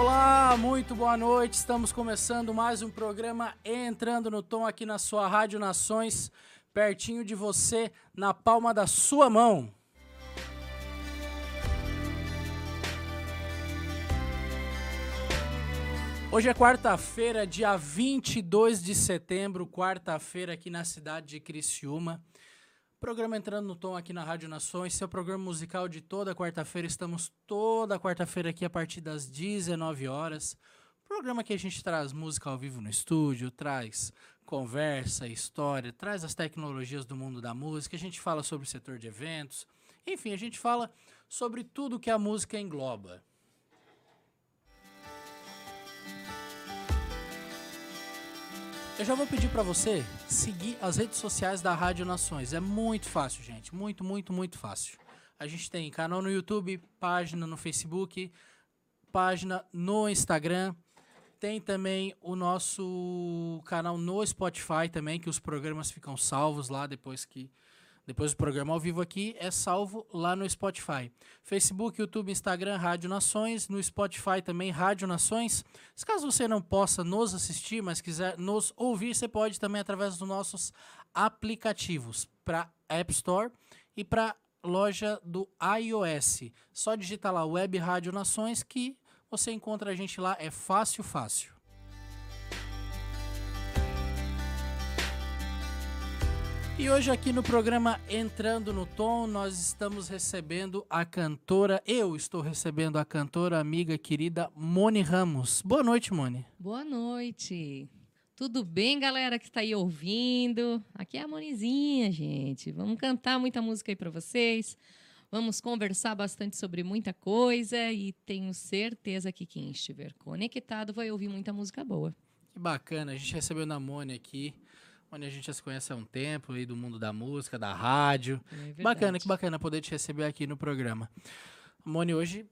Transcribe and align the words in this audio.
Olá, 0.00 0.56
muito 0.56 0.94
boa 0.94 1.16
noite. 1.16 1.54
Estamos 1.54 1.90
começando 1.90 2.54
mais 2.54 2.82
um 2.82 2.88
programa 2.88 3.56
Entrando 3.64 4.30
no 4.30 4.44
Tom 4.44 4.64
aqui 4.64 4.86
na 4.86 4.96
sua 4.96 5.26
Rádio 5.26 5.58
Nações, 5.58 6.30
pertinho 6.72 7.24
de 7.24 7.34
você, 7.34 7.90
na 8.16 8.32
palma 8.32 8.72
da 8.72 8.86
sua 8.86 9.28
mão. 9.28 9.74
Hoje 16.30 16.48
é 16.48 16.54
quarta-feira, 16.54 17.44
dia 17.44 17.76
22 17.76 18.80
de 18.80 18.94
setembro, 18.94 19.66
quarta-feira 19.66 20.52
aqui 20.52 20.70
na 20.70 20.84
cidade 20.84 21.26
de 21.26 21.40
Criciúma. 21.40 22.22
Programa 23.00 23.36
entrando 23.36 23.68
no 23.68 23.76
tom 23.76 23.96
aqui 23.96 24.12
na 24.12 24.24
Rádio 24.24 24.48
Nações, 24.48 24.92
seu 24.92 25.08
programa 25.08 25.44
musical 25.44 25.88
de 25.88 26.00
toda 26.00 26.34
quarta-feira. 26.34 26.88
Estamos 26.88 27.30
toda 27.46 27.98
quarta-feira 27.98 28.50
aqui 28.50 28.64
a 28.64 28.70
partir 28.70 29.00
das 29.00 29.30
19 29.30 30.08
horas. 30.08 30.56
Programa 31.06 31.44
que 31.44 31.52
a 31.52 31.58
gente 31.58 31.82
traz 31.82 32.12
música 32.12 32.50
ao 32.50 32.58
vivo 32.58 32.80
no 32.80 32.90
estúdio, 32.90 33.52
traz 33.52 34.12
conversa, 34.44 35.28
história, 35.28 35.92
traz 35.92 36.24
as 36.24 36.34
tecnologias 36.34 37.04
do 37.04 37.14
mundo 37.14 37.40
da 37.40 37.54
música, 37.54 37.94
a 37.94 37.98
gente 38.00 38.20
fala 38.20 38.42
sobre 38.42 38.66
o 38.66 38.70
setor 38.70 38.98
de 38.98 39.06
eventos, 39.06 39.64
enfim, 40.04 40.32
a 40.32 40.36
gente 40.36 40.58
fala 40.58 40.90
sobre 41.28 41.62
tudo 41.62 42.00
que 42.00 42.10
a 42.10 42.18
música 42.18 42.58
engloba. 42.58 43.22
Eu 48.98 49.04
já 49.04 49.14
vou 49.14 49.28
pedir 49.28 49.48
para 49.50 49.62
você 49.62 50.04
seguir 50.28 50.76
as 50.82 50.96
redes 50.96 51.18
sociais 51.18 51.62
da 51.62 51.72
Rádio 51.72 52.04
Nações. 52.04 52.52
É 52.52 52.58
muito 52.58 53.08
fácil, 53.08 53.44
gente. 53.44 53.72
Muito, 53.72 54.02
muito, 54.02 54.32
muito 54.32 54.58
fácil. 54.58 54.98
A 55.38 55.46
gente 55.46 55.70
tem 55.70 55.88
canal 55.88 56.20
no 56.20 56.28
YouTube, 56.28 56.82
página 56.98 57.46
no 57.46 57.56
Facebook, 57.56 58.32
página 59.12 59.64
no 59.72 60.08
Instagram. 60.08 60.74
Tem 61.38 61.60
também 61.60 62.12
o 62.20 62.34
nosso 62.34 63.62
canal 63.66 63.96
no 63.96 64.26
Spotify 64.26 64.88
também, 64.90 65.20
que 65.20 65.30
os 65.30 65.38
programas 65.38 65.92
ficam 65.92 66.16
salvos 66.16 66.68
lá 66.68 66.84
depois 66.88 67.24
que 67.24 67.48
depois 68.08 68.32
do 68.32 68.38
programa 68.38 68.72
ao 68.72 68.80
vivo 68.80 69.02
aqui 69.02 69.36
é 69.38 69.50
salvo 69.50 70.06
lá 70.10 70.34
no 70.34 70.48
Spotify. 70.48 71.12
Facebook, 71.42 72.00
YouTube, 72.00 72.32
Instagram, 72.32 72.78
Rádio 72.78 73.06
Nações. 73.06 73.68
No 73.68 73.82
Spotify 73.82 74.40
também, 74.42 74.70
Rádio 74.70 75.06
Nações. 75.06 75.62
Caso 76.06 76.32
você 76.32 76.48
não 76.48 76.62
possa 76.62 77.04
nos 77.04 77.34
assistir, 77.34 77.82
mas 77.82 78.00
quiser 78.00 78.38
nos 78.38 78.72
ouvir, 78.78 79.14
você 79.14 79.28
pode 79.28 79.60
também 79.60 79.82
através 79.82 80.16
dos 80.16 80.26
nossos 80.26 80.72
aplicativos 81.12 82.26
para 82.46 82.72
App 82.88 83.12
Store 83.12 83.52
e 83.94 84.02
para 84.02 84.34
loja 84.64 85.20
do 85.22 85.46
iOS. 85.78 86.50
Só 86.72 86.94
digitar 86.94 87.30
lá 87.30 87.44
Web 87.44 87.76
Rádio 87.76 88.10
Nações 88.10 88.62
que 88.62 88.96
você 89.30 89.52
encontra 89.52 89.90
a 89.90 89.94
gente 89.94 90.18
lá. 90.18 90.34
É 90.40 90.50
fácil, 90.50 91.04
fácil. 91.04 91.57
E 96.78 96.88
hoje 96.88 97.10
aqui 97.10 97.32
no 97.32 97.42
programa 97.42 98.00
Entrando 98.08 98.72
no 98.72 98.86
Tom, 98.86 99.26
nós 99.26 99.58
estamos 99.58 100.08
recebendo 100.08 100.86
a 100.88 101.04
cantora, 101.04 101.82
eu 101.84 102.14
estou 102.14 102.40
recebendo 102.40 102.98
a 102.98 103.04
cantora 103.04 103.58
amiga 103.58 103.98
querida 103.98 104.48
Mone 104.54 105.02
Ramos. 105.02 105.60
Boa 105.60 105.82
noite, 105.82 106.14
Mone. 106.14 106.46
Boa 106.56 106.84
noite. 106.84 107.88
Tudo 108.36 108.64
bem, 108.64 109.00
galera 109.00 109.40
que 109.40 109.46
está 109.46 109.58
aí 109.58 109.74
ouvindo? 109.74 110.80
Aqui 110.94 111.18
é 111.18 111.22
a 111.22 111.26
Monizinha, 111.26 112.12
gente. 112.12 112.70
Vamos 112.70 112.96
cantar 112.96 113.40
muita 113.40 113.60
música 113.60 113.90
aí 113.90 113.96
para 113.96 114.08
vocês. 114.08 114.78
Vamos 115.32 115.60
conversar 115.60 116.14
bastante 116.14 116.56
sobre 116.56 116.84
muita 116.84 117.12
coisa 117.12 117.90
e 117.90 118.12
tenho 118.24 118.54
certeza 118.54 119.32
que 119.32 119.44
quem 119.44 119.68
estiver 119.72 120.12
conectado 120.14 120.92
vai 120.92 121.10
ouvir 121.10 121.26
muita 121.26 121.52
música 121.52 121.84
boa. 121.84 122.14
Que 122.52 122.60
bacana, 122.60 123.10
a 123.10 123.16
gente 123.16 123.34
recebeu 123.34 123.66
na 123.66 123.80
Mone 123.80 124.14
aqui 124.14 124.54
onde 125.10 125.26
a 125.26 125.30
gente 125.30 125.46
já 125.46 125.52
se 125.52 125.62
conhece 125.62 125.92
há 125.92 125.96
um 125.96 126.04
tempo, 126.04 126.52
aí 126.52 126.66
do 126.66 126.76
mundo 126.76 126.98
da 126.98 127.12
música, 127.12 127.58
da 127.58 127.72
rádio. 127.72 128.40
É 128.78 128.82
bacana, 128.82 129.18
que 129.18 129.26
bacana 129.26 129.58
poder 129.58 129.80
te 129.80 129.90
receber 129.90 130.24
aqui 130.24 130.46
no 130.46 130.56
programa. 130.56 131.10
Moni 131.84 132.14
hoje 132.14 132.46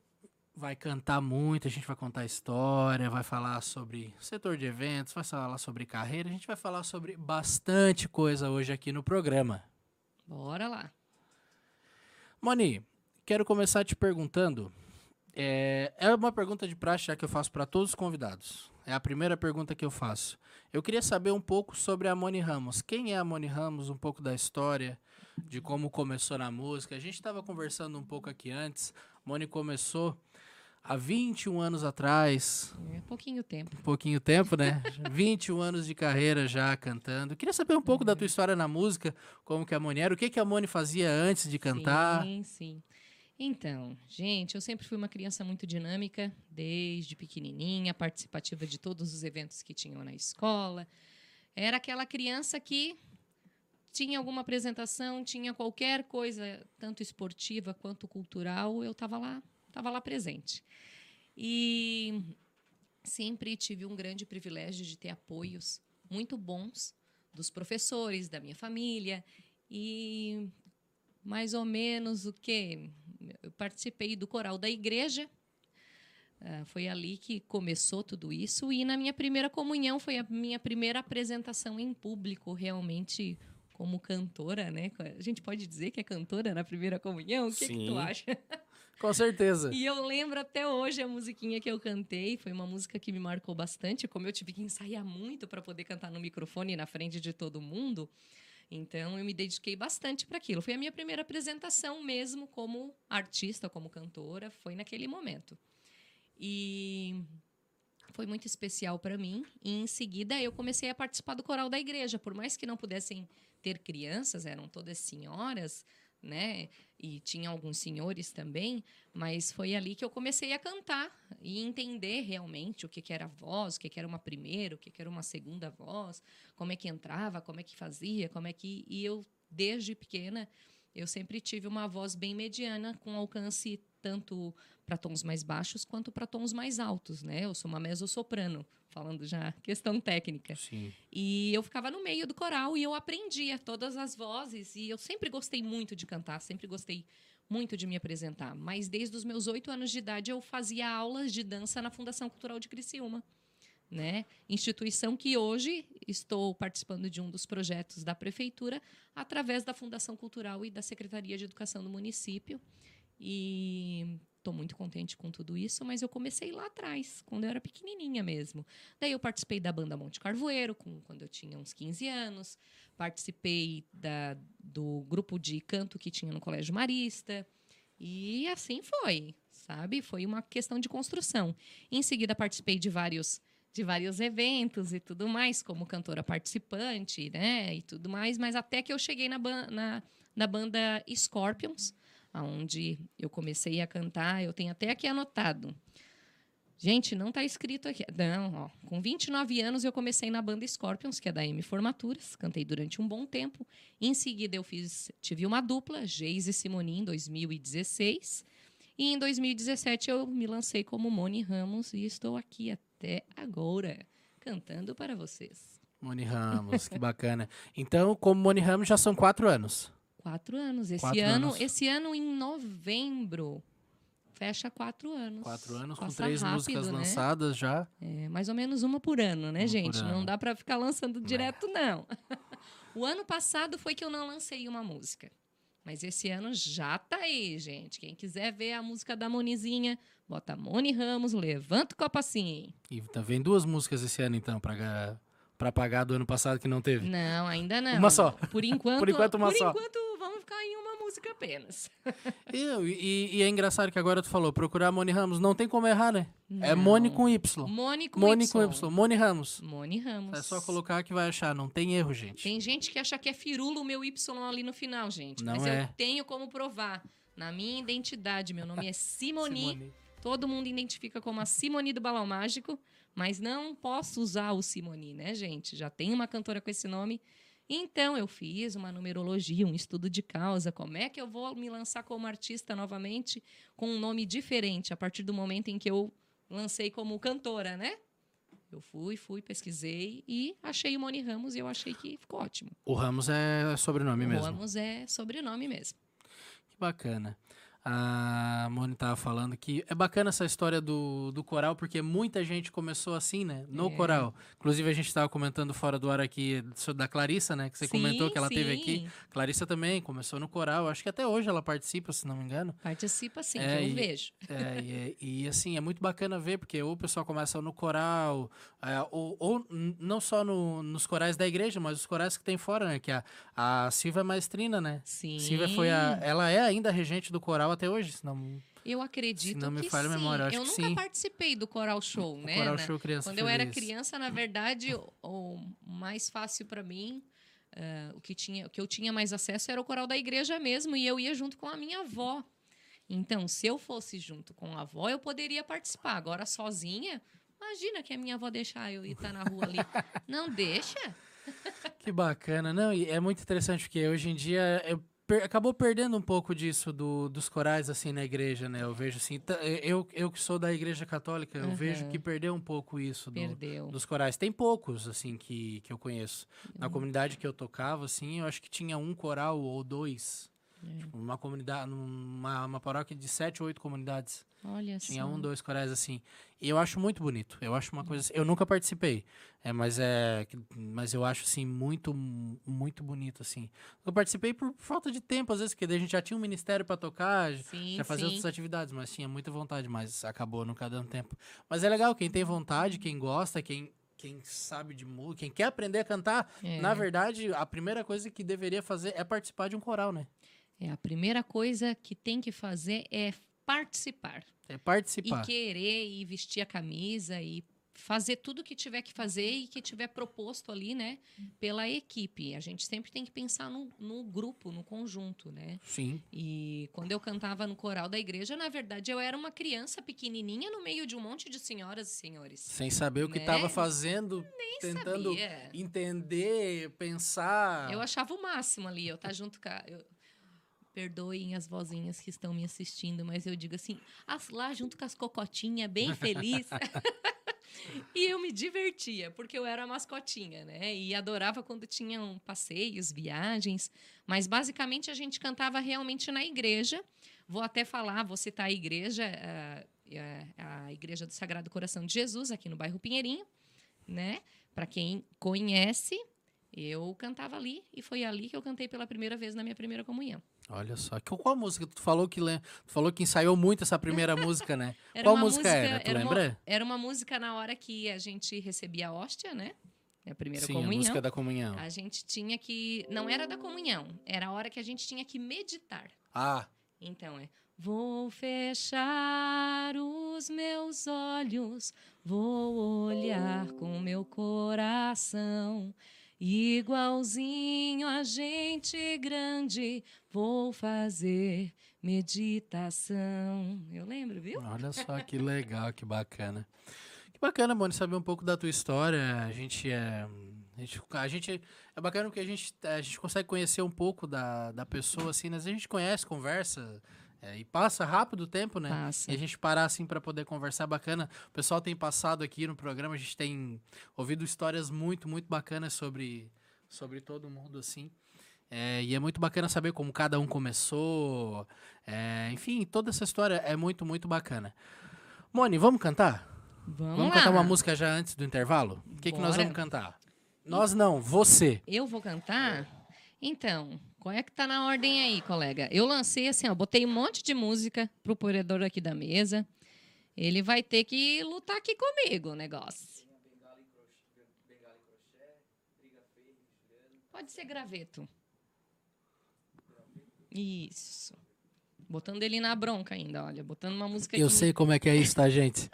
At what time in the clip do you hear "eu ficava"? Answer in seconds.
141.53-141.91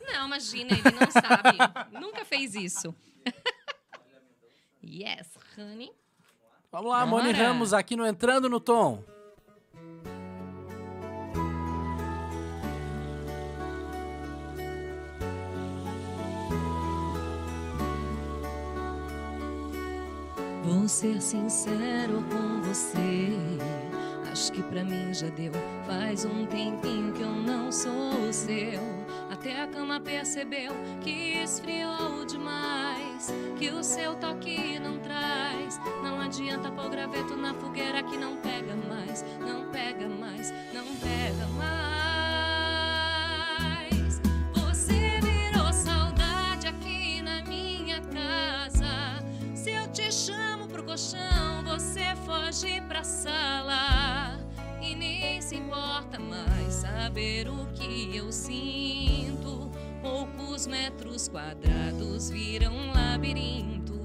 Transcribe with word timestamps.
Não, 0.00 0.26
imagina, 0.26 0.72
ele 0.72 0.96
não 0.98 1.10
sabe. 1.12 1.58
Nunca 2.04 2.24
fez 2.24 2.56
isso. 2.56 2.92
yes, 4.82 5.28
honey. 5.56 5.92
Vamos 6.70 6.90
lá, 6.90 7.06
Moni 7.06 7.32
Bora. 7.32 7.46
Ramos 7.46 7.72
aqui 7.72 7.96
no 7.96 8.06
Entrando 8.06 8.46
no 8.46 8.60
Tom. 8.60 9.02
Vou 20.62 20.86
ser 20.86 21.22
sincero 21.22 22.22
com 22.30 22.60
você. 22.60 23.30
Acho 24.30 24.52
que 24.52 24.62
pra 24.62 24.84
mim 24.84 25.14
já 25.14 25.28
deu. 25.30 25.52
Faz 25.86 26.26
um 26.26 26.44
tempinho 26.44 27.14
que 27.14 27.22
eu 27.22 27.32
não 27.32 27.72
sou 27.72 28.30
seu. 28.30 28.82
Até 29.30 29.62
a 29.62 29.66
cama 29.66 29.98
percebeu 29.98 30.72
que 31.00 31.38
esfriou 31.42 32.26
demais. 32.26 33.32
Que 33.58 33.70
o 33.70 33.82
seu 33.82 34.14
toque 34.16 34.78
não 34.78 34.98
traz. 34.98 35.47
Não 36.02 36.20
adianta 36.20 36.70
pôr 36.70 36.88
graveto 36.88 37.36
na 37.36 37.52
fogueira 37.52 38.02
que 38.02 38.16
não 38.16 38.36
pega 38.36 38.74
mais. 38.74 39.22
Não 39.38 39.70
pega 39.70 40.08
mais, 40.08 40.50
não 40.72 40.86
pega 40.96 41.46
mais. 41.48 42.08
Você 44.54 45.20
virou 45.20 45.70
saudade 45.72 46.68
aqui 46.68 47.20
na 47.20 47.42
minha 47.42 48.00
casa. 48.00 49.22
Se 49.54 49.70
eu 49.70 49.86
te 49.88 50.10
chamo 50.10 50.68
pro 50.68 50.82
colchão, 50.82 51.62
você 51.64 52.16
foge 52.24 52.80
pra 52.88 53.04
sala. 53.04 54.38
E 54.80 54.94
nem 54.94 55.42
se 55.42 55.56
importa 55.56 56.18
mais 56.18 56.72
saber 56.72 57.48
o 57.48 57.66
que 57.74 58.16
eu 58.16 58.32
sinto. 58.32 59.70
Poucos 60.00 60.66
metros 60.66 61.28
quadrados 61.28 62.30
viram 62.30 62.72
um 62.72 62.92
labirinto. 62.92 63.97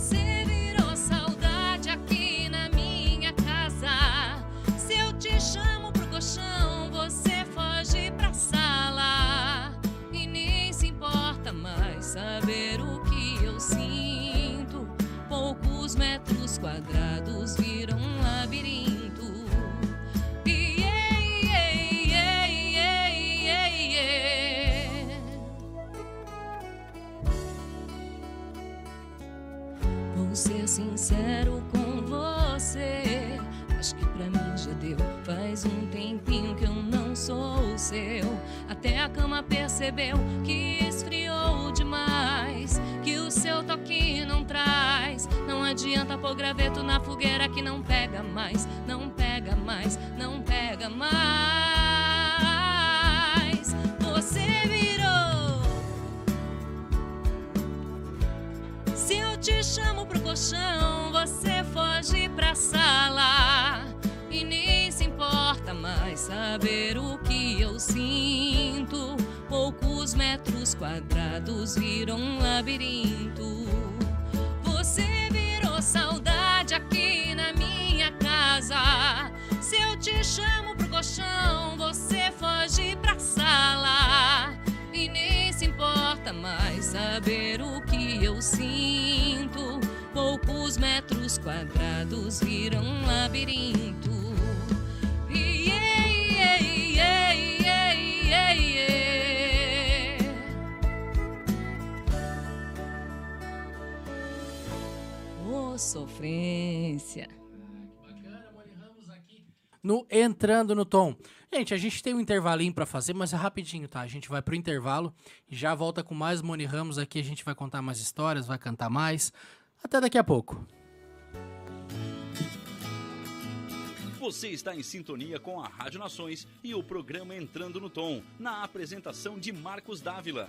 Você 0.00 0.44
virou 0.46 0.96
saudade 0.96 1.90
aqui 1.90 2.48
na 2.48 2.70
minha 2.70 3.34
casa. 3.34 4.42
Se 4.78 4.94
eu 4.94 5.12
te 5.18 5.38
chamo 5.38 5.92
pro 5.92 6.06
colchão, 6.06 6.90
você 6.90 7.44
foge 7.44 8.10
pra 8.12 8.32
sala. 8.32 9.78
E 10.10 10.26
nem 10.26 10.72
se 10.72 10.86
importa 10.86 11.52
mais 11.52 12.06
saber 12.06 12.80
o 12.80 13.02
que 13.02 13.44
eu 13.44 13.60
sinto. 13.60 14.88
Poucos 15.28 15.96
metros 15.96 16.56
quadrados 16.56 17.09
ser 30.50 30.66
sincero 30.66 31.62
com 31.70 32.02
você. 32.02 33.38
Acho 33.78 33.94
que 33.94 34.04
pra 34.04 34.26
mim 34.26 34.56
já 34.56 34.72
deu. 34.72 34.96
Faz 35.24 35.64
um 35.64 35.86
tempinho 35.86 36.56
que 36.56 36.64
eu 36.64 36.74
não 36.74 37.14
sou 37.14 37.72
o 37.72 37.78
seu. 37.78 38.24
Até 38.68 38.98
a 38.98 39.08
cama 39.08 39.42
percebeu 39.42 40.16
que 40.44 40.78
esfriou 40.84 41.70
demais. 41.72 42.80
Que 43.04 43.16
o 43.18 43.30
seu 43.30 43.62
toque 43.62 44.24
não 44.24 44.44
traz. 44.44 45.28
Não 45.46 45.62
adianta 45.62 46.18
pôr 46.18 46.34
graveto 46.34 46.82
na 46.82 47.00
fogueira 47.00 47.48
que 47.48 47.62
não 47.62 47.80
pega 47.80 48.22
mais. 48.22 48.66
Não 48.86 49.08
pega 49.08 49.54
mais, 49.54 49.98
não 50.18 50.42
pega 50.42 50.90
mais. 50.90 51.79
Te 59.40 59.62
chamo 59.64 60.04
pro 60.04 60.20
colchão, 60.20 61.10
você 61.12 61.64
foge 61.72 62.28
pra 62.30 62.54
sala. 62.54 63.86
E 64.30 64.44
nem 64.44 64.90
se 64.90 65.04
importa 65.04 65.72
mais 65.72 66.20
saber 66.20 66.98
o 66.98 67.18
que 67.18 67.60
eu 67.60 67.80
sinto. 67.80 69.16
Poucos 69.48 70.14
metros 70.14 70.74
quadrados 70.74 71.74
viram 71.74 72.18
um 72.18 72.38
labirinto. 72.38 73.66
Você 74.62 75.06
virou 75.30 75.80
saudade 75.80 76.74
aqui 76.74 77.34
na 77.34 77.52
minha 77.54 78.12
casa. 78.12 79.30
Se 79.60 79.76
eu 79.76 79.96
te 79.96 80.22
chamo 80.22 80.76
pro 80.76 80.88
colchão, 80.88 81.78
você 81.78 82.30
foge 82.30 82.94
pra 82.96 83.18
sala. 83.18 84.19
Importa 86.30 86.32
mais 86.32 86.84
saber 86.84 87.60
o 87.60 87.80
que 87.82 88.24
eu 88.24 88.40
sinto. 88.40 89.80
Poucos 90.12 90.76
metros 90.76 91.38
quadrados 91.38 92.40
viram 92.40 92.82
um 92.82 93.06
labirinto. 93.06 94.10
Iê, 95.28 95.72
iê, 96.30 96.58
iê, 96.62 97.34
iê, 97.34 97.94
iê, 98.26 98.54
iê. 98.54 100.18
Ô, 105.50 105.76
sofrência. 105.76 107.28
No 109.82 110.06
Entrando 110.10 110.74
no 110.74 110.84
Tom. 110.84 111.16
Gente, 111.52 111.74
a 111.74 111.76
gente 111.76 112.00
tem 112.00 112.14
um 112.14 112.20
intervalinho 112.20 112.72
pra 112.72 112.86
fazer, 112.86 113.12
mas 113.12 113.32
é 113.32 113.36
rapidinho, 113.36 113.88
tá? 113.88 114.00
A 114.00 114.06
gente 114.06 114.28
vai 114.28 114.40
pro 114.40 114.54
intervalo 114.54 115.12
e 115.50 115.56
já 115.56 115.74
volta 115.74 116.02
com 116.04 116.14
mais 116.14 116.40
Moni 116.40 116.64
Ramos 116.64 116.96
aqui. 116.96 117.18
A 117.18 117.24
gente 117.24 117.44
vai 117.44 117.56
contar 117.56 117.82
mais 117.82 117.98
histórias, 117.98 118.46
vai 118.46 118.56
cantar 118.56 118.88
mais. 118.88 119.32
Até 119.82 120.00
daqui 120.00 120.16
a 120.16 120.22
pouco. 120.22 120.64
Você 124.20 124.48
está 124.48 124.76
em 124.76 124.82
sintonia 124.82 125.40
com 125.40 125.60
a 125.60 125.66
Rádio 125.66 125.98
Nações 125.98 126.46
e 126.62 126.72
o 126.72 126.84
programa 126.84 127.34
Entrando 127.34 127.80
no 127.80 127.90
Tom, 127.90 128.22
na 128.38 128.62
apresentação 128.62 129.36
de 129.36 129.50
Marcos 129.50 130.00
Dávila. 130.00 130.48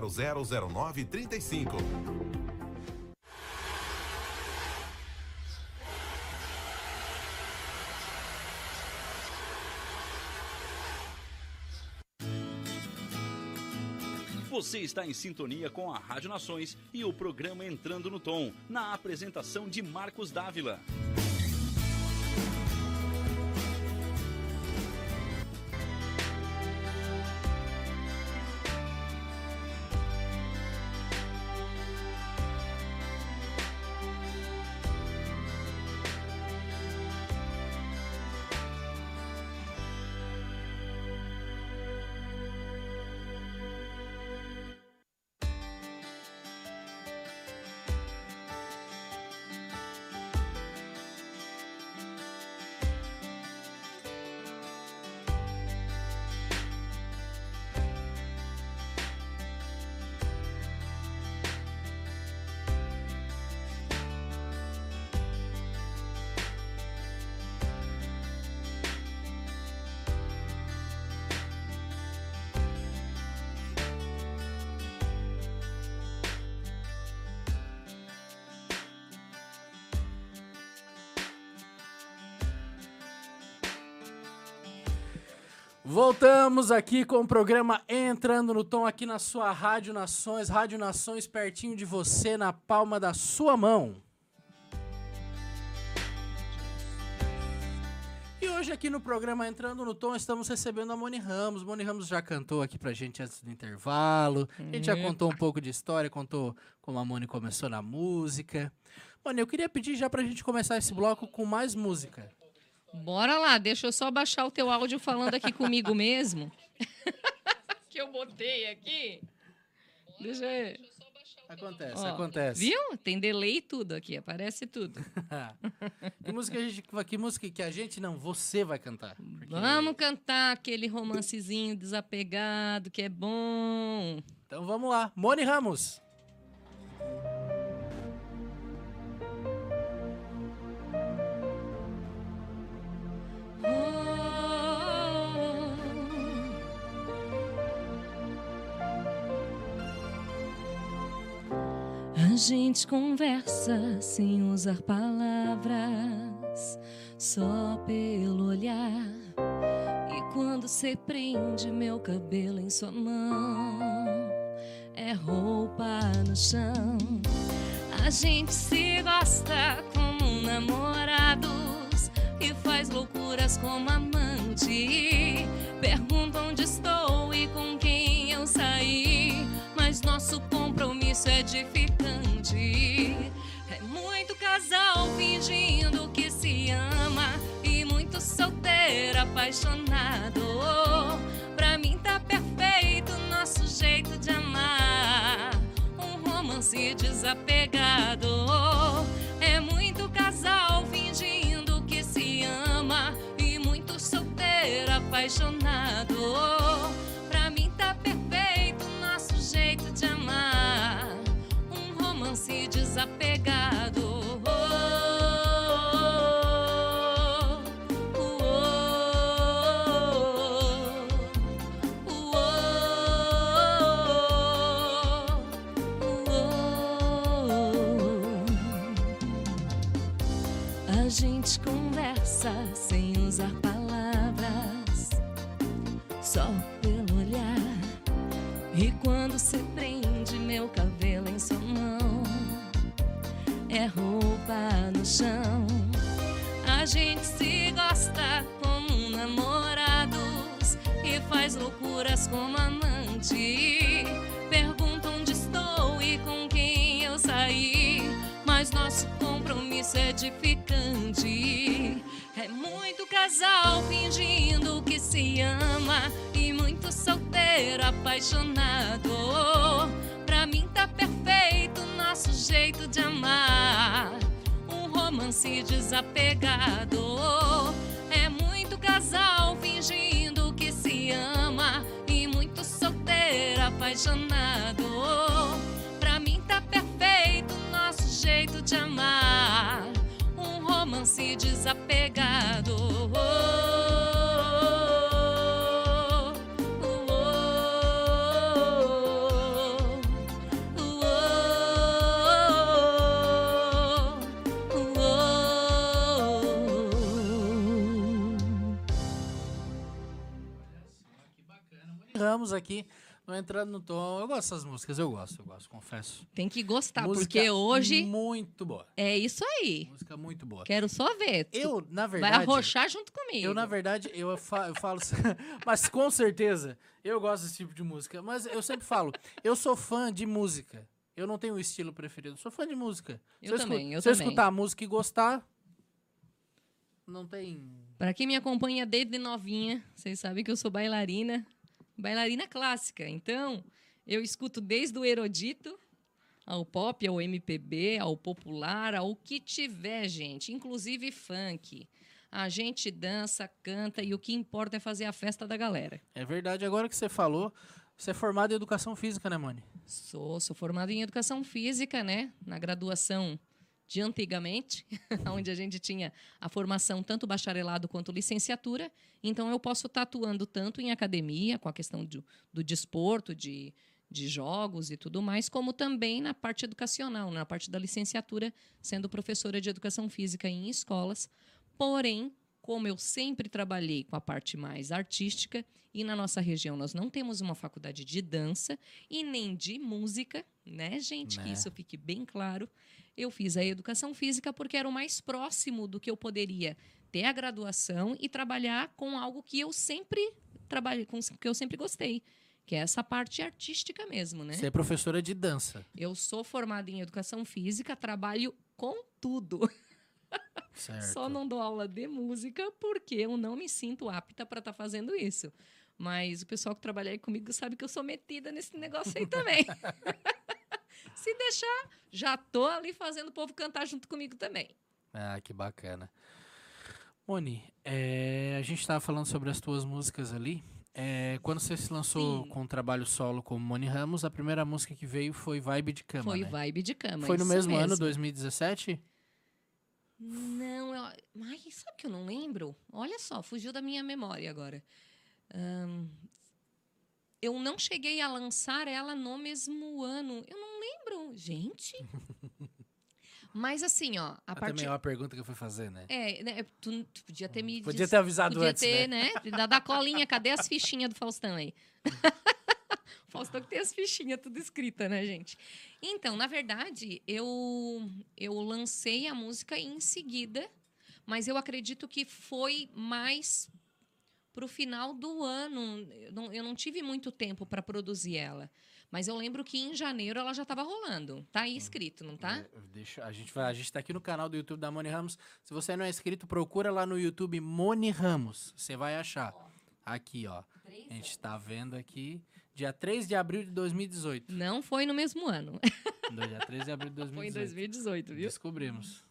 0009 0.00 1.04
35. 1.04 1.76
Você 14.50 14.78
está 14.78 15.06
em 15.06 15.12
sintonia 15.12 15.68
com 15.68 15.92
a 15.92 15.98
Rádio 15.98 16.30
Nações 16.30 16.78
e 16.92 17.04
o 17.04 17.12
programa 17.12 17.64
Entrando 17.64 18.10
no 18.10 18.18
Tom, 18.18 18.52
na 18.68 18.94
apresentação 18.94 19.68
de 19.68 19.82
Marcos 19.82 20.30
Dávila. 20.30 20.80
Voltamos 85.88 86.72
aqui 86.72 87.04
com 87.04 87.18
o 87.18 87.28
programa 87.28 87.80
Entrando 87.88 88.52
no 88.52 88.64
Tom 88.64 88.84
aqui 88.84 89.06
na 89.06 89.20
sua 89.20 89.52
Rádio 89.52 89.94
Nações, 89.94 90.48
Rádio 90.48 90.76
Nações 90.76 91.28
pertinho 91.28 91.76
de 91.76 91.84
você, 91.84 92.36
na 92.36 92.52
palma 92.52 92.98
da 92.98 93.14
sua 93.14 93.56
mão. 93.56 93.94
E 98.42 98.48
hoje 98.48 98.72
aqui 98.72 98.90
no 98.90 99.00
programa 99.00 99.46
Entrando 99.46 99.84
no 99.84 99.94
Tom 99.94 100.16
estamos 100.16 100.48
recebendo 100.48 100.92
a 100.92 100.96
Moni 100.96 101.18
Ramos. 101.18 101.62
Moni 101.62 101.84
Ramos 101.84 102.08
já 102.08 102.20
cantou 102.20 102.62
aqui 102.62 102.76
pra 102.76 102.92
gente 102.92 103.22
antes 103.22 103.40
do 103.40 103.48
intervalo. 103.48 104.48
A 104.58 104.74
gente 104.74 104.86
já 104.86 104.96
contou 104.96 105.30
um 105.30 105.36
pouco 105.36 105.60
de 105.60 105.70
história, 105.70 106.10
contou 106.10 106.56
como 106.80 106.98
a 106.98 107.04
Moni 107.04 107.28
começou 107.28 107.68
na 107.68 107.80
música. 107.80 108.72
Moni, 109.24 109.40
eu 109.40 109.46
queria 109.46 109.68
pedir 109.68 109.94
já 109.94 110.10
pra 110.10 110.24
gente 110.24 110.42
começar 110.42 110.76
esse 110.76 110.92
bloco 110.92 111.28
com 111.28 111.46
mais 111.46 111.76
música. 111.76 112.28
Bora 113.04 113.38
lá, 113.38 113.58
deixa 113.58 113.86
eu 113.86 113.92
só 113.92 114.10
baixar 114.10 114.44
o 114.44 114.50
teu 114.50 114.70
áudio 114.70 114.98
falando 114.98 115.34
aqui 115.34 115.52
comigo 115.52 115.94
mesmo. 115.94 116.50
que 117.88 118.00
eu 118.00 118.10
botei 118.10 118.68
aqui. 118.68 119.20
Deixa 120.20 120.44
eu... 120.44 120.76
Acontece, 121.48 122.02
Ó, 122.02 122.06
acontece. 122.08 122.60
Viu? 122.60 122.96
Tem 123.04 123.20
delay 123.20 123.58
e 123.58 123.62
tudo 123.62 123.94
aqui, 123.94 124.16
aparece 124.16 124.66
tudo. 124.66 125.00
que 126.24 126.32
música 126.32 126.58
a 126.58 126.60
gente, 126.60 126.82
que 126.82 127.18
música 127.18 127.48
que 127.48 127.62
a 127.62 127.70
gente 127.70 128.00
não, 128.00 128.18
você 128.18 128.64
vai 128.64 128.78
cantar. 128.80 129.14
Porque- 129.14 129.46
Vamos 129.54 129.94
cantar 129.96 130.52
aquele 130.52 130.88
romancezinho 130.88 131.76
desapegado 131.76 132.90
que 132.90 133.02
é 133.02 133.08
bom. 133.08 134.18
Então 134.46 134.66
vamos 134.66 134.90
lá. 134.90 135.12
Moni 135.14 135.44
Ramos. 135.44 136.02
A 152.36 152.38
gente 152.38 152.86
conversa 152.86 153.98
sem 153.98 154.42
usar 154.52 154.82
palavras, 154.82 156.78
só 157.16 157.82
pelo 157.86 158.48
olhar. 158.48 159.08
E 160.14 160.34
quando 160.34 160.68
você 160.68 160.94
prende 160.94 161.70
meu 161.72 161.98
cabelo 161.98 162.60
em 162.60 162.68
sua 162.68 162.92
mão, 162.92 163.80
é 164.94 165.14
roupa 165.14 165.98
no 166.28 166.36
chão. 166.36 166.98
A 168.04 168.10
gente 168.10 168.52
se 168.52 169.00
gosta 169.00 169.82
como 169.94 170.42
namorados, 170.42 172.10
e 172.38 172.52
faz 172.62 172.90
loucuras 172.90 173.56
como 173.56 173.88
amante. 173.88 175.46
Pergunta 175.80 176.42
onde 176.42 176.64
estou 176.64 177.32
e 177.32 177.48
com 177.48 177.78
quem 177.78 178.32
eu 178.32 178.46
saí, 178.46 179.32
mas 179.74 180.02
nosso 180.02 180.38
compromisso 180.50 181.30
é 181.30 181.42
É 182.54 183.82
muito 183.82 184.36
casal 184.36 185.08
fingindo 185.16 186.08
que 186.10 186.30
se 186.30 186.70
ama 186.70 187.28
e 187.64 187.84
muito 187.84 188.20
solteiro 188.20 189.20
apaixonado. 189.20 190.40
Pra 191.56 191.76
mim 191.76 191.98
tá 192.04 192.20
perfeito 192.20 193.10
nosso 193.28 193.66
jeito 193.66 194.16
de 194.18 194.30
amar. 194.30 195.50
Um 195.98 196.30
romance 196.30 196.94
desapegado. 196.94 198.28
É 199.40 199.58
muito 199.58 200.08
casal 200.10 200.86
fingindo 200.86 201.82
que 201.82 202.04
se 202.04 202.44
ama 202.44 203.12
e 203.38 203.58
muito 203.58 203.98
solteiro 203.98 204.92
apaixonado. 204.92 205.85
Desapegado. 212.96 214.05
No 244.92 245.04
chão. 245.04 245.66
A 246.68 246.84
gente 246.84 247.24
se 247.26 247.72
gosta 247.72 248.44
como 248.62 249.10
namorados 249.10 250.78
e 251.04 251.20
faz 251.28 251.56
loucuras 251.56 252.28
como 252.28 252.56
amante. 252.56 254.04
Pergunta 254.48 255.08
onde 255.08 255.32
estou 255.32 256.00
e 256.00 256.18
com 256.18 256.48
quem 256.48 257.02
eu 257.02 257.18
saí, 257.18 258.08
mas 258.44 258.70
nosso 258.70 259.08
compromisso 259.18 259.96
é 259.98 260.10
edificante. 260.10 262.02
É 262.36 262.46
muito 262.46 263.04
casal 263.06 263.82
fingindo 263.88 264.80
que 264.82 265.00
se 265.00 265.40
ama 265.40 266.12
e 266.34 266.52
muito 266.52 266.92
solteiro 266.92 267.84
apaixonado. 267.84 269.10
Pra 270.24 270.46
mim 270.46 270.68
tá 270.72 270.86
perfeito 270.86 271.80
nosso 271.96 272.32
jeito 272.32 272.86
de 272.86 273.00
amar. 273.00 274.25
Romance 275.06 275.62
desapegado. 275.62 276.98
É 278.10 278.28
muito 278.28 278.76
casal 278.76 279.56
fingindo 279.60 280.52
que 280.54 280.72
se 280.72 281.12
ama 281.12 281.84
e 282.08 282.26
muito 282.26 282.64
solteiro 282.64 283.62
apaixonado. 283.62 284.82
Pra 286.00 286.18
mim 286.18 286.42
tá 286.48 286.60
perfeito 286.60 287.54
nosso 287.70 288.20
jeito 288.20 288.60
de 288.60 288.74
amar. 288.74 289.84
Um 290.36 290.66
romance 290.66 291.36
desapegado. 291.36 292.74
Ramos 312.36 312.52
aqui, 312.52 312.84
não 313.26 313.34
entrando 313.34 313.70
no 313.72 313.80
tom. 313.80 314.20
Eu 314.20 314.28
gosto 314.28 314.40
dessas 314.50 314.62
músicas, 314.62 314.98
eu 314.98 315.10
gosto, 315.10 315.40
eu 315.40 315.44
gosto, 315.46 315.70
confesso. 315.70 316.26
Tem 316.34 316.50
que 316.50 316.62
gostar, 316.62 317.02
Música 317.08 317.24
porque 317.24 317.50
hoje 317.50 318.04
Muito 318.04 318.66
boa. 318.66 318.86
é 318.94 319.16
isso 319.16 319.42
aí. 319.42 319.88
Música 319.90 320.18
muito 320.18 320.44
boa. 320.44 320.62
Quero 320.64 320.86
só 320.86 321.16
ver. 321.16 321.48
Eu, 321.50 321.80
na 321.88 322.06
vai 322.06 322.20
verdade. 322.20 322.42
arrochar 322.42 322.90
junto 322.90 323.10
comigo. 323.10 323.46
Eu, 323.46 323.54
na 323.54 323.64
verdade, 323.64 324.10
eu, 324.12 324.36
fa- 324.36 324.68
eu 324.68 324.74
falo. 324.74 325.00
mas 325.64 325.88
com 325.88 326.10
certeza, 326.10 326.78
eu 327.02 327.18
gosto 327.18 327.44
desse 327.44 327.56
tipo 327.56 327.72
de 327.72 327.82
música. 327.82 328.20
Mas 328.20 328.44
eu 328.44 328.60
sempre 328.60 328.84
falo, 328.86 329.14
eu 329.42 329.56
sou 329.56 329.74
fã 329.74 330.12
de 330.12 330.26
música. 330.26 330.86
Eu 331.16 331.26
não 331.26 331.38
tenho 331.38 331.54
um 331.54 331.58
estilo 331.58 331.94
preferido, 331.94 332.34
eu 332.34 332.38
sou 332.38 332.52
fã 332.52 332.66
de 332.68 332.74
música. 332.76 333.18
Eu 333.40 333.52
eu, 333.54 333.58
também, 333.58 333.94
eu 333.94 334.02
se 334.02 334.10
eu 334.10 334.12
também. 334.12 334.26
escutar 334.26 334.44
a 334.44 334.50
música 334.50 334.84
e 334.84 334.86
gostar, 334.86 335.42
não 337.06 337.26
tem. 337.26 337.72
Pra 337.96 338.12
quem 338.12 338.26
me 338.26 338.36
acompanha 338.36 338.84
desde 338.84 339.16
novinha, 339.16 339.82
vocês 339.94 340.20
sabem 340.20 340.44
que 340.44 340.50
eu 340.50 340.56
sou 340.58 340.70
bailarina, 340.70 341.46
bailarina 341.96 342.46
clássica. 342.46 343.08
Então, 343.08 343.64
eu 344.06 344.22
escuto 344.22 344.60
desde 344.60 344.98
o 344.98 345.04
erudito 345.04 345.78
ao 346.44 346.64
pop, 346.64 347.06
ao 347.06 347.20
MPB, 347.20 347.98
ao 347.98 348.16
popular, 348.16 348.94
ao 348.94 349.16
que 349.16 349.40
tiver, 349.40 350.08
gente, 350.08 350.52
inclusive 350.52 351.10
funk. 351.10 351.88
A 352.30 352.48
gente 352.48 352.90
dança, 352.90 353.48
canta 353.62 354.02
e 354.02 354.14
o 354.14 354.18
que 354.18 354.32
importa 354.32 354.76
é 354.76 354.80
fazer 354.80 355.04
a 355.06 355.12
festa 355.12 355.46
da 355.46 355.56
galera. 355.56 356.00
É 356.14 356.24
verdade, 356.24 356.64
agora 356.64 356.88
que 356.88 356.94
você 356.94 357.08
falou, 357.08 357.52
você 357.96 358.10
é 358.10 358.14
formado 358.14 358.52
em 358.52 358.54
educação 358.54 358.94
física, 358.94 359.30
né, 359.30 359.38
Mani? 359.38 359.62
Sou, 359.86 360.38
sou 360.38 360.54
formada 360.54 360.92
em 360.92 361.02
educação 361.02 361.42
física, 361.42 362.04
né? 362.04 362.32
Na 362.44 362.58
graduação 362.58 363.38
de 363.88 364.00
antigamente, 364.00 364.84
onde 365.30 365.50
a 365.50 365.54
gente 365.54 365.78
tinha 365.78 366.12
a 366.40 366.48
formação 366.48 367.02
tanto 367.02 367.26
bacharelado 367.26 367.88
quanto 367.88 368.12
licenciatura. 368.12 368.90
Então 369.22 369.50
eu 369.50 369.58
posso 369.60 369.86
estar 369.86 370.02
atuando 370.02 370.46
tanto 370.46 370.80
em 370.80 370.90
academia, 370.90 371.58
com 371.58 371.68
a 371.68 371.72
questão 371.72 372.04
do, 372.04 372.24
do 372.52 372.64
desporto, 372.64 373.34
de, 373.34 373.72
de 374.10 374.28
jogos 374.28 374.90
e 374.90 374.96
tudo 374.96 375.22
mais, 375.22 375.48
como 375.48 375.72
também 375.72 376.20
na 376.20 376.34
parte 376.34 376.64
educacional, 376.64 377.30
na 377.30 377.46
parte 377.46 377.70
da 377.70 377.78
licenciatura, 377.78 378.52
sendo 378.80 379.08
professora 379.08 379.60
de 379.60 379.68
educação 379.70 380.08
física 380.08 380.48
em 380.48 380.68
escolas. 380.68 381.28
Porém, 381.78 382.32
como 382.60 382.88
eu 382.88 382.98
sempre 382.98 383.48
trabalhei 383.48 384.02
com 384.02 384.16
a 384.16 384.20
parte 384.20 384.56
mais 384.56 384.90
artística, 384.90 385.64
e 385.94 386.04
na 386.04 386.14
nossa 386.14 386.42
região 386.42 386.76
nós 386.76 386.92
não 386.92 387.08
temos 387.08 387.40
uma 387.40 387.54
faculdade 387.54 388.04
de 388.04 388.20
dança 388.20 388.78
e 389.08 389.22
nem 389.22 389.56
de 389.56 389.78
música, 389.78 390.44
né, 390.62 391.00
gente? 391.00 391.38
Que 391.38 391.46
Né. 391.46 391.52
isso 391.52 391.70
fique 391.70 391.96
bem 391.96 392.22
claro. 392.22 392.68
Eu 393.16 393.30
fiz 393.30 393.56
a 393.56 393.64
educação 393.64 394.14
física 394.14 394.52
porque 394.52 394.76
era 394.76 394.88
o 394.88 394.92
mais 394.92 395.20
próximo 395.20 395.88
do 395.88 395.98
que 395.98 396.10
eu 396.10 396.16
poderia 396.16 396.76
ter 397.10 397.24
a 397.24 397.32
graduação 397.32 398.16
e 398.20 398.28
trabalhar 398.28 398.92
com 398.96 399.18
algo 399.18 399.42
que 399.42 399.58
eu 399.58 399.72
sempre 399.72 400.32
trabalhei, 400.68 401.06
com 401.06 401.18
que 401.18 401.48
eu 401.48 401.54
sempre 401.54 401.76
gostei, 401.76 402.22
que 402.66 402.74
é 402.74 402.78
essa 402.78 403.02
parte 403.02 403.40
artística 403.40 404.04
mesmo, 404.06 404.44
né? 404.44 404.54
Você 404.54 404.66
é 404.66 404.70
professora 404.70 405.22
de 405.22 405.32
dança. 405.32 405.86
Eu 405.96 406.14
sou 406.14 406.42
formada 406.44 406.90
em 406.90 407.00
educação 407.00 407.44
física, 407.44 407.96
trabalho 407.96 408.54
com 408.76 409.02
tudo. 409.20 409.70
Certo. 410.74 411.04
Só 411.04 411.28
não 411.28 411.48
dou 411.48 411.60
aula 411.60 411.88
de 411.88 412.06
música 412.06 412.70
porque 412.72 413.14
eu 413.14 413.38
não 413.38 413.56
me 413.56 413.66
sinto 413.66 414.10
apta 414.10 414.44
para 414.44 414.58
estar 414.58 414.74
fazendo 414.74 415.14
isso. 415.14 415.50
Mas 415.96 416.42
o 416.42 416.46
pessoal 416.46 416.74
que 416.74 416.82
trabalha 416.82 417.10
aí 417.10 417.18
comigo 417.18 417.50
sabe 417.52 417.76
que 417.76 417.84
eu 417.84 417.88
sou 417.88 418.02
metida 418.02 418.52
nesse 418.52 418.76
negócio 418.76 419.12
aí 419.16 419.26
também. 419.26 419.64
Se 421.16 421.34
deixar, 421.34 421.90
já 422.12 422.36
tô 422.36 422.66
ali 422.66 422.92
fazendo 422.92 423.28
o 423.28 423.32
povo 423.32 423.54
cantar 423.54 423.86
junto 423.86 424.06
comigo 424.06 424.36
também. 424.36 424.68
Ah, 425.12 425.40
que 425.40 425.52
bacana. 425.52 426.10
Moni, 427.26 427.64
é, 427.82 428.56
a 428.58 428.62
gente 428.62 428.80
estava 428.80 429.00
falando 429.00 429.26
sobre 429.26 429.50
as 429.50 429.58
tuas 429.58 429.84
músicas 429.84 430.32
ali. 430.32 430.62
É, 430.94 431.38
quando 431.42 431.58
você 431.58 431.76
se 431.76 431.92
lançou 431.92 432.44
Sim. 432.44 432.48
com 432.50 432.62
o 432.62 432.68
trabalho 432.68 433.04
solo 433.04 433.42
como 433.42 433.64
Moni 433.64 433.86
Ramos, 433.86 434.24
a 434.24 434.30
primeira 434.30 434.64
música 434.64 434.94
que 434.94 435.06
veio 435.06 435.32
foi 435.32 435.58
Vibe 435.58 435.92
de 435.92 436.04
Cama, 436.04 436.24
Foi 436.24 436.40
né? 436.40 436.48
vibe 436.48 436.82
de 436.82 436.94
cama. 436.94 437.26
Foi 437.26 437.36
no 437.36 437.44
isso 437.44 437.52
mesmo, 437.52 437.74
ano, 437.74 437.88
mesmo. 437.88 437.98
2017? 437.98 439.02
Não, 440.18 440.94
eu... 440.94 441.02
Ai, 441.02 441.60
sabe 441.70 441.96
que 441.98 442.06
eu 442.06 442.10
não 442.10 442.24
lembro? 442.24 442.74
Olha 442.92 443.18
só, 443.18 443.42
fugiu 443.42 443.72
da 443.72 443.82
minha 443.82 444.02
memória 444.02 444.50
agora. 444.50 444.82
Ahn, 445.54 446.08
Eu 447.46 447.60
não 447.60 447.78
cheguei 447.78 448.20
a 448.20 448.26
lançar 448.26 448.88
ela 448.88 449.14
no 449.14 449.38
mesmo 449.38 450.02
ano. 450.02 450.44
Eu 450.48 450.58
não 450.58 450.80
lembro, 450.80 451.36
gente. 451.36 451.92
Mas 453.54 453.84
assim, 453.84 454.18
ó, 454.18 454.30
a 454.30 454.42
Ah, 454.48 454.54
partir... 454.56 454.72
Também 454.72 454.86
é 454.86 454.90
uma 454.90 454.98
pergunta 454.98 455.36
que 455.36 455.40
eu 455.40 455.44
fui 455.44 455.54
fazer, 455.54 455.88
né? 455.88 456.06
É, 456.08 456.42
né, 456.42 456.62
tu, 456.80 457.04
tu 457.04 457.24
podia 457.24 457.48
ter 457.48 457.62
me 457.62 457.82
Podia 457.82 458.08
ter 458.08 458.16
avisado 458.16 458.56
podia 458.56 458.70
antes, 458.70 458.82
ter, 458.82 459.08
né? 459.08 459.30
né? 459.44 459.66
Da, 459.68 459.80
colinha, 459.80 460.26
cadê 460.26 460.50
as 460.50 460.66
fichinhas 460.66 461.08
do 461.08 461.16
Faustão 461.16 461.54
aí? 461.54 461.72
o 462.04 462.10
Faustão 463.30 463.60
que 463.60 463.68
tem 463.68 463.78
as 463.78 463.94
fichinhas 463.94 464.40
tudo 464.42 464.58
escrita, 464.58 465.08
né, 465.08 465.24
gente? 465.24 465.56
Então, 466.02 466.36
na 466.36 466.48
verdade, 466.48 467.22
eu, 467.28 468.10
eu 468.36 468.54
lancei 468.54 469.28
a 469.28 469.34
música 469.34 469.78
em 469.78 470.00
seguida, 470.00 470.68
mas 471.24 471.46
eu 471.46 471.56
acredito 471.56 472.08
que 472.08 472.24
foi 472.24 472.90
mais 472.92 473.70
pro 474.56 474.66
final 474.66 475.12
do 475.12 475.44
ano. 475.44 475.98
Eu 476.10 476.32
não, 476.32 476.50
eu 476.50 476.64
não 476.64 476.74
tive 476.74 477.02
muito 477.02 477.30
tempo 477.30 477.66
para 477.66 477.82
produzir 477.82 478.38
ela. 478.38 478.70
Mas 479.10 479.28
eu 479.28 479.36
lembro 479.36 479.62
que 479.62 479.76
em 479.76 479.94
janeiro 479.94 480.40
ela 480.40 480.54
já 480.54 480.62
estava 480.62 480.82
rolando. 480.82 481.46
Tá 481.52 481.60
aí 481.60 481.76
escrito, 481.76 482.24
não 482.24 482.38
tá? 482.38 482.56
É, 482.56 482.66
deixa, 482.90 483.22
a, 483.22 483.30
gente 483.30 483.52
vai, 483.52 483.66
a 483.66 483.74
gente 483.74 483.92
tá 483.92 484.00
aqui 484.00 484.14
no 484.14 484.20
canal 484.20 484.48
do 484.48 484.56
YouTube 484.56 484.80
da 484.80 484.90
Moni 484.90 485.10
Ramos. 485.10 485.38
Se 485.62 485.74
você 485.74 485.94
não 485.94 486.06
é 486.06 486.08
inscrito, 486.08 486.46
procura 486.46 486.90
lá 486.90 487.04
no 487.04 487.18
YouTube 487.18 487.60
Moni 487.60 488.08
Ramos. 488.08 488.72
Você 488.74 488.96
vai 488.96 489.16
achar. 489.16 489.54
Aqui, 490.06 490.46
ó. 490.46 490.64
A 491.10 491.12
gente 491.12 491.38
tá 491.38 491.58
vendo 491.58 491.94
aqui. 491.94 492.40
Dia 492.74 492.94
3 492.94 493.28
de 493.28 493.34
abril 493.34 493.62
de 493.62 493.70
2018. 493.72 494.50
Não 494.54 494.80
foi 494.80 495.04
no 495.04 495.12
mesmo 495.12 495.46
ano. 495.46 495.78
Dia 496.32 496.60
3 496.60 496.84
de 496.84 496.90
abril 496.92 497.10
de 497.10 497.16
2018. 497.16 497.34
Foi 497.34 497.46
em 497.46 497.52
2018, 497.52 498.34
viu? 498.34 498.48
Descobrimos. 498.48 499.25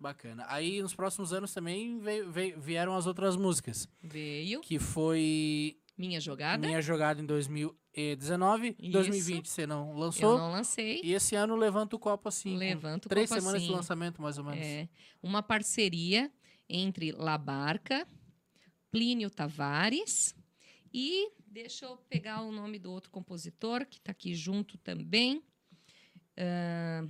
Bacana. 0.00 0.44
Aí, 0.48 0.80
nos 0.80 0.94
próximos 0.94 1.32
anos 1.32 1.52
também 1.52 1.98
veio- 1.98 2.30
veio- 2.30 2.60
vieram 2.60 2.94
as 2.94 3.06
outras 3.06 3.36
músicas. 3.36 3.88
Veio. 4.02 4.60
Que 4.60 4.78
foi 4.78 5.76
Minha 5.96 6.20
jogada. 6.20 6.64
Minha 6.64 6.80
Jogada 6.80 7.20
em 7.20 7.26
2019. 7.26 8.76
Isso. 8.78 8.92
2020 8.92 9.48
você 9.48 9.66
não 9.66 9.90
Eu 9.90 9.96
lançou. 9.98 10.38
não 10.38 10.52
lancei. 10.52 11.00
E 11.02 11.12
esse 11.12 11.34
ano 11.34 11.56
Levanta 11.56 11.96
o 11.96 11.98
Copo 11.98 12.28
Assim. 12.28 12.56
Levanta 12.56 13.06
o 13.06 13.10
Três 13.10 13.28
Copo 13.28 13.40
semanas 13.40 13.60
de 13.62 13.66
Assim. 13.68 13.76
lançamento, 13.76 14.22
mais 14.22 14.38
ou 14.38 14.44
menos. 14.44 14.60
É 14.64 14.88
uma 15.20 15.42
parceria 15.42 16.30
entre 16.68 17.10
Labarca, 17.10 18.06
Plínio 18.92 19.28
Tavares 19.30 20.32
e 20.94 21.28
deixa 21.44 21.86
eu 21.86 21.96
pegar 22.08 22.42
o 22.42 22.52
nome 22.52 22.78
do 22.78 22.92
outro 22.92 23.10
compositor 23.10 23.84
que 23.84 23.98
está 23.98 24.12
aqui 24.12 24.32
junto 24.34 24.78
também. 24.78 25.42
Ah, 26.36 27.04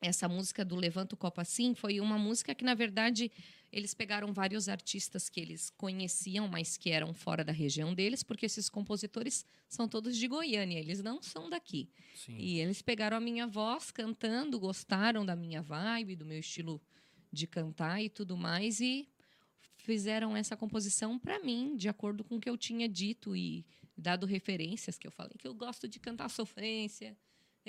essa 0.00 0.28
música 0.28 0.64
do 0.64 0.76
Levanta 0.76 1.14
o 1.14 1.18
Copo 1.18 1.40
Assim 1.40 1.74
foi 1.74 2.00
uma 2.00 2.18
música 2.18 2.54
que, 2.54 2.64
na 2.64 2.74
verdade, 2.74 3.30
eles 3.70 3.92
pegaram 3.92 4.32
vários 4.32 4.68
artistas 4.68 5.28
que 5.28 5.40
eles 5.40 5.70
conheciam, 5.70 6.48
mas 6.48 6.76
que 6.76 6.90
eram 6.90 7.12
fora 7.12 7.44
da 7.44 7.52
região 7.52 7.94
deles, 7.94 8.22
porque 8.22 8.46
esses 8.46 8.68
compositores 8.68 9.44
são 9.68 9.86
todos 9.86 10.16
de 10.16 10.26
Goiânia, 10.26 10.78
eles 10.78 11.02
não 11.02 11.22
são 11.22 11.50
daqui. 11.50 11.90
Sim. 12.14 12.36
E 12.38 12.58
eles 12.60 12.80
pegaram 12.82 13.16
a 13.16 13.20
minha 13.20 13.46
voz 13.46 13.90
cantando, 13.90 14.58
gostaram 14.58 15.24
da 15.24 15.36
minha 15.36 15.62
vibe, 15.62 16.16
do 16.16 16.24
meu 16.24 16.40
estilo 16.40 16.80
de 17.30 17.46
cantar 17.46 18.02
e 18.02 18.08
tudo 18.08 18.36
mais, 18.36 18.80
e 18.80 19.08
fizeram 19.76 20.36
essa 20.36 20.56
composição 20.56 21.18
para 21.18 21.38
mim, 21.38 21.76
de 21.76 21.88
acordo 21.88 22.24
com 22.24 22.36
o 22.36 22.40
que 22.40 22.50
eu 22.50 22.56
tinha 22.56 22.88
dito 22.88 23.36
e 23.36 23.64
dado 23.96 24.26
referências 24.26 24.98
que 24.98 25.06
eu 25.06 25.10
falei 25.10 25.36
que 25.38 25.46
eu 25.46 25.54
gosto 25.54 25.86
de 25.86 26.00
cantar 26.00 26.28
sofrência, 26.30 27.16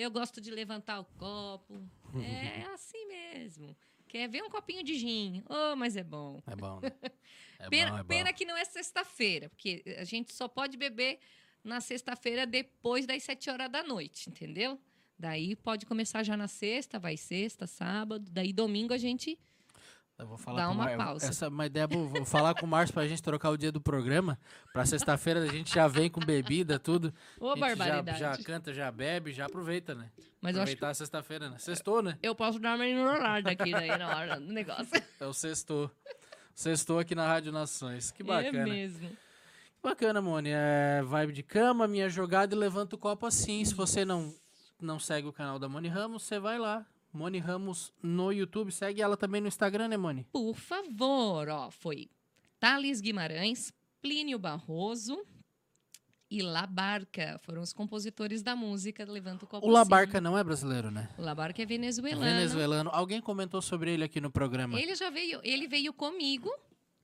eu 0.01 0.11
gosto 0.11 0.39
de 0.41 0.51
levantar 0.51 0.99
o 0.99 1.05
copo. 1.05 1.81
É 2.23 2.63
assim 2.73 3.05
mesmo. 3.07 3.75
Quer 4.07 4.27
ver 4.27 4.43
um 4.43 4.49
copinho 4.49 4.83
de 4.83 4.95
gin? 4.95 5.41
Oh, 5.49 5.75
mas 5.75 5.95
é 5.95 6.03
bom. 6.03 6.41
É 6.45 6.55
bom, 6.55 6.79
né? 6.81 6.91
É 7.63 7.69
Pena, 7.69 7.91
bom, 7.91 7.97
é 7.97 8.01
bom. 8.01 8.07
pena 8.07 8.33
que 8.33 8.43
não 8.43 8.57
é 8.57 8.65
sexta-feira, 8.65 9.47
porque 9.47 9.83
a 9.99 10.03
gente 10.03 10.33
só 10.33 10.47
pode 10.47 10.75
beber 10.77 11.19
na 11.63 11.79
sexta-feira 11.79 12.47
depois 12.47 13.05
das 13.05 13.21
sete 13.21 13.51
horas 13.51 13.69
da 13.71 13.83
noite, 13.83 14.31
entendeu? 14.31 14.79
Daí 15.17 15.55
pode 15.55 15.85
começar 15.85 16.23
já 16.23 16.35
na 16.35 16.47
sexta, 16.47 16.97
vai 16.97 17.15
sexta, 17.17 17.67
sábado, 17.67 18.25
daí 18.31 18.51
domingo 18.51 18.95
a 18.95 18.97
gente. 18.97 19.37
Eu 20.21 20.27
vou 20.27 20.37
falar 20.37 20.61
Dá 20.61 20.69
uma 20.69 20.85
Mar- 20.85 20.97
pausa. 20.97 21.25
Essa 21.25 21.45
é 21.45 21.49
uma 21.49 21.65
ideia 21.65 21.87
boa. 21.87 22.07
Vou 22.07 22.23
falar 22.25 22.53
com 22.53 22.65
o 22.65 22.69
Márcio 22.69 22.93
pra 22.93 23.07
gente 23.07 23.23
trocar 23.23 23.49
o 23.49 23.57
dia 23.57 23.71
do 23.71 23.81
programa. 23.81 24.37
Pra 24.71 24.85
sexta-feira 24.85 25.41
a 25.41 25.47
gente 25.47 25.73
já 25.73 25.87
vem 25.87 26.11
com 26.11 26.19
bebida, 26.19 26.77
tudo. 26.77 27.11
Ô, 27.39 27.55
gente 27.55 27.59
já, 27.59 27.75
barbaridade. 27.75 28.19
já 28.19 28.37
canta, 28.37 28.71
já 28.71 28.91
bebe, 28.91 29.33
já 29.33 29.47
aproveita, 29.47 29.95
né? 29.95 30.11
Mas 30.39 30.53
que 30.53 30.59
Aproveitar 30.59 30.89
a 30.89 30.93
sexta-feira, 30.93 31.49
né? 31.49 31.57
Sextou, 31.57 32.03
né? 32.03 32.19
eu 32.21 32.35
posso 32.35 32.59
dar 32.59 32.75
uma 32.75 32.85
enrolada 32.87 33.49
aqui 33.49 33.71
daí 33.71 33.97
na 33.97 34.15
hora 34.15 34.39
do 34.39 34.53
negócio. 34.53 34.91
É 35.19 35.25
o 35.25 35.33
sextou. 35.33 35.89
Sextou 36.53 36.99
aqui 36.99 37.15
na 37.15 37.25
Rádio 37.25 37.51
Nações. 37.51 38.11
Que 38.11 38.21
É 38.21 38.25
bacana. 38.25 38.63
mesmo. 38.63 39.09
Que 39.09 39.81
bacana, 39.81 40.21
Moni. 40.21 40.51
É 40.53 41.01
vibe 41.03 41.33
de 41.33 41.41
cama, 41.41 41.87
minha 41.87 42.07
jogada 42.09 42.53
e 42.53 42.57
levanta 42.57 42.95
o 42.95 42.99
copo 42.99 43.25
assim. 43.25 43.65
Se 43.65 43.73
você 43.73 44.05
não, 44.05 44.31
não 44.79 44.99
segue 44.99 45.27
o 45.27 45.33
canal 45.33 45.57
da 45.57 45.67
Moni 45.67 45.87
Ramos, 45.87 46.21
você 46.21 46.39
vai 46.39 46.59
lá. 46.59 46.85
Moni 47.13 47.39
Ramos 47.39 47.91
no 48.01 48.31
YouTube. 48.31 48.71
Segue 48.71 49.01
ela 49.01 49.17
também 49.17 49.41
no 49.41 49.47
Instagram, 49.47 49.87
né, 49.87 49.97
Moni? 49.97 50.25
Por 50.31 50.55
favor, 50.55 51.49
ó, 51.49 51.71
foi 51.71 52.09
Thales 52.59 53.01
Guimarães, 53.01 53.73
Plínio 54.01 54.37
Barroso 54.37 55.19
e 56.29 56.41
Labarca. 56.41 57.39
Foram 57.43 57.61
os 57.61 57.73
compositores 57.73 58.43
da 58.43 58.55
música 58.55 59.03
Levanta 59.03 59.45
o 59.45 59.47
Copo 59.47 59.67
O 59.67 59.69
Labarca 59.69 60.21
não 60.21 60.37
é 60.37 60.43
brasileiro, 60.43 60.91
né? 60.91 61.09
O 61.17 61.21
Labarca 61.21 61.61
é 61.61 61.65
venezuelano. 61.65 62.23
Venezuelano. 62.23 62.89
Alguém 62.93 63.19
comentou 63.19 63.61
sobre 63.61 63.93
ele 63.93 64.03
aqui 64.03 64.21
no 64.21 64.31
programa. 64.31 64.79
Ele 64.79 64.95
já 64.95 65.09
veio, 65.09 65.39
ele 65.43 65.67
veio 65.67 65.93
comigo 65.93 66.49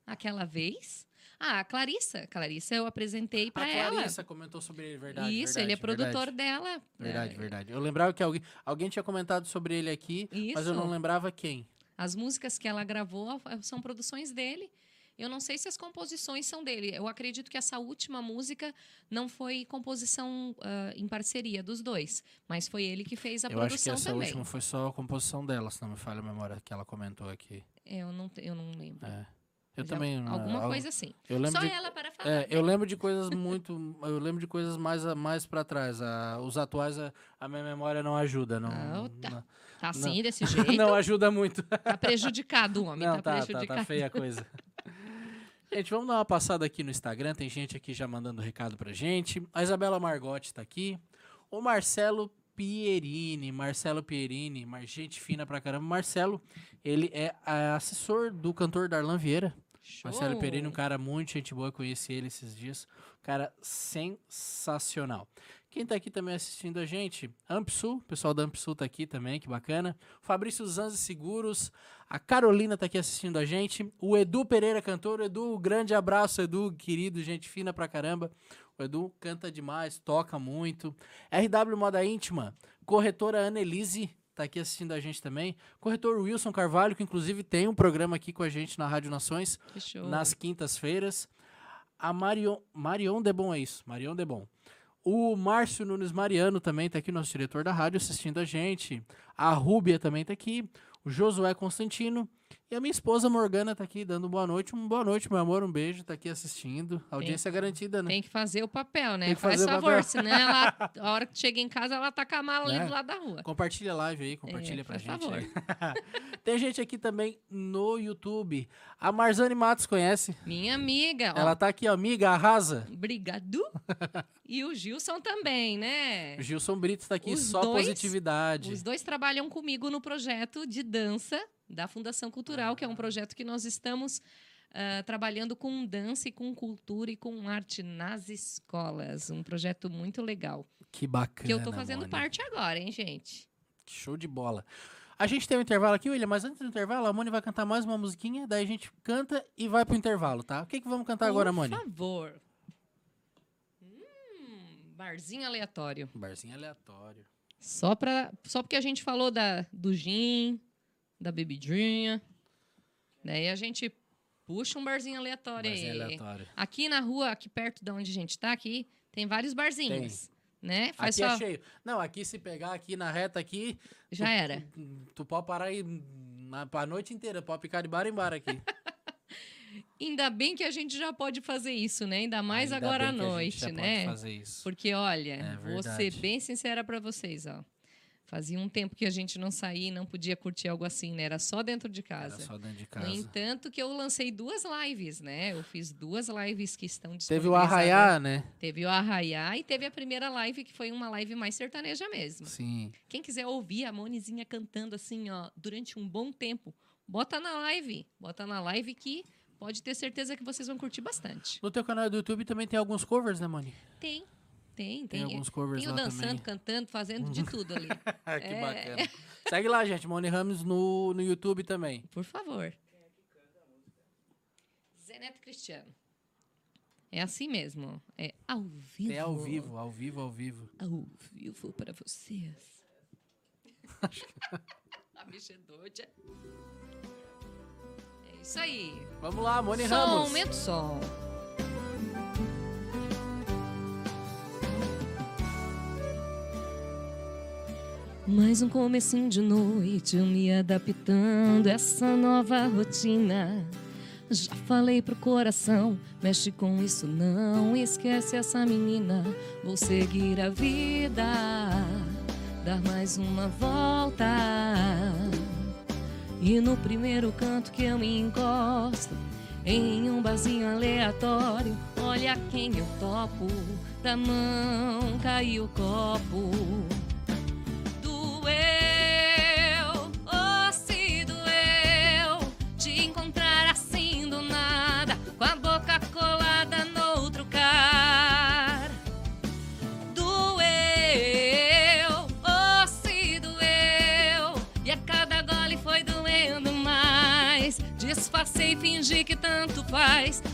aquela 0.06 0.46
vez. 0.46 1.07
Ah, 1.40 1.60
a 1.60 1.64
Clarissa. 1.64 2.26
Clarissa 2.28 2.74
eu 2.76 2.86
apresentei 2.86 3.50
A 3.50 3.52
para 3.52 3.68
ela. 3.70 3.92
Clarissa 3.92 4.24
comentou 4.24 4.60
sobre 4.62 4.86
ele, 4.88 4.98
verdade. 4.98 5.30
Isso, 5.30 5.54
verdade, 5.54 5.66
ele 5.66 5.74
é 5.74 5.78
produtor 5.78 6.26
Verdade, 6.26 6.36
dela. 6.38 6.82
verdade. 6.98 7.36
É, 7.36 7.38
verdade. 7.38 7.72
Eu 7.72 7.80
lembrava 7.80 8.12
que 8.14 8.24
alguém, 8.24 8.42
alguém 8.66 8.90
tinha 8.90 9.04
comentado 9.04 9.48
sobre 9.48 9.76
ele 9.76 9.90
aqui, 9.90 10.28
mas 10.56 10.66
eu 10.66 10.74
Isso. 10.74 10.82
não 10.82 10.90
lembrava 10.90 11.32
quem. 11.32 11.68
As 11.98 12.16
músicas 12.16 12.58
que 12.58 12.68
ela 12.68 12.84
gravou 12.84 13.40
são 13.62 13.82
produções 13.82 14.32
dele. 14.32 14.70
Eu 15.18 15.28
não 15.30 15.40
sei 15.40 15.58
se 15.58 15.68
as 15.68 15.76
composições 15.76 16.46
são 16.46 16.64
dele. 16.64 16.92
Eu 16.96 17.08
acredito 17.08 17.50
que 17.50 17.58
essa 17.58 17.80
última 17.80 18.22
música 18.22 18.72
não 19.10 19.28
foi 19.28 19.66
composição 19.66 20.56
ah, 20.62 20.94
em 20.96 21.08
parceria 21.08 21.64
dos 21.64 21.82
dois, 21.82 22.24
mas 22.48 22.68
foi 22.68 22.84
ele 22.84 23.04
que 23.04 23.16
fez 23.16 23.44
a 23.44 23.48
eu 23.48 23.60
acho 23.62 23.78
que 23.78 23.84
produção 23.84 23.94
essa 23.96 24.10
também. 24.12 24.28
última 24.28 24.46
foi 24.46 24.62
só 24.62 24.88
a 24.88 24.94
composição 24.94 25.44
dela, 25.44 25.72
se 25.72 25.82
não 25.82 25.90
me 25.90 25.98
falha 25.98 26.20
a 26.20 26.24
memória 26.24 26.62
que 26.64 26.72
ela 26.72 26.86
comentou 26.86 27.28
aqui. 27.30 27.64
Eu 27.84 28.12
não, 28.12 28.30
eu 28.38 28.54
não 28.54 28.72
lembro. 28.78 29.08
É. 29.08 29.26
Eu 29.78 29.84
é 29.84 29.86
também. 29.86 30.20
não- 30.20 30.34
Alguma 30.34 30.64
al- 30.64 30.70
coisa 30.70 30.90
assim. 30.90 31.14
Eu 31.30 31.38
lembro 31.38 31.52
Só 31.52 31.60
de, 31.66 31.72
ela 31.72 31.92
para 31.92 32.12
falar. 32.12 32.30
é, 32.36 32.48
eu 32.50 32.62
lembro 32.62 32.86
de 32.88 32.98
coisas 32.98 33.30
muito. 33.30 33.96
Eu 34.02 34.18
lembro 34.20 34.42
de 34.42 34.48
coisas 34.48 34.76
mais, 34.76 35.06
a- 35.06 35.14
mais 35.16 35.46
para 35.46 35.64
trás. 35.64 36.02
A- 36.02 36.40
os 36.42 36.58
atuais, 36.58 36.98
a, 37.00 37.14
a 37.40 37.48
minha 37.48 37.64
memória 37.64 38.02
não 38.04 38.18
ajuda. 38.18 38.60
Não, 38.60 38.70
Ah, 38.70 39.10
tá. 39.22 39.30
não, 39.30 39.44
Tá 39.80 39.90
assim, 39.90 40.22
desse 40.24 40.46
jeito. 40.46 40.74
não 40.74 40.94
ajuda 40.96 41.30
muito. 41.30 41.62
Tá 41.64 41.96
prejudicado 41.98 42.82
o 42.82 42.86
homem, 42.88 43.08
Não, 43.08 43.18
tá, 43.18 43.22
tá, 43.22 43.40
tá, 43.40 43.46
prejudicado. 43.46 43.80
tá 43.80 43.86
feia 43.86 44.08
a 44.08 44.10
coisa. 44.10 44.46
Gente, 45.74 45.92
vamos 45.92 46.08
dar 46.08 46.16
uma 46.16 46.26
passada 46.26 46.66
aqui 46.66 46.82
no 46.82 46.90
Instagram. 46.90 47.34
Tem 47.36 47.50
gente 47.50 47.76
aqui 47.76 47.94
já 47.94 48.08
mandando 48.08 48.42
recado 48.42 48.78
pra 48.78 48.94
gente. 48.94 49.46
A 49.54 49.62
Isabela 49.62 50.00
Margotti 50.00 50.54
tá 50.54 50.62
aqui. 50.62 50.98
O 51.52 51.60
Marcelo 51.60 52.32
Pierini. 52.56 53.52
Marcelo 53.52 54.02
Pierini, 54.02 54.66
gente 54.86 55.20
fina 55.20 55.46
pra 55.46 55.60
caramba. 55.60 55.86
Marcelo, 55.86 56.42
ele 56.86 57.12
é 57.14 57.36
ah, 57.46 57.76
assessor 57.76 58.32
do 58.32 58.54
cantor 58.54 58.88
Darlan 58.88 59.18
Vieira. 59.18 59.54
Marcelo 60.04 60.32
Show. 60.32 60.40
Pierini, 60.40 60.68
um 60.68 60.72
cara 60.72 60.98
muito 60.98 61.34
gente 61.34 61.54
boa, 61.54 61.72
conheci 61.72 62.14
ele 62.14 62.28
esses 62.28 62.56
dias. 62.56 62.88
Um 63.20 63.24
cara 63.24 63.54
sensacional. 63.62 65.28
Quem 65.70 65.86
tá 65.86 65.96
aqui 65.96 66.10
também 66.10 66.34
assistindo 66.34 66.80
a 66.80 66.86
gente? 66.86 67.30
Ampsul, 67.50 67.98
o 67.98 68.02
pessoal 68.02 68.34
da 68.34 68.44
Ampsul 68.44 68.76
tá 68.76 68.86
aqui 68.86 69.06
também, 69.06 69.40
que 69.40 69.48
bacana. 69.48 69.98
Fabrício 70.22 70.66
Zanzi 70.66 70.98
Seguros, 70.98 71.72
a 72.10 72.18
Carolina 72.18 72.78
tá 72.78 72.86
aqui 72.86 72.98
assistindo 72.98 73.38
a 73.38 73.46
gente. 73.46 73.92
O 74.00 74.18
Edu 74.18 74.46
Pereira, 74.46 74.82
cantor. 74.82 75.22
Edu, 75.22 75.60
grande 75.60 75.94
abraço, 75.94 76.42
Edu, 76.42 76.74
querido, 76.78 77.22
gente 77.22 77.50
fina 77.50 77.74
pra 77.74 77.88
caramba. 77.88 78.32
O 78.78 78.84
Edu 78.84 79.14
canta 79.20 79.52
demais, 79.52 80.00
toca 80.00 80.40
muito. 80.40 80.96
RW 81.32 81.78
Moda 81.78 82.04
Íntima, 82.04 82.56
corretora 82.86 83.46
Annelise 83.46 84.10
tá 84.38 84.44
aqui 84.44 84.60
assistindo 84.60 84.92
a 84.92 85.00
gente 85.00 85.22
também. 85.22 85.56
Corretor 85.80 86.20
Wilson 86.22 86.52
Carvalho, 86.52 86.96
que 86.96 87.04
inclusive 87.04 87.44
tem 87.44 87.68
um 87.68 87.74
programa 87.74 88.16
aqui 88.16 88.32
com 88.32 88.44
a 88.44 88.50
gente 88.50 88.78
na 88.78 88.88
Rádio 88.88 89.10
Nações 89.10 89.60
nas 90.10 90.34
quintas-feiras. 90.34 91.28
A 91.98 92.14
Marion, 92.14 92.58
Marion 92.74 93.22
Debon 93.22 93.54
é 93.54 93.60
isso, 93.60 93.84
Marion 93.86 94.16
Debon. 94.16 94.48
O 95.04 95.36
Márcio 95.36 95.86
Nunes 95.86 96.12
Mariano 96.12 96.60
também 96.60 96.90
tá 96.90 97.00
aqui, 97.00 97.12
nosso 97.12 97.32
diretor 97.32 97.64
da 97.64 97.72
rádio, 97.72 97.98
assistindo 97.98 98.40
a 98.40 98.46
gente. 98.46 99.02
A 99.36 99.54
Rúbia 99.54 99.98
também 99.98 100.24
tá 100.24 100.34
aqui. 100.34 100.70
O 101.04 101.10
Josué 101.10 101.54
Constantino. 101.54 102.30
E 102.70 102.76
a 102.76 102.82
minha 102.82 102.92
esposa 102.92 103.30
Morgana 103.30 103.74
tá 103.74 103.86
aqui, 103.86 104.04
dando 104.04 104.28
boa 104.28 104.46
noite. 104.46 104.76
Um 104.76 104.90
boa 104.90 105.02
noite, 105.02 105.32
meu 105.32 105.40
amor, 105.40 105.64
um 105.64 105.72
beijo, 105.72 106.04
tá 106.04 106.16
aqui 106.16 106.28
assistindo. 106.28 107.02
Audiência 107.10 107.50
garantida, 107.50 108.04
né? 108.04 108.10
Tem 108.10 108.22
que 108.22 108.28
fazer 108.28 108.62
o 108.62 108.68
papel, 108.68 109.18
né? 109.18 109.28
Tem 109.28 109.36
Faz 109.36 109.64
favor, 109.64 110.04
senão 110.04 110.30
ela, 110.30 110.92
a 111.00 111.12
hora 111.14 111.26
que 111.26 111.38
chega 111.40 111.62
em 111.62 111.70
casa, 111.70 111.96
ela 111.96 112.12
tá 112.12 112.26
com 112.26 112.36
a 112.36 112.44
mala 112.44 112.66
ali 112.70 112.80
Né? 112.80 112.86
do 112.86 112.92
lado 112.92 113.06
da 113.06 113.16
rua. 113.16 113.42
Compartilha 113.42 113.94
a 113.94 113.96
live 113.96 114.22
aí, 114.26 114.36
compartilha 114.36 114.82
É, 114.82 114.84
pra 114.84 114.98
gente. 114.98 115.08
favor. 115.08 115.42
Tem 116.44 116.58
gente 116.58 116.82
aqui 116.82 116.98
também 116.98 117.40
no 117.50 117.98
YouTube. 117.98 118.68
A 119.00 119.14
Marzane 119.14 119.56
Matos 119.56 119.86
conhece. 119.86 120.36
Minha 120.46 120.76
amiga, 120.76 121.34
ó, 121.38 121.40
Ela 121.40 121.56
tá 121.56 121.70
aqui, 121.70 121.88
ó, 121.88 121.94
amiga, 121.94 122.32
arrasa. 122.32 122.86
Obrigado. 122.92 123.62
e 124.46 124.66
o 124.66 124.76
Gilson 124.76 125.22
também, 125.22 125.78
né? 125.78 126.36
O 126.38 126.42
Gilson 126.42 126.78
Brito 126.78 127.08
tá 127.08 127.16
aqui, 127.16 127.32
Os 127.32 127.40
só 127.44 127.62
dois- 127.62 127.86
positividade. 127.88 128.74
Os 128.74 128.84
dois 128.84 129.02
trabalham 129.02 129.48
comigo 129.50 129.90
no 129.90 130.02
projeto 130.02 130.68
de 130.68 130.84
dança 130.84 131.42
da 131.70 131.88
Fundação 131.88 132.30
Cultural, 132.32 132.76
que 132.76 132.84
é 132.84 132.88
um 132.88 132.96
projeto 132.96 133.36
que 133.36 133.44
nós 133.44 133.66
estamos 133.66 134.22
ah, 134.74 135.02
trabalhando 135.04 135.56
com 135.56 135.86
dança 135.86 136.30
e 136.30 136.32
com 136.32 136.54
cultura 136.54 137.10
e 137.10 137.16
com 137.16 137.48
arte 137.50 137.82
nas 137.82 138.30
escolas. 138.30 139.30
Um 139.30 139.42
projeto 139.42 139.90
muito 139.90 140.22
legal. 140.22 140.68
Que 140.92 141.08
bacana. 141.08 141.48
que 141.48 141.54
eu 141.54 141.64
tô 141.64 141.72
fazendo 141.72 142.02
Moni. 142.02 142.12
parte 142.12 142.42
agora, 142.42 142.78
hein, 142.78 142.92
gente? 142.92 143.50
Show 143.88 144.16
de 144.16 144.28
bola. 144.28 144.66
A 145.18 145.26
gente 145.26 145.48
tem 145.48 145.58
um 145.58 145.62
intervalo 145.62 145.96
aqui, 145.96 146.10
William, 146.10 146.28
mas 146.28 146.46
antes 146.46 146.60
do 146.60 146.66
intervalo, 146.66 147.08
a 147.08 147.14
Moni 147.14 147.32
vai 147.32 147.42
cantar 147.42 147.66
mais 147.66 147.86
uma 147.86 147.98
musiquinha, 147.98 148.46
daí 148.46 148.64
a 148.64 148.68
gente 148.68 148.92
canta 149.04 149.44
e 149.58 149.68
vai 149.68 149.84
pro 149.84 149.96
intervalo, 149.96 150.44
tá? 150.44 150.62
O 150.62 150.68
que, 150.68 150.80
que 150.80 150.88
vamos 150.88 151.08
cantar 151.08 151.28
agora, 151.28 151.52
Moni? 151.52 151.76
Por 151.76 151.84
favor. 151.84 152.42
Hum, 153.82 154.94
barzinho 154.96 155.44
aleatório. 155.44 156.08
Barzinho 156.14 156.54
aleatório. 156.54 157.26
Só, 157.60 157.96
pra, 157.96 158.32
só 158.44 158.62
porque 158.62 158.76
a 158.76 158.82
gente 158.82 159.02
falou 159.02 159.32
da, 159.32 159.66
do 159.74 159.92
gin, 159.92 160.62
da 161.20 161.32
bebidinha. 161.32 162.22
Daí 163.24 163.50
a 163.50 163.56
gente 163.56 163.92
puxa 164.46 164.80
um 164.80 164.84
barzinho 164.84 165.18
aleatório 165.20 165.70
Barzinho 165.70 165.92
aí. 165.94 166.02
aleatório. 166.02 166.48
Aqui 166.56 166.88
na 166.88 167.00
rua, 167.00 167.32
aqui 167.32 167.50
perto 167.50 167.84
de 167.84 167.92
onde 167.92 168.10
a 168.12 168.14
gente 168.14 168.38
tá, 168.40 168.52
aqui, 168.52 168.88
tem 169.12 169.26
vários 169.28 169.54
barzinhos. 169.54 170.30
Né? 170.62 170.92
Faz 170.94 171.20
aqui 171.20 171.30
só. 171.30 171.36
é 171.36 171.38
cheio. 171.38 171.62
Não, 171.86 172.00
aqui 172.00 172.26
se 172.26 172.40
pegar 172.40 172.74
aqui 172.74 172.96
na 172.96 173.12
reta 173.12 173.40
aqui, 173.40 173.78
Já 174.12 174.30
era. 174.30 174.66
tu 175.14 175.24
pode 175.26 175.46
parar 175.46 175.66
aí 175.66 175.84
na, 175.84 176.66
pra 176.66 176.86
noite 176.86 177.14
inteira, 177.14 177.42
pode 177.42 177.62
ficar 177.62 177.82
de 177.82 177.88
bar 177.88 178.08
em 178.08 178.12
bar 178.14 178.34
aqui. 178.34 178.60
Ainda 180.00 180.30
bem 180.30 180.56
que 180.56 180.64
a 180.64 180.72
gente 180.72 180.98
já 180.98 181.12
pode 181.12 181.42
fazer 181.42 181.72
isso, 181.72 182.06
né? 182.08 182.18
Ainda 182.18 182.42
mais 182.42 182.72
Ainda 182.72 182.86
agora 182.86 183.10
à 183.10 183.12
bem 183.12 183.20
que 183.20 183.26
a 183.26 183.28
gente 183.28 183.34
noite, 183.34 183.60
já 183.60 183.72
né? 183.72 183.96
Pode 184.06 184.06
fazer 184.18 184.32
isso. 184.32 184.64
Porque, 184.64 184.94
olha, 184.94 185.34
É 185.66 185.72
vou 185.72 185.84
ser 185.84 186.12
bem 186.16 186.40
sincera 186.40 186.84
pra 186.84 187.00
vocês, 187.00 187.46
ó. 187.46 187.64
Fazia 188.28 188.60
um 188.60 188.68
tempo 188.68 188.94
que 188.94 189.06
a 189.06 189.10
gente 189.10 189.40
não 189.40 189.50
saía 189.50 189.88
e 189.88 189.92
não 189.92 190.06
podia 190.06 190.36
curtir 190.36 190.68
algo 190.68 190.84
assim, 190.84 191.14
né? 191.14 191.24
Era 191.24 191.40
só 191.40 191.64
dentro 191.64 191.88
de 191.88 192.04
casa. 192.04 192.36
Era 192.36 192.44
só 192.44 192.58
dentro 192.58 192.78
de 192.78 192.84
No 192.84 192.88
casa. 192.90 193.08
entanto, 193.10 193.72
que 193.72 193.82
eu 193.82 193.88
lancei 193.96 194.32
duas 194.32 194.64
lives, 194.66 195.22
né? 195.22 195.54
Eu 195.54 195.64
fiz 195.64 195.94
duas 195.94 196.28
lives 196.28 196.76
que 196.76 196.86
estão 196.86 197.18
Teve 197.18 197.48
o. 197.48 197.56
Arraiá, 197.56 198.20
né? 198.20 198.44
Teve 198.60 198.86
o 198.86 198.90
Arraiá 198.90 199.58
e 199.58 199.64
teve 199.64 199.86
a 199.86 199.92
primeira 199.92 200.30
live, 200.30 200.66
que 200.66 200.74
foi 200.74 200.92
uma 200.92 201.10
live 201.10 201.36
mais 201.36 201.56
sertaneja 201.56 202.08
mesmo. 202.10 202.46
Sim. 202.48 202.92
Quem 203.08 203.22
quiser 203.22 203.48
ouvir 203.48 203.86
a 203.86 203.94
Monizinha 203.94 204.44
cantando 204.44 204.94
assim, 204.96 205.30
ó, 205.30 205.50
durante 205.56 205.98
um 205.98 206.06
bom 206.08 206.30
tempo, 206.32 206.76
bota 207.08 207.40
na 207.40 207.54
live. 207.60 208.06
Bota 208.20 208.46
na 208.46 208.60
live 208.60 208.94
que 208.94 209.24
pode 209.58 209.82
ter 209.82 209.96
certeza 209.96 210.36
que 210.36 210.44
vocês 210.44 210.68
vão 210.68 210.78
curtir 210.78 211.00
bastante. 211.00 211.60
No 211.64 211.72
teu 211.72 211.84
canal 211.84 212.10
do 212.10 212.18
YouTube 212.18 212.44
também 212.44 212.68
tem 212.68 212.78
alguns 212.78 213.06
covers, 213.06 213.40
né, 213.40 213.48
Moni? 213.48 213.74
Tem, 214.02 214.26
tem, 214.78 215.08
tem. 215.08 215.08
Tem 215.08 215.24
alguns 215.24 215.50
covers 215.50 215.82
Tem 215.84 215.90
lá 215.92 215.96
dançando, 215.98 216.22
também. 216.22 216.38
cantando, 216.38 216.88
fazendo 216.88 217.32
de 217.32 217.44
tudo 217.44 217.74
ali. 217.76 217.88
Ah, 218.26 218.40
que 218.40 218.46
É. 218.48 218.62
bacana. 218.62 219.10
Segue 219.50 219.68
lá, 219.68 219.84
gente. 219.84 220.08
Moni 220.08 220.28
Ramos 220.30 220.64
no, 220.64 221.14
no 221.14 221.22
YouTube 221.22 221.64
também. 221.64 222.04
Por 222.12 222.24
favor. 222.24 222.72
Zeneto 225.04 225.40
Cristiano. 225.40 225.94
É 227.12 227.22
assim 227.22 227.48
mesmo. 227.48 228.02
É 228.18 228.34
ao 228.48 228.62
vivo. 228.64 229.12
É 229.12 229.20
ao 229.20 229.36
vivo, 229.38 229.78
ao 229.78 229.90
vivo, 229.90 230.22
ao 230.22 230.30
vivo. 230.30 230.70
Ao 230.80 231.08
vivo 231.32 231.74
para 231.74 231.94
vocês. 231.94 232.56
a 235.16 235.24
bicha 235.26 235.54
é 235.54 235.58
doida. 235.60 236.08
É 238.38 238.42
isso 238.42 238.60
aí. 238.60 238.92
Vamos 239.22 239.42
lá, 239.44 239.62
Moni 239.62 239.88
som, 239.88 239.96
Ramos. 239.96 240.28
aumenta 240.28 240.52
o 240.52 240.54
som. 240.54 241.00
Mais 248.28 248.62
um 248.62 248.68
comecinho 248.68 249.30
de 249.30 249.40
noite, 249.40 250.18
eu 250.18 250.26
me 250.26 250.52
adaptando 250.52 251.68
a 251.68 251.72
essa 251.72 252.18
nova 252.18 252.68
rotina. 252.68 253.66
Já 254.30 254.54
falei 254.66 255.02
pro 255.02 255.16
coração, 255.16 255.98
mexe 256.22 256.52
com 256.52 256.84
isso 256.84 257.08
não, 257.08 257.74
esquece 257.74 258.36
essa 258.36 258.66
menina. 258.66 259.24
Vou 259.64 259.78
seguir 259.78 260.42
a 260.42 260.50
vida, 260.50 261.24
dar 262.66 262.82
mais 262.82 263.18
uma 263.18 263.48
volta. 263.48 264.26
E 266.42 266.60
no 266.60 266.76
primeiro 266.76 267.32
canto 267.32 267.72
que 267.72 267.86
eu 267.86 267.98
me 267.98 268.20
encosto, 268.20 269.16
em 269.66 270.10
um 270.10 270.22
barzinho 270.22 270.70
aleatório, 270.70 271.78
olha 272.02 272.38
quem 272.52 272.78
eu 272.78 272.86
topo, 273.00 273.48
da 274.04 274.18
mão 274.18 275.18
caiu 275.24 275.64
o 275.64 275.68
copo. 275.70 277.07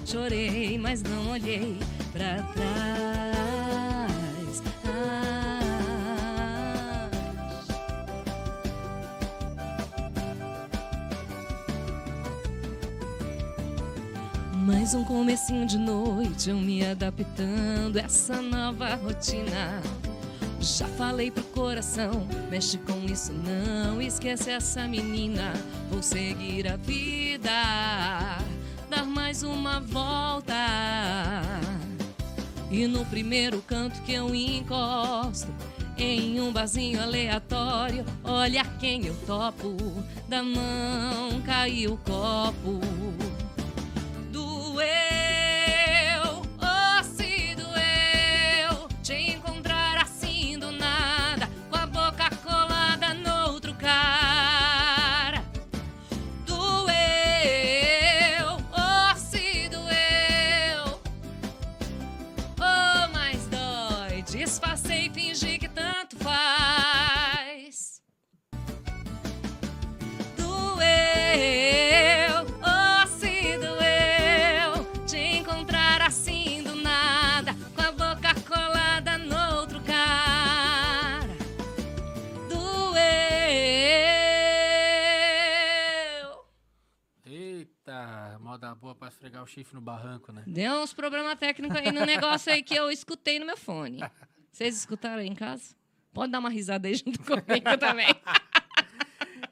Chorei, 0.06 0.78
mas 0.78 1.02
não 1.02 1.32
olhei 1.32 1.80
pra 2.12 2.44
trás. 2.54 3.04
Ah. 4.86 5.64
Mais 14.54 14.94
um 14.94 15.04
comecinho 15.04 15.66
de 15.66 15.80
noite, 15.80 16.52
eu 16.52 16.58
me 16.58 16.86
adaptando 16.86 17.98
a 17.98 18.02
essa 18.02 18.40
nova 18.40 18.94
rotina. 18.96 19.82
Já 20.62 20.88
falei 20.90 21.32
pro 21.32 21.44
coração, 21.46 22.28
mexe 22.52 22.78
com 22.78 23.04
isso 23.06 23.34
não, 23.34 24.00
esquece 24.00 24.52
essa 24.52 24.88
menina. 24.88 25.54
Vou 25.90 26.04
seguir 26.04 26.68
a 26.68 26.76
vida, 26.78 27.52
dar 28.96 29.06
mais 29.06 29.42
uma 29.42 29.80
volta. 29.80 30.54
E 32.70 32.86
no 32.86 33.04
primeiro 33.06 33.60
canto 33.64 34.00
que 34.04 34.14
eu 34.14 34.34
encosto, 34.36 35.52
em 35.98 36.40
um 36.40 36.52
barzinho 36.52 37.02
aleatório, 37.02 38.06
olha 38.24 38.64
quem 38.80 39.08
eu 39.08 39.16
topo, 39.26 39.76
da 40.28 40.44
mão 40.44 41.42
caiu 41.44 41.94
o 41.94 41.98
copo. 41.98 42.80
Doeu, 44.32 45.13
esfregar 89.24 89.42
o 89.42 89.48
chifre 89.48 89.76
no 89.76 89.82
barranco, 89.82 90.34
né? 90.34 90.44
Deu 90.46 90.82
uns 90.82 90.94
problemas 90.94 91.40
técnicos 91.40 91.78
aí 91.78 91.92
no 91.94 92.06
negócio 92.06 92.52
aí 92.52 92.62
que 92.62 92.76
eu 92.76 92.92
escutei 92.92 93.40
no 93.40 93.46
meu 93.46 93.56
fone. 93.56 94.02
Vocês 94.52 94.76
escutaram 94.76 95.22
aí 95.22 95.28
em 95.28 95.36
casa? 95.36 95.76
Pode 96.14 96.30
dar 96.32 96.40
uma 96.40 96.50
risada 96.50 96.90
aí 96.90 96.96
junto 96.96 97.20
comigo 97.24 97.78
também. 97.80 98.14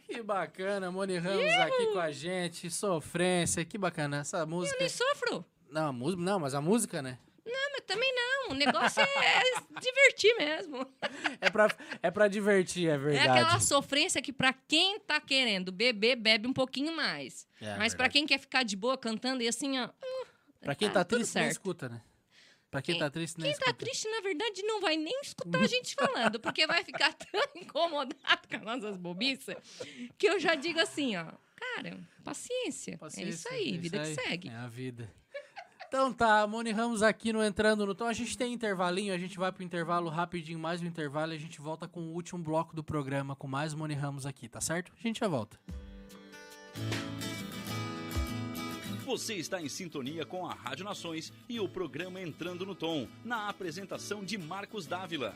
Que 0.05 0.21
bacana, 0.21 0.91
Moni 0.91 1.17
Ramos 1.17 1.53
aqui 1.53 1.93
com 1.93 1.99
a 1.99 2.11
gente. 2.11 2.69
Sofrência, 2.69 3.63
que 3.63 3.77
bacana. 3.77 4.17
Essa 4.17 4.45
música. 4.45 4.75
Eu 4.75 4.79
nem 4.81 4.89
sofro. 4.89 5.45
Não, 5.69 5.87
a 5.87 5.93
música, 5.93 6.21
não, 6.21 6.39
mas 6.39 6.53
a 6.53 6.59
música, 6.59 7.01
né? 7.01 7.17
Não, 7.91 7.95
também 7.95 8.13
não. 8.15 8.51
O 8.51 8.53
negócio 8.53 9.01
é 9.01 9.79
divertir 9.79 10.35
mesmo. 10.37 10.87
É 11.39 11.49
pra, 11.49 11.67
é 12.01 12.11
pra 12.11 12.27
divertir, 12.27 12.89
é 12.89 12.93
É 12.93 12.97
verdade. 12.97 13.29
aquela 13.29 13.59
sofrência 13.59 14.21
que 14.21 14.33
pra 14.33 14.53
quem 14.53 14.99
tá 14.99 15.19
querendo 15.21 15.71
beber, 15.71 16.15
bebe 16.15 16.47
um 16.47 16.53
pouquinho 16.53 16.95
mais. 16.95 17.47
É, 17.59 17.75
Mas 17.77 17.93
pra 17.93 18.03
verdade. 18.05 18.13
quem 18.13 18.25
quer 18.27 18.39
ficar 18.39 18.63
de 18.63 18.75
boa 18.75 18.97
cantando 18.97 19.41
e 19.43 19.47
assim, 19.47 19.79
ó. 19.79 19.89
Pra 20.59 20.75
quem 20.75 20.87
tá 20.89 20.95
tá 20.95 21.05
triste, 21.05 21.31
certo. 21.31 21.51
escuta, 21.51 21.89
né? 21.89 22.01
Pra 22.69 22.81
quem, 22.81 22.95
Quem- 22.95 23.03
tá 23.03 23.09
triste, 23.09 23.37
nem 23.37 23.51
Quem 23.51 23.59
tá 23.59 23.65
escuta. 23.71 23.85
triste, 23.85 24.07
na 24.09 24.21
verdade, 24.21 24.63
não 24.63 24.79
vai 24.79 24.95
nem 24.95 25.19
escutar 25.21 25.59
a 25.59 25.67
gente 25.67 25.93
falando, 25.93 26.39
porque 26.39 26.65
vai 26.65 26.83
ficar 26.85 27.11
tão 27.31 27.41
incomodado 27.55 28.47
com 28.49 28.55
as 28.55 28.61
nossas 28.61 28.95
bobiças 28.95 29.55
que 30.17 30.25
eu 30.29 30.39
já 30.39 30.55
digo 30.55 30.79
assim, 30.79 31.17
ó. 31.17 31.25
Cara, 31.75 31.99
paciência. 32.23 32.91
é 32.91 32.93
isso 32.93 32.99
Paciência, 32.99 33.51
aí, 33.51 33.73
é 33.75 33.77
vida 33.77 33.97
isso 34.03 34.15
que 34.15 34.21
aí. 34.21 34.29
segue. 34.29 34.49
É 34.49 34.55
a 34.55 34.67
vida. 34.67 35.11
Então 35.91 36.13
tá, 36.13 36.47
Moni 36.47 36.71
Ramos 36.71 37.03
aqui 37.03 37.33
no 37.33 37.43
Entrando 37.43 37.85
no 37.85 37.93
Tom. 37.93 38.05
A 38.05 38.13
gente 38.13 38.37
tem 38.37 38.53
intervalinho, 38.53 39.13
a 39.13 39.17
gente 39.17 39.37
vai 39.37 39.51
pro 39.51 39.61
intervalo 39.61 40.09
rapidinho, 40.09 40.57
mais 40.57 40.81
um 40.81 40.85
intervalo 40.85 41.33
e 41.33 41.35
a 41.35 41.37
gente 41.37 41.59
volta 41.59 41.85
com 41.85 41.99
o 41.99 42.13
último 42.13 42.41
bloco 42.41 42.73
do 42.73 42.81
programa 42.81 43.35
com 43.35 43.45
mais 43.45 43.73
Moni 43.73 43.93
Ramos 43.93 44.25
aqui, 44.25 44.47
tá 44.47 44.61
certo? 44.61 44.89
A 44.97 45.01
gente 45.05 45.19
já 45.19 45.27
volta. 45.27 45.59
Você 49.03 49.33
está 49.33 49.61
em 49.61 49.67
sintonia 49.67 50.25
com 50.25 50.47
a 50.47 50.53
Rádio 50.53 50.85
Nações 50.85 51.33
e 51.49 51.59
o 51.59 51.67
programa 51.67 52.21
Entrando 52.21 52.65
no 52.65 52.73
Tom, 52.73 53.05
na 53.25 53.49
apresentação 53.49 54.23
de 54.23 54.37
Marcos 54.37 54.87
Dávila. 54.87 55.35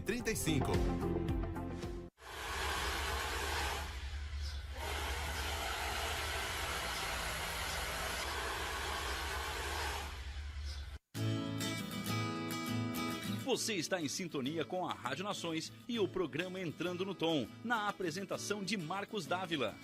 35. 0.00 0.72
Você 13.44 13.74
está 13.74 14.00
em 14.00 14.08
sintonia 14.08 14.64
com 14.64 14.86
a 14.86 14.92
Rádio 14.92 15.24
Nações 15.24 15.70
e 15.86 15.98
o 16.00 16.08
programa 16.08 16.60
Entrando 16.60 17.04
no 17.04 17.14
Tom, 17.14 17.46
na 17.64 17.88
apresentação 17.88 18.64
de 18.64 18.76
Marcos 18.76 19.26
Dávila. 19.26 19.74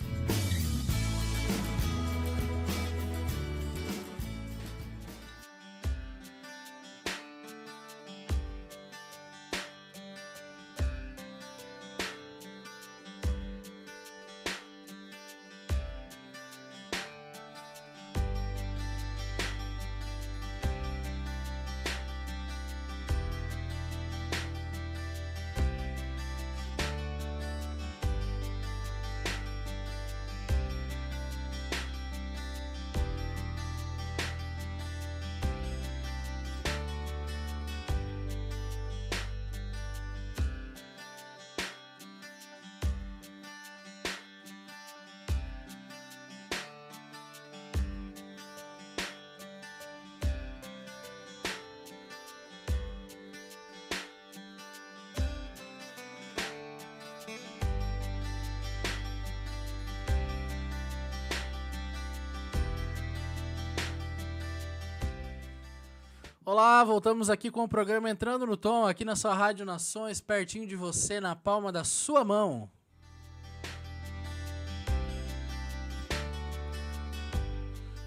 Olá, 66.53 66.83
voltamos 66.83 67.31
aqui 67.31 67.49
com 67.49 67.63
o 67.63 67.67
programa 67.67 68.11
Entrando 68.11 68.45
no 68.45 68.55
Tom, 68.55 68.85
aqui 68.85 69.03
na 69.03 69.15
sua 69.15 69.33
Rádio 69.33 69.65
Nações, 69.65 70.21
pertinho 70.21 70.67
de 70.67 70.75
você, 70.75 71.19
na 71.19 71.35
palma 71.35 71.71
da 71.71 71.83
sua 71.83 72.23
mão. 72.23 72.69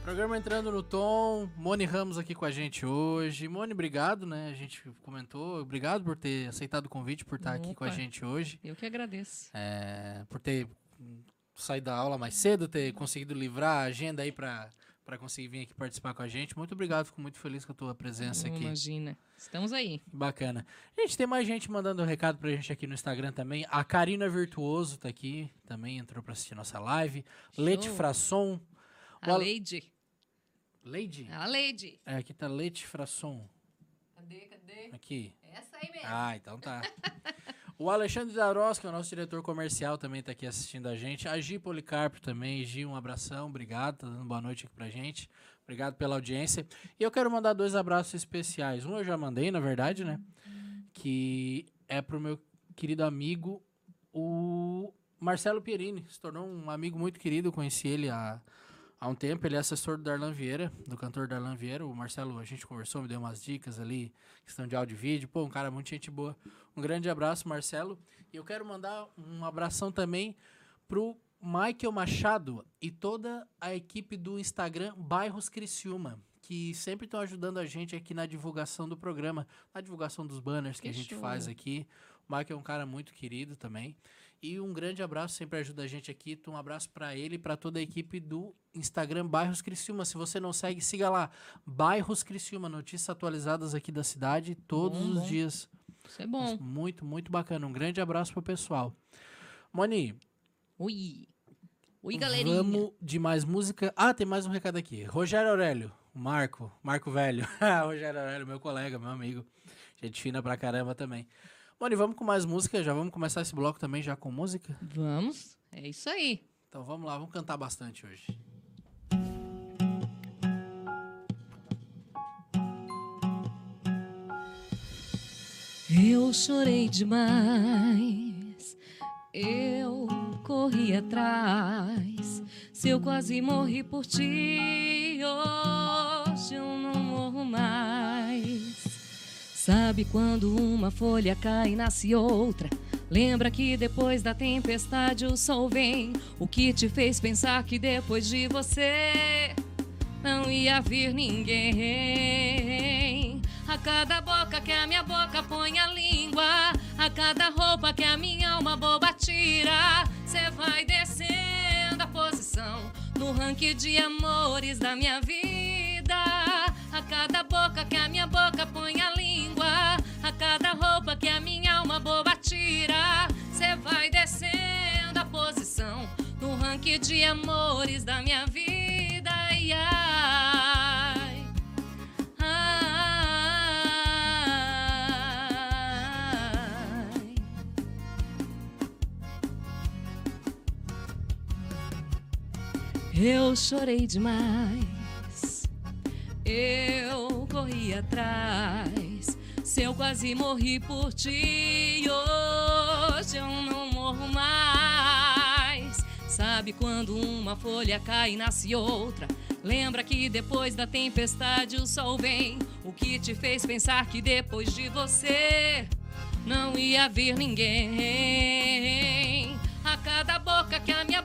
Programa 0.01 0.39
Entrando 0.39 0.71
no 0.71 0.81
Tom, 0.81 1.51
Moni 1.57 1.85
Ramos 1.85 2.19
aqui 2.19 2.37
com 2.37 2.45
a 2.45 2.51
gente 2.53 2.87
hoje. 2.87 3.49
Moni, 3.49 3.73
obrigado, 3.73 4.25
né? 4.25 4.49
A 4.49 4.55
gente 4.55 4.81
comentou, 5.03 5.61
obrigado 5.61 6.05
por 6.05 6.15
ter 6.15 6.47
aceitado 6.47 6.87
o 6.87 6.89
convite, 6.89 7.25
por 7.25 7.39
estar 7.39 7.53
aqui 7.53 7.75
com 7.75 7.83
a 7.83 7.89
Opa. 7.89 7.97
gente 7.97 8.25
hoje. 8.25 8.61
Eu 8.63 8.77
que 8.77 8.87
agradeço. 8.87 9.51
É, 9.55 10.25
por 10.29 10.39
ter 10.39 10.69
saído 11.57 11.87
da 11.87 11.97
aula 11.97 12.17
mais 12.17 12.37
cedo, 12.37 12.69
ter 12.69 12.93
conseguido 12.93 13.35
livrar 13.35 13.79
a 13.79 13.87
agenda 13.87 14.23
aí 14.23 14.31
pra, 14.31 14.71
para 15.07 15.17
conseguir 15.17 15.47
vir 15.49 15.63
aqui 15.63 15.73
participar 15.73 16.13
com 16.15 16.23
a 16.23 16.29
gente. 16.29 16.57
Muito 16.59 16.73
obrigado, 16.73 17.07
fico 17.07 17.21
muito 17.21 17.39
feliz 17.39 17.65
com 17.65 17.71
a 17.71 17.75
tua 17.75 17.95
presença 17.95 18.49
aqui. 18.49 18.59
Imagina. 18.65 19.17
Estamos 19.39 19.73
aí. 19.73 20.03
Bacana. 20.13 20.67
Gente, 20.99 21.17
tem 21.17 21.27
mais 21.29 21.47
gente 21.47 21.71
mandando 21.71 22.03
um 22.03 22.05
recado 22.05 22.39
pra 22.39 22.51
gente 22.51 22.73
aqui 22.73 22.87
no 22.89 22.93
Instagram 22.95 23.31
também. 23.33 23.65
A 23.71 23.85
Karina 23.85 24.29
Virtuoso 24.29 24.99
tá 24.99 25.09
aqui, 25.09 25.49
também 25.65 25.99
entrou 25.99 26.23
pra 26.23 26.33
assistir 26.33 26.57
nossa 26.57 26.81
live. 26.81 27.25
Lete 27.57 27.89
Frasson. 27.89 28.61
A 29.23 29.31
Al- 29.31 29.39
Lady. 29.39 29.93
Lady? 30.85 31.29
A 31.31 31.47
Lady. 31.47 32.01
É, 32.05 32.17
aqui 32.17 32.35
tá 32.35 32.49
Lete 32.49 32.85
Frasson. 32.87 33.49
Cadê, 34.15 34.41
cadê? 34.41 34.91
Aqui. 34.93 35.35
Essa 35.53 35.77
aí 35.77 35.91
mesmo. 35.93 36.09
Ah, 36.09 36.37
então 36.37 36.59
tá. 36.59 36.83
O 37.79 37.91
Alexandre 37.91 38.35
Daros, 38.35 38.79
que 38.79 38.87
é 38.87 38.89
o 38.89 38.93
nosso 38.93 39.11
diretor 39.11 39.43
comercial, 39.43 39.99
também 39.99 40.23
tá 40.23 40.33
aqui 40.33 40.47
assistindo 40.47 40.89
a 40.89 40.97
gente. 40.97 41.29
A 41.29 41.39
Gi 41.39 41.59
Policarpo 41.59 42.19
também. 42.23 42.65
Gi, 42.65 42.87
um 42.87 42.97
abração, 42.97 43.49
obrigado. 43.49 43.99
Tá 43.99 44.07
dando 44.07 44.25
boa 44.25 44.41
noite 44.41 44.65
aqui 44.65 44.75
pra 44.75 44.89
gente. 44.89 45.29
Obrigado 45.65 45.95
pela 45.95 46.15
audiência. 46.15 46.67
E 46.99 47.03
eu 47.03 47.11
quero 47.11 47.31
mandar 47.31 47.53
dois 47.53 47.75
abraços 47.75 48.15
especiais. 48.15 48.87
Um 48.87 48.97
eu 48.97 49.05
já 49.05 49.15
mandei, 49.19 49.51
na 49.51 49.61
verdade, 49.61 50.05
né? 50.05 50.19
Que 50.95 51.67
é 51.87 52.01
pro 52.01 52.19
meu 52.19 52.41
querido 52.75 53.05
amigo, 53.05 53.63
o 54.11 54.91
Marcelo 55.21 55.61
Pierini. 55.61 56.07
Se 56.09 56.19
tornou 56.19 56.49
um 56.49 56.71
amigo 56.71 56.99
muito 56.99 57.21
querido. 57.21 57.49
Eu 57.49 57.53
conheci 57.53 57.89
ele 57.89 58.09
há, 58.09 58.41
há 59.01 59.09
um 59.09 59.15
tempo. 59.15 59.47
Ele 59.47 59.57
é 59.57 59.59
assessor 59.59 59.97
do 59.97 60.03
Darlan 60.05 60.33
Vieira, 60.33 60.73
do 60.87 60.97
cantor 60.97 61.27
Darlan 61.29 61.55
Vieira. 61.57 61.87
O 61.87 61.95
Marcelo, 61.95 62.39
a 62.39 62.45
gente 62.45 62.67
conversou, 62.67 63.03
me 63.03 63.09
deu 63.09 63.19
umas 63.21 63.43
dicas 63.43 63.79
ali, 63.81 64.13
questão 64.45 64.67
de 64.67 64.75
áudio 64.77 64.95
e 64.95 64.99
vídeo. 64.99 65.29
Pô, 65.29 65.45
um 65.45 65.49
cara 65.49 65.71
muito 65.71 65.89
gente 65.91 66.11
boa. 66.11 66.37
Um 66.77 66.81
grande 66.81 67.09
abraço, 67.09 67.49
Marcelo. 67.49 67.99
E 68.33 68.37
eu 68.37 68.45
quero 68.45 68.65
mandar 68.65 69.09
um 69.17 69.45
abração 69.45 69.91
também 69.93 70.37
pro 70.89 71.17
Michael 71.41 71.93
Machado 71.93 72.65
e 72.81 72.91
toda 72.91 73.47
a 73.61 73.75
equipe 73.75 74.17
do 74.17 74.39
Instagram 74.39 74.95
Bairros 74.97 75.49
Criciúma, 75.49 76.19
que 76.41 76.75
sempre 76.75 77.07
estão 77.07 77.21
ajudando 77.21 77.59
a 77.59 77.67
gente 77.67 77.95
aqui 77.95 78.15
na 78.15 78.27
divulgação 78.27 78.89
do 78.89 78.97
programa, 78.97 79.47
na 79.75 79.81
divulgação 79.81 80.27
dos 80.27 80.41
banners 80.41 80.77
que, 80.81 80.83
Que 80.83 80.89
a 80.89 80.93
gente 80.93 81.11
show. 81.11 81.21
faz 81.21 81.47
aqui. 81.49 81.87
O 82.29 82.37
Michael 82.37 82.57
é 82.57 82.61
um 82.61 82.63
cara 82.63 82.85
muito 82.87 83.13
querido 83.13 83.55
também. 83.57 83.97
E 84.43 84.61
um 84.61 84.73
grande 84.73 85.03
abraço, 85.03 85.35
sempre 85.35 85.59
ajuda 85.59 85.83
a 85.83 85.87
gente 85.87 86.11
aqui. 86.11 86.39
Um 86.47 86.57
abraço 86.57 86.91
para 86.91 87.17
ele 87.17 87.37
e 87.37 87.39
para 87.39 87.57
toda 87.57 87.79
a 87.79 87.83
equipe 87.83 88.21
do 88.21 88.55
Instagram 88.75 89.27
Bairros 89.27 89.63
Criciúma. 89.63 90.05
Se 90.05 90.15
você 90.17 90.39
não 90.39 90.53
segue, 90.53 90.81
siga 90.81 91.09
lá. 91.09 91.31
Bairros 91.65 92.23
Criciúma, 92.23 92.69
notícias 92.69 93.09
atualizadas 93.09 93.75
aqui 93.75 93.91
da 93.91 94.05
cidade 94.05 94.55
todos 94.55 95.01
Bom, 95.01 95.09
os 95.13 95.21
bom. 95.21 95.27
dias. 95.27 95.69
Isso 96.09 96.23
é 96.23 96.27
bom. 96.27 96.57
Muito, 96.61 97.05
muito 97.05 97.33
bacana. 97.33 97.67
Um 97.67 97.73
grande 97.73 98.01
abraço 98.01 98.33
pro 98.33 98.43
pessoal. 98.43 98.95
Moni, 99.73 100.15
Ui. 100.79 101.27
Ui, 102.03 102.17
galerinha. 102.19 102.57
vamos 102.57 102.93
de 103.01 103.19
mais 103.19 103.45
música. 103.45 103.93
Ah, 103.97 104.13
tem 104.15 104.27
mais 104.27 104.47
um 104.47 104.51
recado 104.51 104.77
aqui. 104.77 105.03
Rogério 105.05 105.51
Aurélio, 105.51 105.91
Marco, 106.15 106.71
Marco 106.83 107.11
Velho. 107.11 107.45
Rogério 107.85 108.21
Aurélio, 108.21 108.47
meu 108.47 108.61
colega, 108.61 108.99
meu 108.99 109.09
amigo. 109.09 109.45
Gente 110.01 110.21
fina 110.21 110.43
pra 110.43 110.57
caramba 110.57 110.95
também. 110.95 111.27
Moni, 111.79 111.95
vamos 111.95 112.17
com 112.17 112.25
mais 112.25 112.47
música. 112.47 112.83
Já 112.83 112.95
vamos 112.95 113.13
começar 113.13 113.43
esse 113.43 113.55
bloco 113.55 113.79
também 113.79 114.03
já 114.03 114.17
com 114.17 114.33
música? 114.33 114.75
Vamos. 114.81 115.59
É 115.71 115.87
isso 115.87 116.09
aí. 116.09 116.43
Então 116.69 116.83
vamos 116.83 117.07
lá, 117.07 117.19
vamos 117.19 117.31
cantar 117.33 117.57
bastante 117.59 118.07
hoje. 118.07 118.27
Eu 125.91 126.33
chorei 126.33 126.89
demais. 126.89 128.77
Eu 129.35 130.09
corri 130.45 130.97
atrás. 130.97 132.43
Se 132.73 132.89
eu 132.89 133.01
quase 133.01 133.43
morri 133.43 133.83
por 133.83 134.07
ti, 134.07 135.21
hoje 135.23 136.55
eu 136.55 136.65
não 136.65 136.95
morro 136.95 137.45
mais. 137.45 138.96
Sabe 139.67 140.05
quando 140.05 140.55
uma 140.55 140.93
folha 140.93 141.35
cai 141.35 141.73
e 141.73 141.77
nasce 141.77 142.15
outra? 142.15 142.71
Lembra 143.11 143.51
que 143.51 143.77
depois 143.77 144.23
da 144.23 144.33
tempestade 144.33 145.27
o 145.27 145.37
sol 145.37 145.69
vem? 145.69 146.13
O 146.39 146.47
que 146.47 146.73
te 146.73 146.89
fez 146.89 147.19
pensar 147.19 147.65
que 147.65 147.77
depois 147.77 148.29
de 148.29 148.47
você 148.47 149.53
não 150.23 150.49
ia 150.49 150.81
vir 150.81 151.13
ninguém. 151.13 151.43
A 153.67 153.77
cada 153.77 154.21
boca 154.21 154.61
que 154.61 154.71
a 154.71 154.87
minha 154.87 155.03
boca 155.03 155.43
põe 155.43 155.77
a 155.81 155.89
língua, 155.89 156.73
a 156.97 157.11
cada 157.11 157.49
roupa 157.49 157.93
que 157.93 158.05
a 158.05 158.17
minha 158.17 158.53
alma 158.53 158.77
boba 158.77 159.13
tira, 159.15 160.05
cê 160.25 160.49
vai 160.53 160.85
descendo 160.85 162.05
a 162.05 162.07
posição 162.07 162.93
no 163.19 163.33
ranking 163.33 163.75
de 163.75 163.99
amores 163.99 164.79
da 164.79 164.95
minha 164.95 165.21
vida. 165.21 166.15
A 166.93 167.03
cada 167.03 167.43
boca 167.43 167.85
que 167.85 167.97
a 167.97 168.09
minha 168.09 168.29
boca 168.29 168.65
põe 168.73 169.01
a 169.01 169.16
a 170.27 170.33
cada 170.33 170.73
roupa 170.73 171.15
que 171.15 171.29
a 171.29 171.41
minha 171.41 171.73
alma 171.75 172.01
boba 172.01 172.35
tira, 172.35 173.29
cê 173.53 173.77
vai 173.77 174.11
descendo 174.11 175.21
a 175.21 175.25
posição 175.25 176.09
no 176.41 176.57
ranking 176.57 176.99
de 176.99 177.23
amores 177.23 178.03
da 178.03 178.21
minha 178.23 178.45
vida. 178.47 179.31
Ai, 179.31 179.71
ai. 179.73 181.47
Ai. 182.41 182.57
Eu 193.15 193.55
chorei 193.55 194.09
demais. 194.09 195.63
Eu 196.45 197.47
corri 197.49 197.95
atrás. 197.95 199.06
Se 199.77 199.83
eu 199.83 199.93
quase 199.95 200.35
morri 200.35 200.81
por 200.81 201.13
ti, 201.13 202.03
hoje 202.09 203.37
eu 203.37 203.47
não 203.47 203.93
morro 203.93 204.27
mais. 204.27 206.03
Sabe 206.27 206.73
quando 206.73 207.15
uma 207.15 207.55
folha 207.57 208.01
cai 208.01 208.33
e 208.33 208.39
nasce 208.39 208.75
outra? 208.75 209.29
Lembra 209.63 210.03
que 210.03 210.31
depois 210.31 210.75
da 210.75 210.87
tempestade 210.87 211.77
o 211.77 211.87
sol 211.87 212.17
vem? 212.17 212.59
O 212.83 212.91
que 212.91 213.19
te 213.19 213.35
fez 213.35 213.67
pensar 213.67 214.07
que 214.07 214.23
depois 214.23 214.75
de 214.75 214.89
você 214.89 215.87
não 216.47 216.79
ia 216.79 217.07
vir 217.07 217.37
ninguém? 217.37 218.75
A 219.85 219.99
cada 219.99 220.39
boca 220.39 220.81
que 220.81 220.91
a 220.91 221.05
minha 221.05 221.16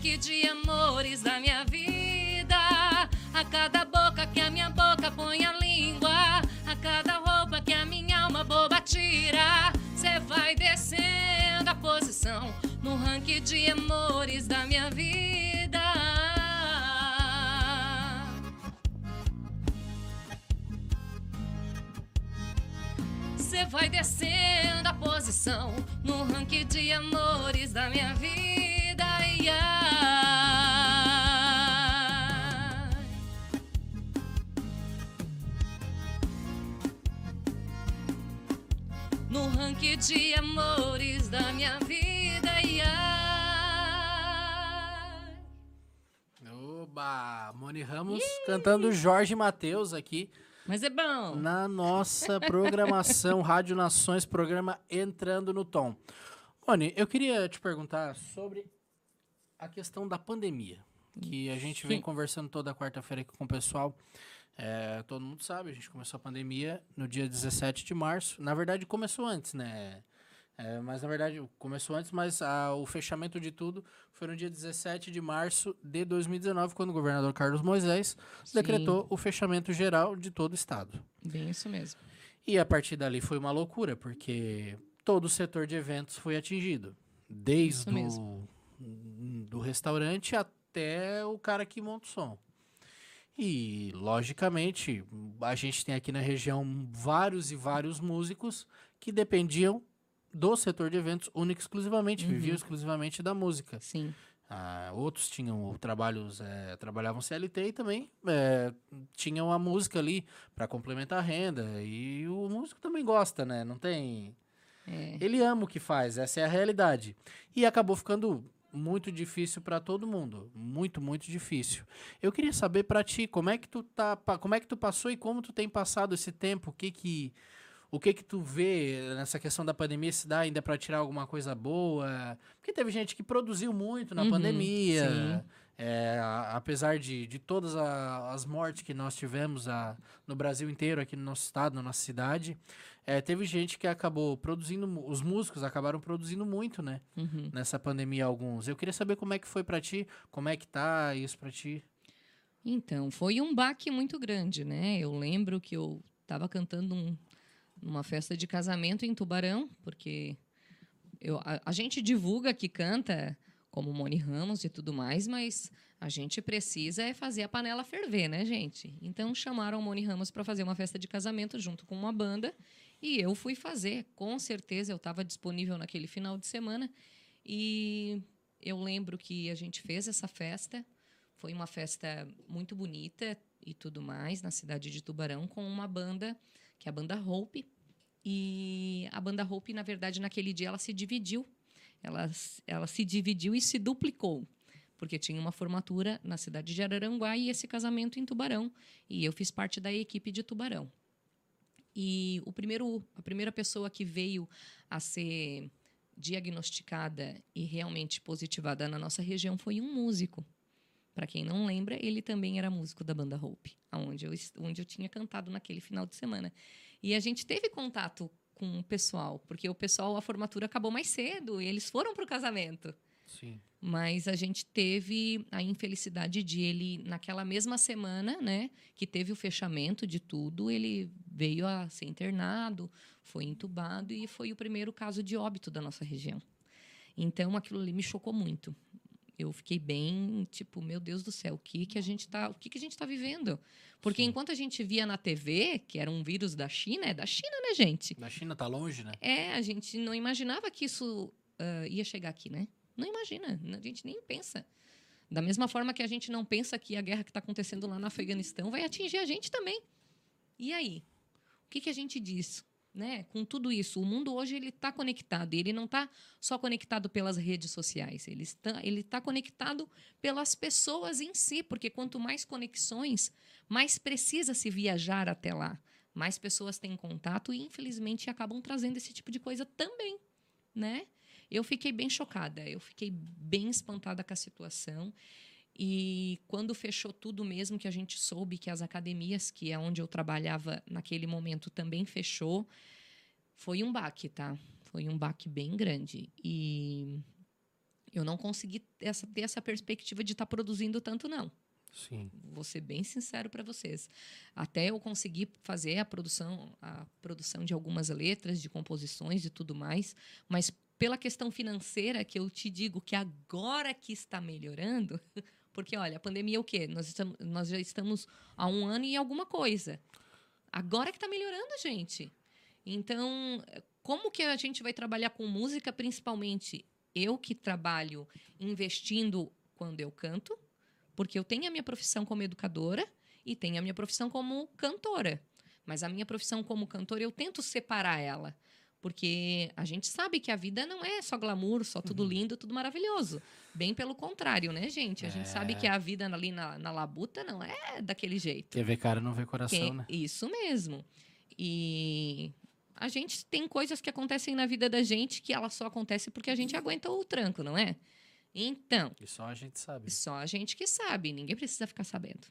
ranking 0.00 0.18
de 0.18 0.48
amores 0.48 1.20
da 1.20 1.38
minha 1.38 1.62
vida. 1.64 2.56
A 3.34 3.44
cada 3.44 3.84
boca 3.84 4.26
que 4.26 4.40
a 4.40 4.50
minha 4.50 4.70
boca 4.70 5.10
põe 5.10 5.44
a 5.44 5.52
língua, 5.58 6.40
a 6.66 6.76
cada 6.80 7.18
roupa 7.18 7.60
que 7.60 7.74
a 7.74 7.84
minha 7.84 8.20
alma 8.20 8.42
boba 8.42 8.80
tira, 8.80 9.70
cê 9.94 10.18
vai 10.20 10.54
descendo 10.54 11.68
a 11.68 11.74
posição 11.74 12.52
no 12.82 12.96
ranking 12.96 13.42
de 13.42 13.70
amores 13.70 14.46
da 14.46 14.64
minha 14.64 14.90
vida. 14.90 15.80
Você 23.36 23.66
vai 23.66 23.90
descendo 23.90 24.88
a 24.88 24.94
posição 24.94 25.74
no 26.02 26.24
ranking 26.24 26.66
de 26.66 26.90
amores 26.90 27.74
da 27.74 27.90
minha 27.90 28.14
vida. 28.14 28.69
No 39.28 39.46
ranking 39.48 39.96
de 39.98 40.34
amores 40.34 41.28
da 41.28 41.52
minha 41.52 41.78
vida. 41.80 42.50
Ai, 42.50 42.80
ai. 42.80 42.90
Oba! 46.52 47.52
Moni 47.54 47.82
Ramos 47.82 48.22
cantando 48.46 48.90
Jorge 48.92 49.34
Matheus 49.36 49.92
aqui 49.92 50.30
Mas 50.66 50.82
é 50.82 50.90
bom. 50.90 51.36
na 51.36 51.68
nossa 51.68 52.40
programação 52.40 53.40
Rádio 53.42 53.76
Nações, 53.76 54.26
programa 54.26 54.80
Entrando 54.90 55.52
no 55.54 55.64
Tom. 55.64 55.94
Moni, 56.66 56.92
eu 56.96 57.06
queria 57.06 57.48
te 57.48 57.60
perguntar 57.60 58.16
sobre 58.16 58.66
a 59.60 59.68
questão 59.68 60.08
da 60.08 60.18
pandemia, 60.18 60.78
que 61.20 61.50
a 61.50 61.56
gente 61.56 61.86
vem 61.86 61.98
Sim. 61.98 62.02
conversando 62.02 62.48
toda 62.48 62.74
quarta-feira 62.74 63.20
aqui 63.20 63.36
com 63.36 63.44
o 63.44 63.48
pessoal. 63.48 63.96
É, 64.56 65.02
todo 65.04 65.22
mundo 65.22 65.42
sabe, 65.42 65.70
a 65.70 65.74
gente 65.74 65.90
começou 65.90 66.16
a 66.16 66.20
pandemia 66.20 66.82
no 66.96 67.06
dia 67.06 67.28
17 67.28 67.84
de 67.84 67.94
março. 67.94 68.42
Na 68.42 68.54
verdade, 68.54 68.84
começou 68.86 69.26
antes, 69.26 69.54
né? 69.54 70.02
É, 70.56 70.78
mas 70.80 71.02
na 71.02 71.08
verdade, 71.08 71.42
começou 71.58 71.96
antes, 71.96 72.10
mas 72.10 72.42
ah, 72.42 72.74
o 72.74 72.84
fechamento 72.84 73.40
de 73.40 73.50
tudo 73.50 73.82
foi 74.12 74.28
no 74.28 74.36
dia 74.36 74.50
17 74.50 75.10
de 75.10 75.20
março 75.20 75.74
de 75.82 76.04
2019, 76.04 76.74
quando 76.74 76.90
o 76.90 76.92
governador 76.92 77.32
Carlos 77.32 77.62
Moisés 77.62 78.16
decretou 78.52 79.06
o 79.08 79.16
fechamento 79.16 79.72
geral 79.72 80.14
de 80.14 80.30
todo 80.30 80.52
o 80.52 80.54
estado. 80.54 81.02
Bem 81.24 81.48
isso 81.48 81.68
mesmo. 81.68 82.00
E 82.46 82.58
a 82.58 82.66
partir 82.66 82.96
dali 82.96 83.22
foi 83.22 83.38
uma 83.38 83.50
loucura, 83.50 83.96
porque 83.96 84.76
todo 85.04 85.24
o 85.24 85.30
setor 85.30 85.66
de 85.66 85.76
eventos 85.76 86.18
foi 86.18 86.36
atingido. 86.36 86.94
Desde 87.26 87.90
mesmo. 87.90 88.46
Do, 88.80 89.60
restaurante 89.60 90.34
até 90.34 91.24
o 91.24 91.38
cara 91.38 91.64
que 91.66 91.80
monta 91.80 92.06
o 92.06 92.08
som. 92.08 92.38
E, 93.38 93.90
logicamente, 93.94 95.04
a 95.40 95.54
gente 95.54 95.84
tem 95.84 95.94
aqui 95.94 96.12
na 96.12 96.20
região 96.20 96.88
vários 96.92 97.50
e 97.50 97.56
vários 97.56 98.00
músicos 98.00 98.66
que 98.98 99.10
dependiam 99.10 99.82
do 100.32 100.54
setor 100.56 100.90
de 100.90 100.96
eventos 100.96 101.30
único 101.34 101.60
e 101.60 101.62
exclusivamente, 101.62 102.24
Uhum. 102.24 102.30
viviam 102.32 102.54
exclusivamente 102.54 103.22
da 103.22 103.34
música. 103.34 103.78
Sim. 103.80 104.14
Ah, 104.48 104.90
outros 104.94 105.28
tinham 105.28 105.76
trabalhos, 105.80 106.40
eh, 106.40 106.76
trabalhavam 106.76 107.20
CLT 107.22 107.68
e 107.68 107.72
também 107.72 108.10
eh, 108.26 108.72
tinham 109.16 109.52
a 109.52 109.58
música 109.58 109.98
ali 110.00 110.24
para 110.56 110.66
complementar 110.66 111.20
a 111.20 111.22
renda. 111.22 111.80
E 111.82 112.26
o 112.28 112.48
músico 112.48 112.80
também 112.80 113.04
gosta, 113.04 113.44
né? 113.44 113.62
Não 113.64 113.78
tem. 113.78 114.34
É. 114.88 115.16
Ele 115.20 115.40
ama 115.40 115.64
o 115.64 115.68
que 115.68 115.78
faz, 115.78 116.18
essa 116.18 116.40
é 116.40 116.44
a 116.44 116.48
realidade. 116.48 117.16
E 117.54 117.64
acabou 117.64 117.94
ficando 117.94 118.44
muito 118.72 119.10
difícil 119.12 119.60
para 119.62 119.80
todo 119.80 120.06
mundo, 120.06 120.50
muito, 120.54 121.00
muito 121.00 121.26
difícil. 121.30 121.84
Eu 122.22 122.30
queria 122.32 122.52
saber 122.52 122.84
para 122.84 123.02
ti, 123.04 123.26
como 123.26 123.50
é 123.50 123.58
que 123.58 123.68
tu 123.68 123.82
tá, 123.82 124.16
como 124.16 124.54
é 124.54 124.60
que 124.60 124.66
tu 124.66 124.76
passou 124.76 125.10
e 125.10 125.16
como 125.16 125.42
tu 125.42 125.52
tem 125.52 125.68
passado 125.68 126.14
esse 126.14 126.32
tempo? 126.32 126.70
O 126.70 126.72
que 126.72 126.90
que 126.90 127.32
o 127.90 127.98
que 127.98 128.14
que 128.14 128.22
tu 128.22 128.40
vê 128.40 129.14
nessa 129.16 129.38
questão 129.38 129.64
da 129.64 129.74
pandemia 129.74 130.12
se 130.12 130.28
dá 130.28 130.40
ainda 130.40 130.62
para 130.62 130.78
tirar 130.78 130.98
alguma 130.98 131.26
coisa 131.26 131.54
boa? 131.54 132.38
Porque 132.58 132.72
teve 132.72 132.90
gente 132.92 133.16
que 133.16 133.22
produziu 133.22 133.72
muito 133.72 134.14
na 134.14 134.22
Uhum, 134.22 134.30
pandemia. 134.30 135.44
É, 135.82 136.20
apesar 136.52 136.98
de, 136.98 137.26
de 137.26 137.38
todas 137.38 137.74
a- 137.74 138.32
as 138.32 138.44
mortes 138.44 138.82
que 138.82 138.92
nós 138.92 139.16
tivemos 139.16 139.66
a- 139.66 139.96
no 140.26 140.36
Brasil 140.36 140.68
inteiro, 140.68 141.00
aqui 141.00 141.16
no 141.16 141.22
nosso 141.24 141.44
estado, 141.44 141.74
na 141.74 141.82
nossa 141.82 142.00
cidade, 142.02 142.56
é, 143.10 143.20
teve 143.20 143.44
gente 143.44 143.76
que 143.76 143.88
acabou 143.88 144.36
produzindo, 144.36 144.86
os 145.04 145.20
músicos 145.20 145.64
acabaram 145.64 145.98
produzindo 145.98 146.46
muito, 146.46 146.80
né? 146.80 147.00
Uhum. 147.16 147.50
Nessa 147.52 147.76
pandemia, 147.76 148.24
alguns. 148.24 148.68
Eu 148.68 148.76
queria 148.76 148.92
saber 148.92 149.16
como 149.16 149.34
é 149.34 149.38
que 149.38 149.48
foi 149.48 149.64
pra 149.64 149.80
ti, 149.80 150.06
como 150.30 150.48
é 150.48 150.56
que 150.56 150.64
tá 150.64 151.12
isso 151.16 151.36
pra 151.36 151.50
ti. 151.50 151.84
Então, 152.64 153.10
foi 153.10 153.40
um 153.40 153.52
baque 153.52 153.90
muito 153.90 154.16
grande, 154.16 154.64
né? 154.64 154.96
Eu 155.00 155.18
lembro 155.18 155.60
que 155.60 155.76
eu 155.76 156.00
estava 156.22 156.48
cantando 156.48 156.94
um, 156.94 157.18
numa 157.82 158.04
festa 158.04 158.36
de 158.36 158.46
casamento 158.46 159.04
em 159.04 159.12
Tubarão, 159.12 159.68
porque 159.82 160.36
eu, 161.20 161.40
a, 161.44 161.60
a 161.66 161.72
gente 161.72 162.00
divulga 162.00 162.54
que 162.54 162.68
canta 162.68 163.36
como 163.72 163.92
Moni 163.92 164.18
Ramos 164.18 164.62
e 164.62 164.68
tudo 164.68 164.92
mais, 164.92 165.26
mas 165.26 165.68
a 166.00 166.08
gente 166.08 166.40
precisa 166.40 167.02
é 167.02 167.12
fazer 167.12 167.42
a 167.42 167.48
panela 167.48 167.82
ferver, 167.82 168.28
né, 168.28 168.44
gente? 168.44 168.96
Então 169.02 169.34
chamaram 169.34 169.80
o 169.80 169.82
Moni 169.82 170.04
Ramos 170.04 170.30
para 170.30 170.44
fazer 170.44 170.62
uma 170.62 170.76
festa 170.76 170.96
de 170.96 171.08
casamento 171.08 171.58
junto 171.58 171.84
com 171.84 171.96
uma 171.96 172.12
banda 172.12 172.54
e 173.00 173.18
eu 173.18 173.34
fui 173.34 173.54
fazer. 173.54 174.06
Com 174.14 174.38
certeza 174.38 174.92
eu 174.92 174.96
estava 174.96 175.24
disponível 175.24 175.78
naquele 175.78 176.06
final 176.06 176.36
de 176.36 176.46
semana 176.46 176.90
e 177.44 178.22
eu 178.60 178.80
lembro 178.80 179.16
que 179.16 179.50
a 179.50 179.54
gente 179.54 179.80
fez 179.82 180.06
essa 180.06 180.28
festa. 180.28 180.84
Foi 181.36 181.52
uma 181.52 181.66
festa 181.66 182.28
muito 182.48 182.74
bonita 182.76 183.36
e 183.64 183.72
tudo 183.72 184.02
mais 184.02 184.42
na 184.42 184.50
cidade 184.50 184.90
de 184.90 185.02
Tubarão 185.02 185.46
com 185.46 185.66
uma 185.66 185.88
banda 185.88 186.38
que 186.78 186.88
é 186.88 186.90
a 186.90 186.92
banda 186.92 187.20
Hope. 187.20 187.66
E 188.24 189.08
a 189.12 189.20
banda 189.20 189.44
Hope, 189.44 189.72
na 189.72 189.82
verdade, 189.82 190.20
naquele 190.20 190.52
dia 190.52 190.68
ela 190.68 190.78
se 190.78 190.92
dividiu. 190.92 191.46
Ela, 192.02 192.30
ela 192.66 192.86
se 192.86 193.04
dividiu 193.04 193.54
e 193.54 193.60
se 193.60 193.78
duplicou. 193.78 194.48
Porque 194.96 195.18
tinha 195.18 195.40
uma 195.40 195.52
formatura 195.52 196.20
na 196.24 196.36
cidade 196.36 196.74
de 196.74 196.82
Araranguá 196.82 197.36
e 197.36 197.48
esse 197.48 197.66
casamento 197.66 198.18
em 198.18 198.26
Tubarão. 198.26 198.72
E 199.08 199.24
eu 199.24 199.32
fiz 199.32 199.50
parte 199.50 199.80
da 199.80 199.92
equipe 199.92 200.32
de 200.32 200.42
Tubarão. 200.42 200.90
E 201.94 202.40
o 202.44 202.52
primeiro, 202.52 203.02
a 203.14 203.22
primeira 203.22 203.50
pessoa 203.50 203.90
que 203.90 204.04
veio 204.04 204.48
a 204.88 205.00
ser 205.00 205.70
diagnosticada 206.16 207.42
e 207.54 207.64
realmente 207.64 208.20
positivada 208.20 208.86
na 208.86 208.98
nossa 208.98 209.22
região 209.22 209.56
foi 209.56 209.80
um 209.80 209.94
músico. 209.94 210.44
Para 211.14 211.26
quem 211.26 211.44
não 211.44 211.66
lembra, 211.66 211.98
ele 212.04 212.22
também 212.22 212.58
era 212.58 212.70
músico 212.70 213.02
da 213.02 213.12
banda 213.12 213.36
Hope, 213.36 213.76
onde 213.92 214.24
eu, 214.24 214.32
onde 214.60 214.80
eu 214.80 214.84
tinha 214.84 215.08
cantado 215.08 215.50
naquele 215.50 215.80
final 215.80 216.06
de 216.06 216.14
semana. 216.14 216.52
E 217.02 217.14
a 217.14 217.20
gente 217.20 217.44
teve 217.44 217.68
contato 217.68 218.30
com 218.54 218.78
o 218.78 218.84
pessoal, 218.84 219.38
porque 219.40 219.68
o 219.68 219.74
pessoal, 219.74 220.16
a 220.16 220.22
formatura 220.22 220.66
acabou 220.66 220.90
mais 220.90 221.08
cedo, 221.08 221.60
e 221.60 221.66
eles 221.66 221.88
foram 221.88 222.14
para 222.14 222.24
o 222.24 222.26
casamento. 222.26 222.94
Sim. 223.30 223.60
Mas 223.80 224.28
a 224.28 224.34
gente 224.34 224.66
teve 224.66 225.46
a 225.50 225.62
infelicidade 225.62 226.42
de 226.42 226.60
ele, 226.60 226.98
naquela 227.04 227.44
mesma 227.44 227.78
semana, 227.78 228.36
né, 228.40 228.70
que 228.94 229.06
teve 229.06 229.32
o 229.32 229.36
fechamento 229.36 230.06
de 230.06 230.20
tudo, 230.20 230.70
ele 230.70 231.10
veio 231.26 231.66
a 231.66 231.88
ser 231.88 232.04
internado, 232.04 232.90
foi 233.22 233.44
entubado 233.44 234.12
e 234.12 234.26
foi 234.26 234.52
o 234.52 234.56
primeiro 234.56 234.92
caso 234.92 235.22
de 235.22 235.36
óbito 235.36 235.70
da 235.70 235.80
nossa 235.80 236.04
região. 236.04 236.42
Então 237.16 237.56
aquilo 237.56 237.80
ali 237.80 237.92
me 237.92 238.02
chocou 238.02 238.32
muito. 238.32 238.74
Eu 239.38 239.50
fiquei 239.54 239.78
bem, 239.78 240.46
tipo, 240.50 240.82
meu 240.82 241.00
Deus 241.00 241.22
do 241.22 241.32
céu, 241.32 241.54
o 241.54 241.58
que 241.58 241.86
que 241.86 241.96
a 241.96 242.02
gente 242.02 242.28
tá, 242.28 242.50
o 242.50 242.54
que 242.54 242.68
que 242.68 242.76
a 242.76 242.80
gente 242.80 242.94
tá 242.94 243.06
vivendo? 243.06 243.58
Porque 244.02 244.22
enquanto 244.22 244.52
a 244.52 244.54
gente 244.54 244.84
via 244.84 245.06
na 245.06 245.16
TV, 245.16 245.78
que 245.88 245.98
era 245.98 246.10
um 246.10 246.22
vírus 246.22 246.54
da 246.54 246.68
China, 246.68 247.06
é 247.06 247.14
da 247.14 247.24
China, 247.24 247.56
né, 247.62 247.74
gente? 247.74 248.14
Na 248.20 248.28
China 248.28 248.54
tá 248.54 248.66
longe, 248.66 249.02
né? 249.02 249.12
É, 249.18 249.54
a 249.54 249.62
gente 249.62 249.96
não 249.96 250.14
imaginava 250.14 250.70
que 250.70 250.84
isso 250.84 251.32
ah, 251.58 251.86
ia 251.86 252.04
chegar 252.04 252.30
aqui, 252.30 252.50
né? 252.50 252.66
Não 252.96 253.06
imagina, 253.06 253.60
a 253.76 253.80
gente 253.80 254.04
nem 254.04 254.20
pensa. 254.22 254.64
Da 255.30 255.40
mesma 255.40 255.68
forma 255.68 255.94
que 255.94 256.02
a 256.02 256.06
gente 256.06 256.30
não 256.30 256.44
pensa 256.44 256.78
que 256.78 256.96
a 256.96 257.00
guerra 257.00 257.22
que 257.22 257.30
está 257.30 257.38
acontecendo 257.38 257.86
lá 257.86 257.98
no 257.98 258.06
Afeganistão 258.06 258.70
vai 258.70 258.84
atingir 258.84 259.18
a 259.18 259.24
gente 259.24 259.50
também. 259.50 259.80
E 260.58 260.72
aí? 260.72 261.04
O 261.66 261.70
que, 261.70 261.80
que 261.80 261.88
a 261.88 261.92
gente 261.92 262.18
diz? 262.18 262.64
Né? 262.92 263.22
Com 263.24 263.44
tudo 263.44 263.70
isso, 263.70 264.02
o 264.02 264.04
mundo 264.04 264.34
hoje 264.34 264.56
ele 264.56 264.70
está 264.70 264.90
conectado. 264.90 265.54
E 265.54 265.60
ele 265.60 265.72
não 265.72 265.84
está 265.84 266.10
só 266.40 266.58
conectado 266.58 267.08
pelas 267.08 267.36
redes 267.36 267.70
sociais. 267.70 268.26
Ele 268.26 268.42
está, 268.42 268.80
ele 268.84 269.02
está 269.02 269.20
conectado 269.20 269.88
pelas 270.20 270.56
pessoas 270.56 271.20
em 271.20 271.32
si. 271.32 271.62
Porque 271.62 271.88
quanto 271.88 272.18
mais 272.18 272.44
conexões, 272.44 273.32
mais 273.68 273.98
precisa 273.98 274.52
se 274.52 274.68
viajar 274.68 275.28
até 275.28 275.54
lá. 275.54 275.80
Mais 276.12 276.38
pessoas 276.38 276.76
têm 276.76 276.96
contato 276.96 277.54
e, 277.54 277.62
infelizmente, 277.62 278.28
acabam 278.28 278.60
trazendo 278.60 278.96
esse 278.96 279.12
tipo 279.12 279.30
de 279.30 279.38
coisa 279.38 279.64
também, 279.64 280.18
né? 280.74 281.06
Eu 281.50 281.64
fiquei 281.64 281.92
bem 281.92 282.08
chocada, 282.08 282.68
eu 282.68 282.78
fiquei 282.80 283.10
bem 283.10 283.68
espantada 283.68 284.22
com 284.22 284.32
a 284.32 284.36
situação. 284.36 285.12
E 285.78 286.40
quando 286.46 286.74
fechou 286.74 287.12
tudo 287.12 287.44
mesmo, 287.44 287.78
que 287.78 287.88
a 287.88 287.90
gente 287.90 288.18
soube 288.18 288.58
que 288.58 288.70
as 288.70 288.82
academias, 288.82 289.50
que 289.50 289.72
é 289.72 289.78
onde 289.78 290.00
eu 290.00 290.06
trabalhava 290.06 290.82
naquele 290.88 291.26
momento, 291.26 291.70
também 291.70 292.04
fechou, 292.04 292.68
foi 293.54 293.82
um 293.82 293.92
baque, 293.92 294.28
tá? 294.28 294.56
Foi 294.84 295.08
um 295.08 295.16
baque 295.16 295.48
bem 295.48 295.76
grande. 295.76 296.28
E 296.42 297.18
eu 298.12 298.24
não 298.24 298.36
consegui 298.36 298.84
essa, 299.00 299.26
ter 299.26 299.42
essa 299.42 299.62
perspectiva 299.62 300.22
de 300.22 300.32
estar 300.32 300.46
produzindo 300.46 301.00
tanto, 301.00 301.28
não 301.28 301.50
Sim. 301.92 302.30
vou 302.52 302.64
ser 302.64 302.80
bem 302.80 303.02
sincero 303.02 303.48
para 303.50 303.62
vocês. 303.62 304.08
Até 304.54 304.90
eu 304.90 305.00
conseguir 305.00 305.48
fazer 305.62 305.98
a 305.98 306.04
produção, 306.04 306.76
a 306.80 307.06
produção 307.20 307.64
de 307.64 307.74
algumas 307.74 308.08
letras, 308.08 308.60
de 308.60 308.68
composições 308.68 309.44
e 309.44 309.50
tudo 309.50 309.74
mais, 309.74 310.14
mas 310.48 310.70
pela 311.00 311.16
questão 311.16 311.50
financeira 311.50 312.22
que 312.22 312.38
eu 312.38 312.50
te 312.50 312.68
digo 312.68 313.00
que 313.00 313.16
agora 313.16 313.94
que 313.94 314.12
está 314.12 314.38
melhorando, 314.38 315.18
porque 315.72 315.96
olha, 315.96 316.18
a 316.18 316.20
pandemia 316.20 316.58
é 316.58 316.60
o 316.60 316.62
quê? 316.62 316.86
Nós, 316.86 317.08
estamos, 317.08 317.38
nós 317.40 317.68
já 317.68 317.80
estamos 317.80 318.28
há 318.54 318.66
um 318.66 318.86
ano 318.86 319.06
e 319.06 319.16
alguma 319.16 319.46
coisa. 319.46 319.98
Agora 320.70 321.10
que 321.10 321.16
está 321.16 321.26
melhorando, 321.26 321.70
gente. 321.82 322.30
Então, 322.84 323.64
como 324.02 324.30
que 324.30 324.42
a 324.42 324.54
gente 324.56 324.82
vai 324.82 324.92
trabalhar 324.92 325.30
com 325.30 325.46
música, 325.46 325.90
principalmente 325.90 326.84
eu 327.14 327.38
que 327.38 327.54
trabalho 327.54 328.28
investindo 328.60 329.50
quando 329.74 330.00
eu 330.00 330.10
canto, 330.10 330.54
porque 331.16 331.38
eu 331.38 331.44
tenho 331.44 331.66
a 331.66 331.70
minha 331.70 331.82
profissão 331.82 332.26
como 332.26 332.42
educadora 332.42 333.10
e 333.46 333.56
tenho 333.56 333.78
a 333.78 333.80
minha 333.82 333.94
profissão 333.94 334.28
como 334.28 334.66
cantora. 334.76 335.42
Mas 335.86 336.02
a 336.02 336.10
minha 336.10 336.26
profissão 336.26 336.62
como 336.62 336.86
cantora, 336.86 337.22
eu 337.22 337.32
tento 337.32 337.62
separar 337.62 338.20
ela. 338.20 338.54
Porque 339.00 339.70
a 339.76 339.84
gente 339.84 340.06
sabe 340.06 340.38
que 340.40 340.50
a 340.50 340.56
vida 340.56 340.84
não 340.84 341.02
é 341.04 341.22
só 341.22 341.38
glamour, 341.38 341.84
só 341.84 342.02
tudo 342.02 342.22
lindo, 342.22 342.54
tudo 342.56 342.74
maravilhoso. 342.74 343.40
Bem 343.74 343.94
pelo 343.94 344.14
contrário, 344.14 344.72
né, 344.72 344.90
gente? 344.90 345.24
A 345.24 345.30
gente 345.30 345.48
sabe 345.48 345.74
que 345.74 345.86
a 345.86 345.96
vida 345.96 346.26
ali 346.26 346.52
na, 346.52 346.78
na 346.78 346.92
labuta 346.92 347.42
não 347.42 347.62
é 347.62 348.02
daquele 348.02 348.38
jeito. 348.38 348.68
Quer 348.76 348.84
ver 348.84 348.98
cara 348.98 349.18
não 349.20 349.32
vê 349.32 349.46
coração, 349.46 349.78
Que- 349.78 349.90
né? 349.92 350.04
Isso 350.08 350.48
mesmo. 350.50 351.02
E 351.58 352.52
a 352.96 353.08
gente 353.08 353.44
tem 353.46 353.66
coisas 353.66 354.00
que 354.00 354.10
acontecem 354.10 354.54
na 354.54 354.66
vida 354.66 354.88
da 354.88 355.02
gente 355.02 355.40
que 355.40 355.52
ela 355.52 355.70
só 355.70 355.86
acontece 355.86 356.30
porque 356.30 356.50
a 356.50 356.54
gente 356.54 356.76
aguenta 356.76 357.10
o 357.10 357.24
tranco, 357.24 357.62
não 357.62 357.76
é? 357.78 357.96
Então, 358.54 359.14
E 359.20 359.26
só 359.26 359.44
a 359.46 359.54
gente 359.54 359.78
sabe. 359.78 360.10
só 360.10 360.34
a 360.34 360.44
gente 360.46 360.76
que 360.76 360.86
sabe, 360.86 361.32
ninguém 361.32 361.56
precisa 361.56 361.86
ficar 361.86 362.04
sabendo. 362.04 362.46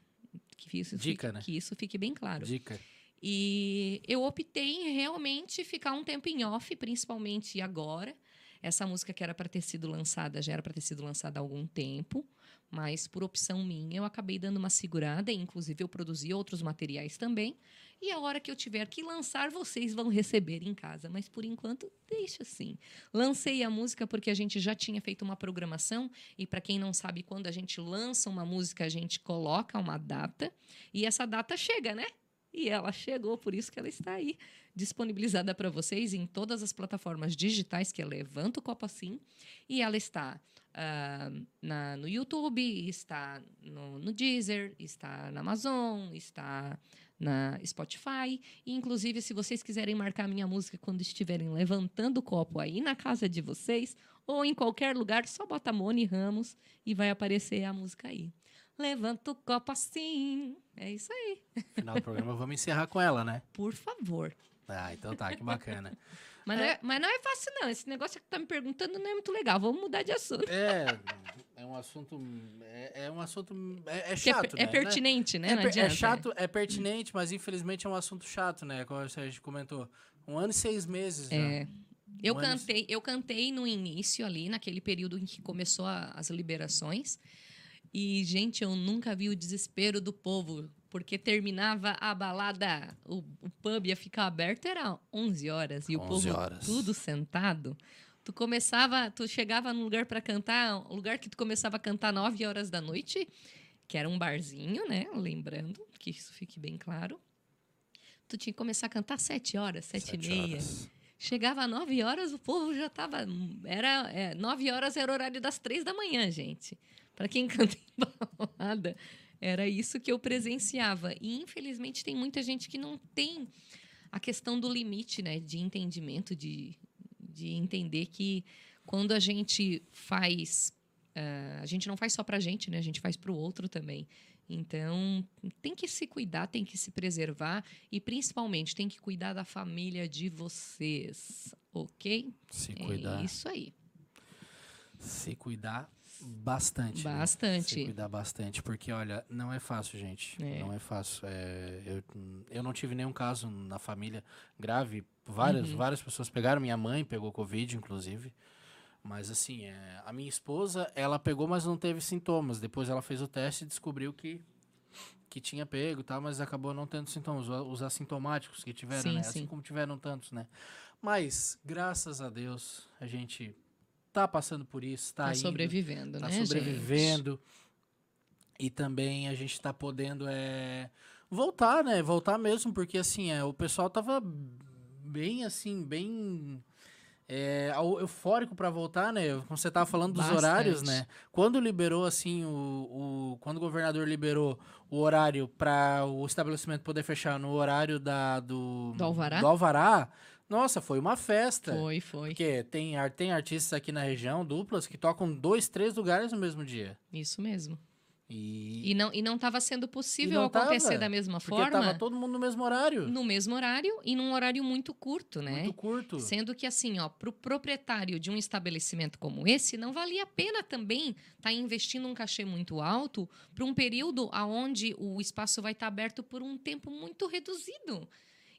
Que 0.56 0.78
isso, 0.78 0.96
Dica, 0.96 1.28
fique, 1.28 1.34
né? 1.34 1.40
que 1.44 1.56
isso 1.56 1.74
fique 1.76 1.96
bem 1.98 2.12
claro. 2.14 2.44
Dica. 2.44 2.78
E 3.22 4.02
eu 4.06 4.22
optei 4.22 4.76
em 4.76 4.94
realmente 4.94 5.64
ficar 5.64 5.92
um 5.92 6.04
tempo 6.04 6.28
em 6.28 6.44
off, 6.44 6.74
principalmente 6.76 7.60
agora. 7.60 8.16
Essa 8.62 8.86
música 8.86 9.12
que 9.12 9.22
era 9.22 9.34
para 9.34 9.48
ter 9.48 9.62
sido 9.62 9.88
lançada, 9.88 10.42
já 10.42 10.52
era 10.52 10.62
para 10.62 10.72
ter 10.72 10.82
sido 10.82 11.02
lançada 11.02 11.38
há 11.38 11.42
algum 11.42 11.66
tempo, 11.66 12.26
mas 12.70 13.06
por 13.06 13.22
opção 13.22 13.64
minha 13.64 13.96
eu 13.96 14.04
acabei 14.04 14.38
dando 14.38 14.58
uma 14.58 14.68
segurada, 14.68 15.32
inclusive 15.32 15.82
eu 15.82 15.88
produzi 15.88 16.32
outros 16.32 16.60
materiais 16.60 17.16
também. 17.16 17.56
E 18.02 18.10
a 18.10 18.18
hora 18.18 18.40
que 18.40 18.50
eu 18.50 18.56
tiver 18.56 18.86
que 18.88 19.02
lançar, 19.02 19.50
vocês 19.50 19.92
vão 19.92 20.08
receber 20.08 20.62
em 20.62 20.74
casa. 20.74 21.10
Mas 21.10 21.28
por 21.28 21.44
enquanto, 21.44 21.90
deixa 22.08 22.42
assim. 22.42 22.78
Lancei 23.12 23.62
a 23.62 23.68
música 23.68 24.06
porque 24.06 24.30
a 24.30 24.34
gente 24.34 24.58
já 24.58 24.74
tinha 24.74 25.00
feito 25.02 25.22
uma 25.22 25.36
programação. 25.36 26.10
E 26.38 26.46
para 26.46 26.62
quem 26.62 26.78
não 26.78 26.94
sabe, 26.94 27.22
quando 27.22 27.46
a 27.46 27.50
gente 27.50 27.78
lança 27.78 28.30
uma 28.30 28.44
música, 28.44 28.84
a 28.84 28.88
gente 28.88 29.20
coloca 29.20 29.78
uma 29.78 29.98
data. 29.98 30.50
E 30.94 31.04
essa 31.04 31.26
data 31.26 31.58
chega, 31.58 31.94
né? 31.94 32.06
E 32.52 32.68
ela 32.68 32.90
chegou, 32.92 33.38
por 33.38 33.54
isso 33.54 33.70
que 33.70 33.78
ela 33.78 33.88
está 33.88 34.12
aí 34.12 34.36
disponibilizada 34.74 35.54
para 35.54 35.70
vocês 35.70 36.14
em 36.14 36.26
todas 36.26 36.62
as 36.62 36.72
plataformas 36.72 37.36
digitais, 37.36 37.92
que 37.92 38.04
Levanta 38.04 38.60
o 38.60 38.62
Copo 38.62 38.86
Assim. 38.86 39.20
E 39.68 39.82
ela 39.82 39.96
está 39.96 40.40
ah, 40.74 41.30
na, 41.60 41.96
no 41.96 42.08
YouTube, 42.08 42.60
está 42.88 43.42
no, 43.62 43.98
no 43.98 44.12
Deezer, 44.12 44.74
está 44.78 45.30
na 45.30 45.40
Amazon, 45.40 46.14
está 46.14 46.78
na 47.18 47.60
Spotify. 47.64 48.40
E, 48.64 48.72
inclusive, 48.72 49.20
se 49.20 49.34
vocês 49.34 49.62
quiserem 49.62 49.94
marcar 49.94 50.26
minha 50.26 50.46
música 50.46 50.78
quando 50.78 51.02
estiverem 51.02 51.50
levantando 51.52 52.18
o 52.18 52.22
copo 52.22 52.58
aí 52.58 52.80
na 52.80 52.96
casa 52.96 53.28
de 53.28 53.40
vocês, 53.40 53.96
ou 54.26 54.44
em 54.44 54.54
qualquer 54.54 54.96
lugar, 54.96 55.26
só 55.26 55.44
bota 55.44 55.72
Moni 55.72 56.04
Ramos 56.04 56.56
e 56.86 56.94
vai 56.94 57.10
aparecer 57.10 57.64
a 57.64 57.72
música 57.72 58.08
aí. 58.08 58.32
Levanta 58.80 59.30
o 59.30 59.34
copo 59.34 59.70
assim. 59.72 60.56
É 60.76 60.90
isso 60.90 61.12
aí. 61.12 61.38
Final 61.74 61.96
do 61.96 62.02
programa, 62.02 62.34
vamos 62.34 62.54
encerrar 62.54 62.86
com 62.86 63.00
ela, 63.00 63.22
né? 63.24 63.42
Por 63.52 63.74
favor. 63.74 64.34
Ah, 64.66 64.92
então 64.94 65.14
tá, 65.14 65.34
que 65.36 65.42
bacana. 65.42 65.96
Mas, 66.46 66.58
Não 66.58 66.64
é, 66.64 66.78
mas 66.82 67.00
não 67.02 67.08
é 67.08 67.18
fácil, 67.20 67.52
não. 67.60 67.68
Esse 67.68 67.86
negócio 67.86 68.18
que 68.18 68.26
tá 68.26 68.38
me 68.38 68.46
perguntando 68.46 68.98
não 68.98 69.08
é 69.10 69.12
muito 69.12 69.30
legal. 69.30 69.60
Vamos 69.60 69.78
mudar 69.82 70.02
de 70.02 70.10
assunto. 70.10 70.48
É, 70.50 70.86
é 71.54 71.66
um 71.66 71.76
assunto. 71.76 72.20
É, 72.62 73.04
é 73.04 73.10
um 73.10 73.20
assunto. 73.20 73.54
É, 73.86 74.10
é 74.10 74.12
é 74.12 74.16
chato, 74.16 74.52
per- 74.52 74.60
é, 74.60 74.64
né? 74.64 74.66
pertinente, 74.66 75.38
né? 75.38 75.48
É, 75.48 75.52
é 75.52 75.66
adianta. 75.66 75.90
chato, 75.94 76.32
é 76.34 76.48
pertinente, 76.48 77.14
mas 77.14 77.30
infelizmente 77.30 77.86
é 77.86 77.90
um 77.90 77.94
assunto 77.94 78.24
chato, 78.26 78.64
né? 78.64 78.84
Como 78.86 78.98
a 78.98 79.06
gente 79.06 79.40
comentou. 79.40 79.86
Um 80.26 80.38
ano 80.38 80.50
e 80.50 80.54
seis 80.54 80.86
meses 80.86 81.28
já. 81.28 81.36
É. 81.36 81.68
Eu 82.22 82.34
Um 82.34 82.38
ano 82.38 82.46
e- 82.46 82.58
cantei, 82.58 82.86
eu 82.88 83.00
cantei 83.02 83.52
no 83.52 83.66
início 83.66 84.24
ali, 84.24 84.48
naquele 84.48 84.80
período 84.80 85.18
em 85.18 85.26
que 85.26 85.42
começou 85.42 85.84
a- 85.86 86.10
as 86.16 86.30
liberações. 86.30 87.18
E, 87.92 88.24
gente, 88.24 88.62
eu 88.62 88.74
nunca 88.76 89.14
vi 89.16 89.28
o 89.28 89.36
desespero 89.36 90.00
do 90.00 90.12
povo, 90.12 90.70
porque 90.88 91.18
terminava 91.18 91.96
a 92.00 92.14
balada, 92.14 92.96
o, 93.04 93.18
o 93.40 93.50
pub 93.62 93.86
ia 93.86 93.96
ficar 93.96 94.26
aberto, 94.26 94.66
era 94.66 94.98
11 95.12 95.50
horas, 95.50 95.88
e 95.88 95.96
o 95.96 96.00
11 96.00 96.08
povo 96.08 96.38
horas. 96.38 96.66
tudo 96.66 96.94
sentado. 96.94 97.76
Tu 98.22 98.32
começava, 98.32 99.10
tu 99.10 99.26
chegava 99.26 99.72
num 99.72 99.82
lugar 99.82 100.06
para 100.06 100.20
cantar, 100.20 100.76
um 100.90 100.94
lugar 100.94 101.18
que 101.18 101.28
tu 101.28 101.36
começava 101.36 101.76
a 101.76 101.80
cantar 101.80 102.12
9 102.12 102.44
horas 102.46 102.70
da 102.70 102.80
noite, 102.80 103.26
que 103.88 103.98
era 103.98 104.08
um 104.08 104.18
barzinho, 104.18 104.86
né? 104.88 105.06
Lembrando, 105.14 105.80
que 105.98 106.10
isso 106.10 106.32
fique 106.32 106.60
bem 106.60 106.78
claro. 106.78 107.20
Tu 108.28 108.36
tinha 108.36 108.52
que 108.52 108.56
começar 108.58 108.86
a 108.86 108.90
cantar 108.90 109.18
7 109.18 109.56
horas, 109.56 109.86
7 109.86 110.02
e 110.02 110.06
Sete 110.06 110.28
meia. 110.28 110.52
horas. 110.54 110.88
Chegava 111.18 111.64
às 111.64 111.70
9 111.70 112.02
horas, 112.04 112.32
o 112.32 112.38
povo 112.38 112.72
já 112.74 112.88
tava. 112.88 113.26
Era, 113.64 114.10
é, 114.12 114.34
9 114.34 114.70
horas 114.70 114.96
era 114.96 115.10
o 115.10 115.14
horário 115.14 115.40
das 115.40 115.58
3 115.58 115.82
da 115.82 115.92
manhã, 115.92 116.30
gente. 116.30 116.78
Para 117.20 117.28
quem 117.28 117.46
canta 117.48 117.76
em 117.76 118.04
balada, 118.38 118.96
era 119.38 119.68
isso 119.68 120.00
que 120.00 120.10
eu 120.10 120.18
presenciava. 120.18 121.12
E 121.20 121.38
infelizmente 121.42 122.02
tem 122.02 122.16
muita 122.16 122.42
gente 122.42 122.66
que 122.66 122.78
não 122.78 122.96
tem 123.14 123.46
a 124.10 124.18
questão 124.18 124.58
do 124.58 124.72
limite, 124.72 125.20
né? 125.20 125.38
De 125.38 125.58
entendimento, 125.58 126.34
de, 126.34 126.74
de 127.18 127.48
entender 127.48 128.06
que 128.06 128.42
quando 128.86 129.12
a 129.12 129.18
gente 129.20 129.82
faz. 129.92 130.72
ah, 131.14 131.60
a 131.60 131.66
gente 131.66 131.88
não 131.88 131.96
faz 131.96 132.14
só 132.14 132.24
pra 132.24 132.40
gente, 132.40 132.70
né? 132.70 132.78
A 132.78 132.82
gente 132.82 133.00
faz 133.00 133.18
pro 133.18 133.34
outro 133.34 133.68
também. 133.68 134.08
Então, 134.48 135.22
tem 135.60 135.74
que 135.74 135.86
se 135.86 136.06
cuidar, 136.06 136.46
tem 136.46 136.64
que 136.64 136.78
se 136.78 136.90
preservar 136.90 137.62
e 137.92 138.00
principalmente 138.00 138.74
tem 138.74 138.88
que 138.88 138.98
cuidar 138.98 139.34
da 139.34 139.44
família 139.44 140.08
de 140.08 140.30
vocês, 140.30 141.54
ok? 141.70 142.32
Se 142.50 142.72
É 142.72 142.76
cuidar. 142.76 143.22
isso 143.22 143.46
aí. 143.46 143.74
Se 144.98 145.36
cuidar 145.36 145.92
bastante. 146.22 147.04
né? 147.04 147.16
Bastante. 147.18 147.70
Se 147.74 147.84
cuidar 147.84 148.08
bastante, 148.08 148.62
porque 148.62 148.92
olha, 148.92 149.24
não 149.28 149.52
é 149.52 149.58
fácil, 149.58 149.98
gente. 149.98 150.42
É. 150.42 150.60
Não 150.60 150.72
é 150.72 150.78
fácil. 150.78 151.26
É, 151.26 151.82
eu, 151.86 152.02
eu 152.50 152.62
não 152.62 152.72
tive 152.72 152.94
nenhum 152.94 153.12
caso 153.12 153.50
na 153.50 153.78
família 153.78 154.22
grave. 154.58 155.04
Várias, 155.26 155.68
Uhum. 155.70 155.76
várias 155.76 156.02
pessoas 156.02 156.28
pegaram. 156.28 156.60
Minha 156.60 156.76
mãe 156.76 157.04
pegou 157.04 157.30
Covid, 157.32 157.76
inclusive. 157.76 158.32
Mas 159.02 159.30
assim, 159.30 159.64
é, 159.64 160.02
a 160.04 160.12
minha 160.12 160.28
esposa, 160.28 160.90
ela 160.94 161.18
pegou, 161.18 161.46
mas 161.48 161.64
não 161.64 161.76
teve 161.76 162.00
sintomas. 162.00 162.58
Depois 162.60 162.88
ela 162.88 163.00
fez 163.00 163.22
o 163.22 163.28
teste 163.28 163.64
e 163.64 163.66
descobriu 163.66 164.12
que, 164.12 164.40
que 165.30 165.40
tinha 165.40 165.64
pego 165.64 166.02
tal, 166.02 166.20
mas 166.20 166.40
acabou 166.40 166.74
não 166.74 166.86
tendo 166.86 167.08
sintomas. 167.08 167.48
Os, 167.48 167.66
os 167.66 167.82
assintomáticos 167.82 168.62
que 168.64 168.72
tiveram, 168.74 169.02
Sim, 169.02 169.14
né? 169.14 169.22
sim. 169.22 169.28
Assim 169.30 169.46
como 169.46 169.62
tiveram 169.62 169.98
tantos, 169.98 170.32
né? 170.32 170.46
Mas, 171.00 171.58
graças 171.64 172.20
a 172.20 172.28
Deus, 172.28 172.86
a 173.00 173.06
gente 173.06 173.54
tá 174.12 174.26
passando 174.28 174.64
por 174.64 174.82
isso, 174.84 175.14
tá, 175.14 175.24
Tá 175.26 175.30
indo, 175.30 175.38
sobrevivendo, 175.38 176.18
tá 176.18 176.26
né, 176.26 176.32
gente? 176.32 176.46
sobrevivendo. 176.48 177.40
E 178.58 178.68
também 178.68 179.28
a 179.28 179.34
gente 179.34 179.58
tá 179.60 179.72
podendo 179.72 180.26
é, 180.28 180.90
voltar, 181.30 181.82
né? 181.82 182.02
Voltar 182.02 182.36
mesmo, 182.38 182.72
porque 182.72 182.98
assim, 182.98 183.30
é, 183.30 183.42
o 183.42 183.52
pessoal 183.54 183.88
tava 183.88 184.20
bem 185.02 185.44
assim, 185.44 185.82
bem 185.82 186.62
é, 187.26 187.72
eufórico 188.00 188.54
para 188.54 188.68
voltar, 188.68 189.12
né? 189.12 189.36
Como 189.46 189.56
você 189.56 189.70
tava 189.70 189.86
falando 189.86 190.12
dos 190.14 190.22
Bastante. 190.22 190.38
horários, 190.44 190.82
né? 190.82 191.06
Quando 191.32 191.58
liberou 191.58 192.04
assim 192.04 192.44
o, 192.44 193.32
o 193.32 193.38
quando 193.40 193.56
o 193.56 193.60
governador 193.60 194.06
liberou 194.06 194.58
o 194.90 194.98
horário 194.98 195.48
para 195.48 196.04
o 196.04 196.26
estabelecimento 196.26 196.82
poder 196.82 197.02
fechar 197.02 197.38
no 197.38 197.52
horário 197.52 197.98
da 197.98 198.40
do 198.40 198.92
Do 198.96 199.04
alvará? 199.04 199.40
do 199.40 199.46
alvará, 199.46 200.08
nossa, 200.50 200.80
foi 200.80 200.98
uma 200.98 201.16
festa. 201.16 201.72
Foi, 201.72 202.00
foi. 202.00 202.30
Porque 202.30 202.64
tem, 202.64 202.94
tem 203.16 203.30
artistas 203.30 203.72
aqui 203.72 203.92
na 203.92 204.02
região, 204.02 204.44
duplas, 204.44 204.86
que 204.86 204.98
tocam 204.98 205.32
dois, 205.32 205.68
três 205.68 205.94
lugares 205.94 206.32
no 206.32 206.38
mesmo 206.38 206.64
dia. 206.64 206.98
Isso 207.12 207.40
mesmo. 207.40 207.78
E, 208.32 208.92
E 208.92 208.94
não 208.94 209.12
e 209.12 209.22
não 209.22 209.34
estava 209.34 209.60
sendo 209.60 209.88
possível 209.88 210.44
acontecer 210.44 210.86
tava, 210.90 210.98
da 210.98 211.08
mesma 211.08 211.40
porque 211.40 211.50
forma 211.50 211.70
tava 211.70 211.98
todo 211.98 212.14
mundo 212.14 212.32
no 212.32 212.38
mesmo 212.38 212.62
horário. 212.62 213.08
no 213.08 213.24
mesmo 213.24 213.56
horário 213.56 213.92
e 214.04 214.14
num 214.14 214.32
horário 214.32 214.62
muito 214.62 214.94
curto, 214.94 215.42
né? 215.42 215.62
Muito 215.62 215.72
curto. 215.74 216.20
Sendo 216.20 216.54
que, 216.54 216.64
assim, 216.64 217.00
ó, 217.00 217.08
para 217.08 217.28
o 217.28 217.32
proprietário 217.32 218.20
de 218.20 218.30
um 218.30 218.36
estabelecimento 218.36 219.18
como 219.18 219.48
esse, 219.48 219.76
não 219.76 219.92
valia 219.92 220.22
a 220.22 220.26
pena 220.26 220.62
também 220.62 221.16
estar 221.36 221.52
investindo 221.52 222.06
um 222.06 222.14
cachê 222.14 222.44
muito 222.44 222.80
alto 222.80 223.28
para 223.52 223.64
um 223.64 223.74
período 223.74 224.30
onde 224.32 224.94
o 224.96 225.20
espaço 225.20 225.60
vai 225.60 225.72
estar 225.72 225.88
aberto 225.88 226.22
por 226.22 226.40
um 226.40 226.56
tempo 226.56 226.88
muito 226.88 227.26
reduzido. 227.26 228.08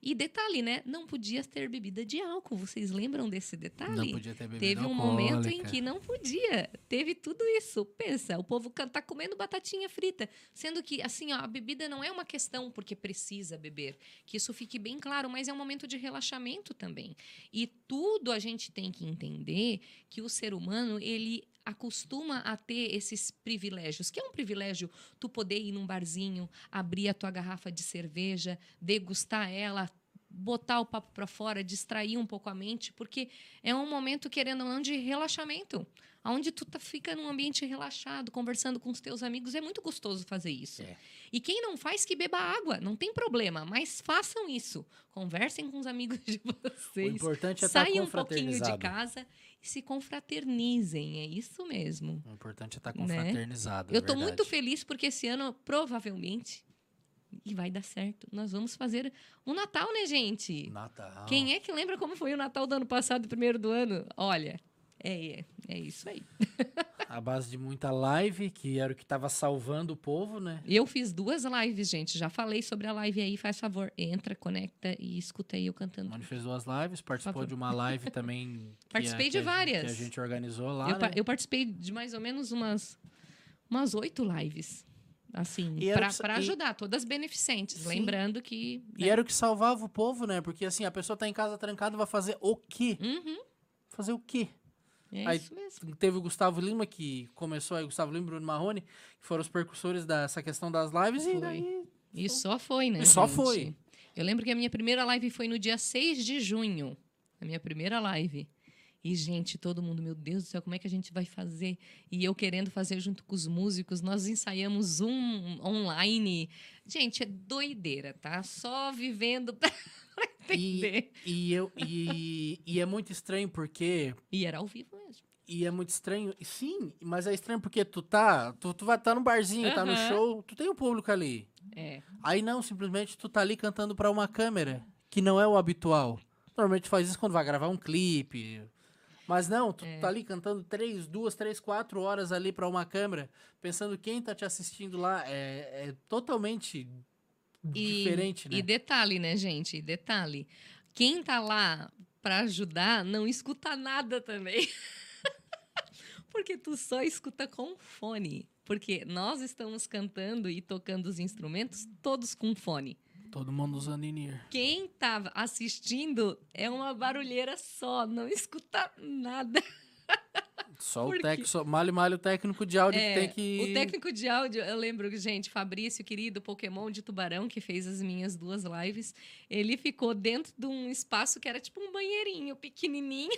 E 0.02 0.16
detalhe, 0.16 0.62
né? 0.64 0.82
Não 0.84 1.06
podia 1.06 1.44
ter 1.44 1.70
bebida 1.70 2.04
de 2.04 2.20
álcool. 2.20 2.58
Vocês 2.58 2.90
lembram 2.90 3.30
desse 3.30 3.56
detalhe? 3.56 3.96
Não 3.96 4.12
podia 4.12 4.34
ter 4.34 4.48
bebida 4.48 4.60
Teve 4.60 4.82
um 4.86 4.94
momento 4.96 5.48
em 5.48 5.60
alcoólica. 5.60 5.70
que 5.70 5.82
não 5.82 6.02
podia. 6.02 6.70
Teve 6.90 7.14
tudo 7.14 7.44
isso. 7.44 7.86
Pensa, 7.86 8.38
o 8.40 8.44
povo 8.44 8.70
tá 8.70 9.02
comendo 9.02 9.36
batatinha 9.36 9.88
frita. 9.88 10.28
Sendo 10.54 10.82
que, 10.82 11.02
assim, 11.04 11.32
ó, 11.34 11.38
a 11.38 11.48
bebida 11.48 11.88
não 11.88 12.04
é 12.04 12.12
uma 12.12 12.26
questão 12.26 12.72
porque 12.72 12.96
precisa 12.96 13.58
beber. 13.58 13.98
Que 14.26 14.38
isso 14.38 14.54
fique 14.54 14.80
bem 14.80 15.00
claro, 15.00 15.30
mas 15.30 15.48
é 15.48 15.54
um 15.54 15.58
momento 15.58 15.86
de 15.88 15.98
relaxamento 15.98 16.74
também. 16.74 17.16
E 17.54 17.68
tudo 17.68 18.32
a 18.32 18.40
gente 18.40 18.72
tem 18.72 18.92
que 18.92 19.06
entender 19.06 19.82
que 20.10 20.22
o 20.22 20.30
ser 20.30 20.54
humano, 20.54 21.00
ele 21.00 21.44
acostuma 21.66 22.40
a 22.40 22.58
ter 22.58 22.94
esses 22.96 23.32
privilégios, 23.32 24.10
que 24.10 24.20
é 24.20 24.24
um 24.24 24.32
privilégio 24.32 24.90
tu 25.20 25.30
poder 25.30 25.60
ir 25.60 25.72
num 25.72 25.86
barzinho, 25.86 26.50
abrir 26.72 27.10
a 27.10 27.14
tua 27.14 27.32
garrafa 27.32 27.72
de 27.72 27.84
cerveja, 27.84 28.58
degustar 28.80 29.50
ela, 29.52 29.90
botar 30.30 30.80
o 30.80 30.86
papo 30.86 31.12
para 31.14 31.28
fora, 31.28 31.64
distrair 31.64 32.18
um 32.18 32.26
pouco 32.26 32.50
a 32.50 32.56
mente, 32.56 32.94
porque 32.94 33.30
é 33.62 33.76
um 33.76 33.90
momento, 33.90 34.30
querendo 34.30 34.62
ou 34.64 34.70
não, 34.70 34.82
de 34.82 34.96
relaxamento. 34.96 35.86
Onde 36.24 36.52
tu 36.52 36.66
tá, 36.66 36.78
fica 36.80 37.16
num 37.16 37.28
ambiente 37.28 37.66
relaxado, 37.66 38.32
conversando 38.32 38.80
com 38.80 38.92
os 38.92 39.02
teus 39.02 39.24
amigos, 39.24 39.56
é 39.56 39.62
muito 39.62 39.82
gostoso 39.82 40.24
fazer 40.28 40.52
isso. 40.52 40.84
É. 40.84 40.96
E 41.34 41.40
quem 41.40 41.64
não 41.64 41.76
faz, 41.76 42.06
que 42.06 42.16
beba 42.16 42.38
água, 42.38 42.80
não 42.80 42.96
tem 42.96 43.12
problema, 43.12 43.66
mas 43.66 44.02
façam 44.02 44.48
isso. 44.48 44.86
Conversem 45.10 45.70
com 45.72 45.80
os 45.80 45.88
amigos 45.88 46.20
de 46.24 46.40
O 46.46 46.54
vocês. 46.94 47.16
importante 47.16 47.64
é 47.64 47.68
estar 47.68 47.86
Saiam 47.86 48.06
um 48.06 48.10
pouquinho 48.10 48.52
de 48.52 48.78
casa 48.78 49.26
se 49.68 49.82
confraternizem, 49.82 51.20
é 51.20 51.26
isso 51.26 51.66
mesmo. 51.68 52.22
O 52.26 52.32
importante 52.32 52.76
é 52.76 52.80
estar 52.80 52.94
Né? 52.96 53.00
confraternizado. 53.00 53.94
Eu 53.94 54.02
tô 54.02 54.08
verdade. 54.08 54.24
muito 54.24 54.46
feliz 54.46 54.84
porque 54.84 55.08
esse 55.08 55.28
ano, 55.28 55.54
provavelmente, 55.66 56.64
e 57.46 57.54
vai 57.54 57.70
dar 57.72 57.84
certo, 57.84 58.28
nós 58.32 58.52
vamos 58.52 58.76
fazer 58.76 59.12
um 59.46 59.54
Natal, 59.54 59.92
né, 59.94 60.06
gente? 60.06 60.70
Natal. 60.70 61.26
Quem 61.28 61.54
é 61.54 61.60
que 61.60 61.72
lembra 61.72 61.98
como 61.98 62.16
foi 62.16 62.34
o 62.34 62.38
Natal 62.38 62.66
do 62.68 62.74
ano 62.76 62.86
passado, 62.86 63.28
primeiro 63.28 63.58
do 63.60 63.70
ano? 63.70 64.06
Olha, 64.18 64.60
é, 65.04 65.46
é 65.68 65.80
isso 65.80 66.08
aí. 66.10 66.22
A 67.10 67.20
base 67.20 67.50
de 67.50 67.58
muita 67.58 67.92
live, 67.92 68.50
que 68.50 68.80
era 68.80 68.94
o 68.94 68.96
que 68.96 69.06
tava 69.06 69.28
salvando 69.28 69.94
o 69.94 69.98
povo, 69.98 70.40
né? 70.40 70.62
Eu 70.66 70.86
fiz 70.86 71.12
duas 71.12 71.44
lives, 71.44 71.90
gente. 71.90 72.18
Já 72.18 72.30
falei 72.30 72.62
sobre 72.62 72.88
a 72.88 72.94
live 72.94 73.20
aí, 73.22 73.36
faz 73.36 73.60
favor. 73.60 73.92
Entra, 73.98 74.34
conecta 74.36 74.96
e 74.98 75.18
escuta 75.18 75.58
aí 75.58 75.66
eu 75.66 75.74
cantando. 75.74 76.10
Mano 76.10 76.24
fez 76.24 76.44
duas 76.44 76.64
lives, 76.66 77.02
participou 77.02 77.46
de 77.46 77.54
uma 77.54 77.72
live 77.74 78.10
também. 78.12 78.74
Participei 78.90 79.28
a- 79.28 79.30
de 79.30 79.32
que 79.32 79.38
a 79.38 79.42
gente- 79.42 79.46
várias. 79.46 79.84
Que 79.84 79.92
a 79.92 80.06
gente 80.06 80.20
organizou 80.22 80.70
lá. 80.72 80.90
Eu, 80.90 80.98
né? 81.00 81.12
eu 81.16 81.26
participei 81.26 81.66
de 81.66 81.92
mais 81.92 82.14
ou 82.14 82.22
menos 82.22 82.52
umas 82.52 82.98
umas 83.70 83.94
oito 83.94 84.24
lives. 84.24 84.86
Assim, 85.34 85.78
sa- 86.12 86.24
pra 86.24 86.34
e- 86.36 86.38
ajudar, 86.40 86.74
todas 86.76 87.06
beneficentes. 87.06 87.78
Sim. 87.82 87.88
Lembrando 87.90 88.42
que. 88.42 88.84
E 88.98 89.10
era 89.10 89.22
o 89.22 89.26
que 89.26 89.34
salvava 89.34 89.84
o 89.86 89.90
povo, 89.90 90.26
né? 90.28 90.42
Porque 90.42 90.66
assim, 90.66 90.84
a 90.86 90.92
pessoa 90.92 91.16
tá 91.16 91.28
em 91.28 91.32
casa 91.34 91.58
trancada, 91.58 91.96
vai 91.98 92.06
fazer 92.08 92.38
o 92.42 92.56
quê? 92.56 92.98
Uhum, 93.02 93.38
Fazer 93.90 94.14
o 94.14 94.20
quê? 94.20 94.48
É 95.12 95.28
Aí- 95.28 95.38
isso 95.38 95.54
mesmo. 95.54 95.96
Teve 95.96 96.18
o 96.18 96.22
Gustavo 96.22 96.62
Lima, 96.62 96.86
que 96.86 97.28
começou 97.36 97.78
aí, 97.78 97.84
Gustavo 97.86 98.12
Lima 98.12 98.24
e 98.26 98.30
Bruno 98.30 98.46
Marrone, 98.46 98.82
que 98.82 99.28
foram 99.28 99.42
os 99.42 99.50
percursores 99.50 100.06
dessa 100.06 100.42
questão 100.42 100.72
das 100.72 100.92
lives, 100.92 101.26
e 101.26 101.32
Foi. 101.32 101.40
daí 101.42 101.84
E 102.14 102.30
só 102.30 102.58
foi, 102.60 102.90
né? 102.90 103.00
E 103.02 103.06
só 103.06 103.26
gente? 103.28 103.36
foi. 103.36 103.76
Eu 104.16 104.26
lembro 104.26 104.44
que 104.44 104.52
a 104.52 104.56
minha 104.56 104.70
primeira 104.70 105.04
live 105.06 105.30
foi 105.30 105.48
no 105.48 105.58
dia 105.58 105.78
6 105.78 106.26
de 106.26 106.40
junho. 106.40 106.98
A 107.40 107.46
minha 107.46 107.60
primeira 107.60 108.00
live. 108.00 108.48
E, 109.04 109.16
gente, 109.16 109.58
todo 109.58 109.82
mundo, 109.82 110.02
meu 110.02 110.14
Deus 110.14 110.44
do 110.44 110.48
céu, 110.48 110.62
como 110.62 110.76
é 110.76 110.80
que 110.80 110.86
a 110.86 110.90
gente 110.90 111.12
vai 111.12 111.26
fazer? 111.26 111.78
E 112.12 112.24
eu 112.24 112.36
querendo 112.36 112.70
fazer 112.70 113.00
junto 113.00 113.24
com 113.24 113.34
os 113.34 113.48
músicos, 113.48 114.02
nós 114.02 114.28
ensaiamos 114.28 115.02
um 115.02 115.60
online. 115.66 116.50
Gente, 116.86 117.24
é 117.24 117.26
doideira, 117.26 118.14
tá? 118.14 118.44
Só 118.44 118.92
vivendo 118.92 119.54
pra 119.56 119.72
entender. 120.44 121.12
E, 121.26 121.52
eu, 121.52 121.72
e, 121.76 122.62
e 122.66 122.80
é 122.80 122.86
muito 122.86 123.12
estranho 123.12 123.50
porque. 123.50 124.14
E, 124.32 124.46
era 124.46 124.60
ao 124.60 124.68
vivo 124.68 124.96
mesmo. 124.96 125.24
E 125.48 125.66
é 125.66 125.72
muito 125.72 125.90
estranho. 125.90 126.34
e 126.40 126.46
Sim, 126.46 126.94
mas 127.02 127.26
é 127.26 127.34
estranho 127.34 127.60
porque 127.60 127.84
tu 127.84 128.04
tá. 128.04 128.54
Tu, 128.54 128.72
tu 128.76 128.86
vai 128.86 128.98
estar 128.98 129.12
tá 129.12 129.16
no 129.16 129.24
barzinho, 129.24 129.74
tá 129.74 129.84
no 129.84 129.96
show, 130.08 130.44
tu 130.44 130.56
tem 130.56 130.70
o 130.70 130.76
público 130.76 131.12
ali. 131.12 131.48
É. 131.76 132.04
Aí 132.22 132.44
não, 132.44 132.62
simplesmente 132.62 133.18
tu 133.18 133.28
tá 133.28 133.42
ali 133.42 133.58
cantando 133.58 133.96
pra 133.96 134.12
uma 134.12 134.28
câmera, 134.28 134.86
que 135.10 135.22
não 135.22 135.42
é 135.42 135.48
o 135.48 135.58
habitual. 135.58 136.20
Normalmente 136.56 136.84
tu 136.84 136.90
faz 136.90 137.10
isso 137.10 137.18
quando 137.18 137.34
vai 137.34 137.44
gravar 137.44 137.68
um 137.68 137.78
clipe. 137.78 138.62
Mas 139.28 139.48
não, 139.48 139.72
tu 139.72 139.86
É. 139.86 140.00
tá 140.00 140.08
ali 140.08 140.24
cantando 140.24 140.64
três, 140.64 141.08
duas, 141.08 141.36
três, 141.36 141.60
quatro 141.60 142.02
horas 142.02 142.32
ali 142.32 142.52
pra 142.52 142.68
uma 142.68 142.86
câmera, 142.86 143.30
pensando 143.62 143.98
quem 143.98 144.22
tá 144.22 144.34
te 144.36 144.44
assistindo 144.44 144.98
lá. 144.98 145.24
É, 145.28 145.88
é 145.90 145.96
totalmente 146.10 146.88
E, 147.74 148.04
diferente, 148.04 148.50
né? 148.50 148.58
E 148.58 148.62
detalhe, 148.62 149.20
né, 149.20 149.38
gente? 149.38 149.78
E 149.78 149.82
detalhe. 149.82 150.48
Quem 150.94 151.24
tá 151.24 151.40
lá 151.40 151.92
pra 152.22 152.40
ajudar 152.42 153.06
não 153.06 153.28
escuta 153.28 153.76
nada 153.76 154.20
também. 154.20 154.68
Porque 156.32 156.58
tu 156.58 156.76
só 156.78 157.02
escuta 157.02 157.48
com 157.48 157.78
fone. 157.78 158.48
Porque 158.66 159.04
nós 159.06 159.42
estamos 159.42 159.86
cantando 159.86 160.50
e 160.50 160.62
tocando 160.62 161.08
os 161.08 161.20
instrumentos 161.20 161.88
todos 162.02 162.34
com 162.34 162.56
fone. 162.56 162.98
Todo 163.32 163.52
mundo 163.52 163.78
usando 163.78 164.04
in-ear. 164.04 164.46
Quem 164.50 164.88
tá 164.88 165.32
assistindo 165.34 166.38
é 166.54 166.70
uma 166.70 166.94
barulheira 166.94 167.56
só, 167.58 168.06
não 168.06 168.28
escuta 168.28 168.92
nada. 168.98 169.64
Só 170.80 171.08
o 171.08 171.20
técnico, 171.20 171.66
malho, 171.66 171.94
malho, 171.94 172.16
o 172.16 172.20
técnico 172.20 172.66
de 172.66 172.80
áudio 172.80 173.00
É, 173.00 173.14
que 173.14 173.20
tem 173.20 173.30
que. 173.30 173.70
O 173.70 173.74
técnico 173.74 174.12
de 174.12 174.28
áudio, 174.28 174.64
eu 174.64 174.76
lembro, 174.76 175.16
gente, 175.16 175.50
Fabrício, 175.50 176.04
querido 176.04 176.42
Pokémon 176.42 176.90
de 176.90 177.04
Tubarão, 177.04 177.48
que 177.48 177.62
fez 177.62 177.86
as 177.86 178.02
minhas 178.02 178.36
duas 178.36 178.64
lives, 178.64 179.14
ele 179.48 179.78
ficou 179.78 180.16
dentro 180.16 180.52
de 180.58 180.66
um 180.66 180.90
espaço 180.90 181.40
que 181.40 181.48
era 181.48 181.60
tipo 181.60 181.80
um 181.80 181.92
banheirinho 181.92 182.56
pequenininho, 182.56 183.30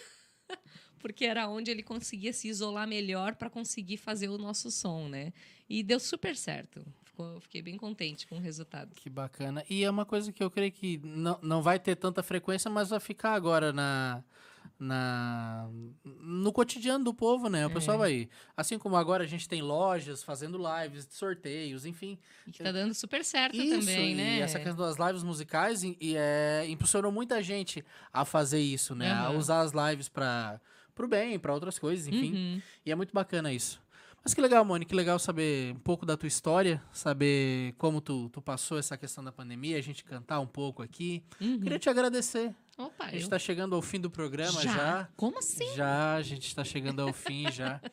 porque 1.00 1.26
era 1.26 1.48
onde 1.50 1.70
ele 1.70 1.84
conseguia 1.84 2.32
se 2.32 2.48
isolar 2.48 2.88
melhor 2.88 3.36
para 3.36 3.50
conseguir 3.50 3.98
fazer 3.98 4.30
o 4.30 4.38
nosso 4.38 4.72
som, 4.72 5.10
né? 5.10 5.34
E 5.70 5.84
deu 5.84 6.00
super 6.00 6.38
certo. 6.38 6.86
Ficou, 7.14 7.40
fiquei 7.42 7.62
bem 7.62 7.78
contente 7.78 8.26
com 8.26 8.38
o 8.38 8.40
resultado. 8.40 8.96
Que 8.96 9.08
bacana. 9.08 9.64
E 9.70 9.84
é 9.84 9.90
uma 9.90 10.04
coisa 10.04 10.32
que 10.34 10.44
eu 10.44 10.50
creio 10.50 10.72
que 10.72 11.00
não, 11.04 11.38
não 11.44 11.62
vai 11.62 11.78
ter 11.78 11.96
tanta 11.96 12.24
frequência, 12.24 12.72
mas 12.72 12.90
vai 12.90 13.00
ficar 13.00 13.34
agora 13.36 13.72
na, 13.72 14.24
na 14.80 15.70
no 16.04 16.52
cotidiano 16.52 17.06
do 17.06 17.14
povo, 17.14 17.50
né? 17.50 17.68
O 17.68 17.70
É. 17.70 17.74
pessoal 17.74 18.00
vai. 18.00 18.28
Assim 18.58 18.80
como 18.80 18.96
agora 18.96 19.26
a 19.26 19.28
gente 19.28 19.48
tem 19.48 19.62
lojas 19.62 20.24
fazendo 20.24 20.58
lives, 20.58 21.08
sorteios, 21.12 21.86
enfim. 21.86 22.18
E 22.48 22.52
que 22.52 22.64
tá 22.64 22.72
dando 22.72 22.96
super 22.96 23.24
certo 23.24 23.62
Isso, 23.62 23.80
também, 23.80 24.14
e 24.14 24.16
né? 24.16 24.40
essa 24.40 24.60
questão 24.60 24.84
das 24.84 24.98
lives 24.98 25.22
musicais 25.22 25.84
e, 25.84 25.96
e, 26.02 26.16
é, 26.18 26.66
impulsionou 26.68 27.12
muita 27.12 27.44
gente 27.44 27.86
a 28.12 28.26
fazer 28.26 28.60
isso, 28.60 28.96
né? 28.96 29.12
A 29.12 29.30
Aham. 29.30 29.38
usar 29.38 29.62
as 29.62 29.72
lives 29.72 30.10
para 30.10 30.60
pro 30.96 31.08
bem, 31.08 31.38
para 31.38 31.54
outras 31.54 31.78
coisas, 31.78 32.08
enfim. 32.08 32.34
Uhum. 32.34 32.62
E 32.84 32.92
é 32.92 32.96
muito 32.96 33.14
bacana 33.14 33.54
isso. 33.54 33.83
Mas 34.24 34.34
que 34.34 34.40
legal, 34.40 34.64
Moni, 34.64 34.86
que 34.86 34.96
legal 34.96 35.20
saber 35.20 35.74
um 35.74 35.80
pouco 35.80 36.06
da 36.06 36.16
tua 36.16 36.28
história, 36.28 36.82
saber 36.94 37.74
como 37.78 38.00
tu, 38.00 38.30
tu 38.30 38.42
passou 38.42 38.78
essa 38.78 38.98
questão 38.98 39.22
da 39.22 39.34
pandemia, 39.34 39.78
a 39.78 39.82
gente 39.82 40.04
cantar 40.04 40.40
um 40.40 40.48
pouco 40.48 40.82
aqui. 40.82 41.22
Uhum. 41.42 41.60
Queria 41.60 41.78
te 41.78 41.90
agradecer. 41.90 42.56
Opa, 42.78 43.04
A 43.04 43.08
gente 43.12 43.22
eu... 43.22 43.26
está 43.26 43.38
chegando 43.38 43.76
ao 43.76 43.82
fim 43.82 44.00
do 44.00 44.10
programa 44.10 44.62
já. 44.62 44.74
já? 44.74 45.10
Como 45.18 45.40
assim? 45.40 45.76
Já, 45.76 46.16
a 46.16 46.22
gente 46.22 46.48
está 46.48 46.64
chegando 46.64 47.02
ao 47.02 47.12
fim 47.12 47.52
já. 47.52 47.82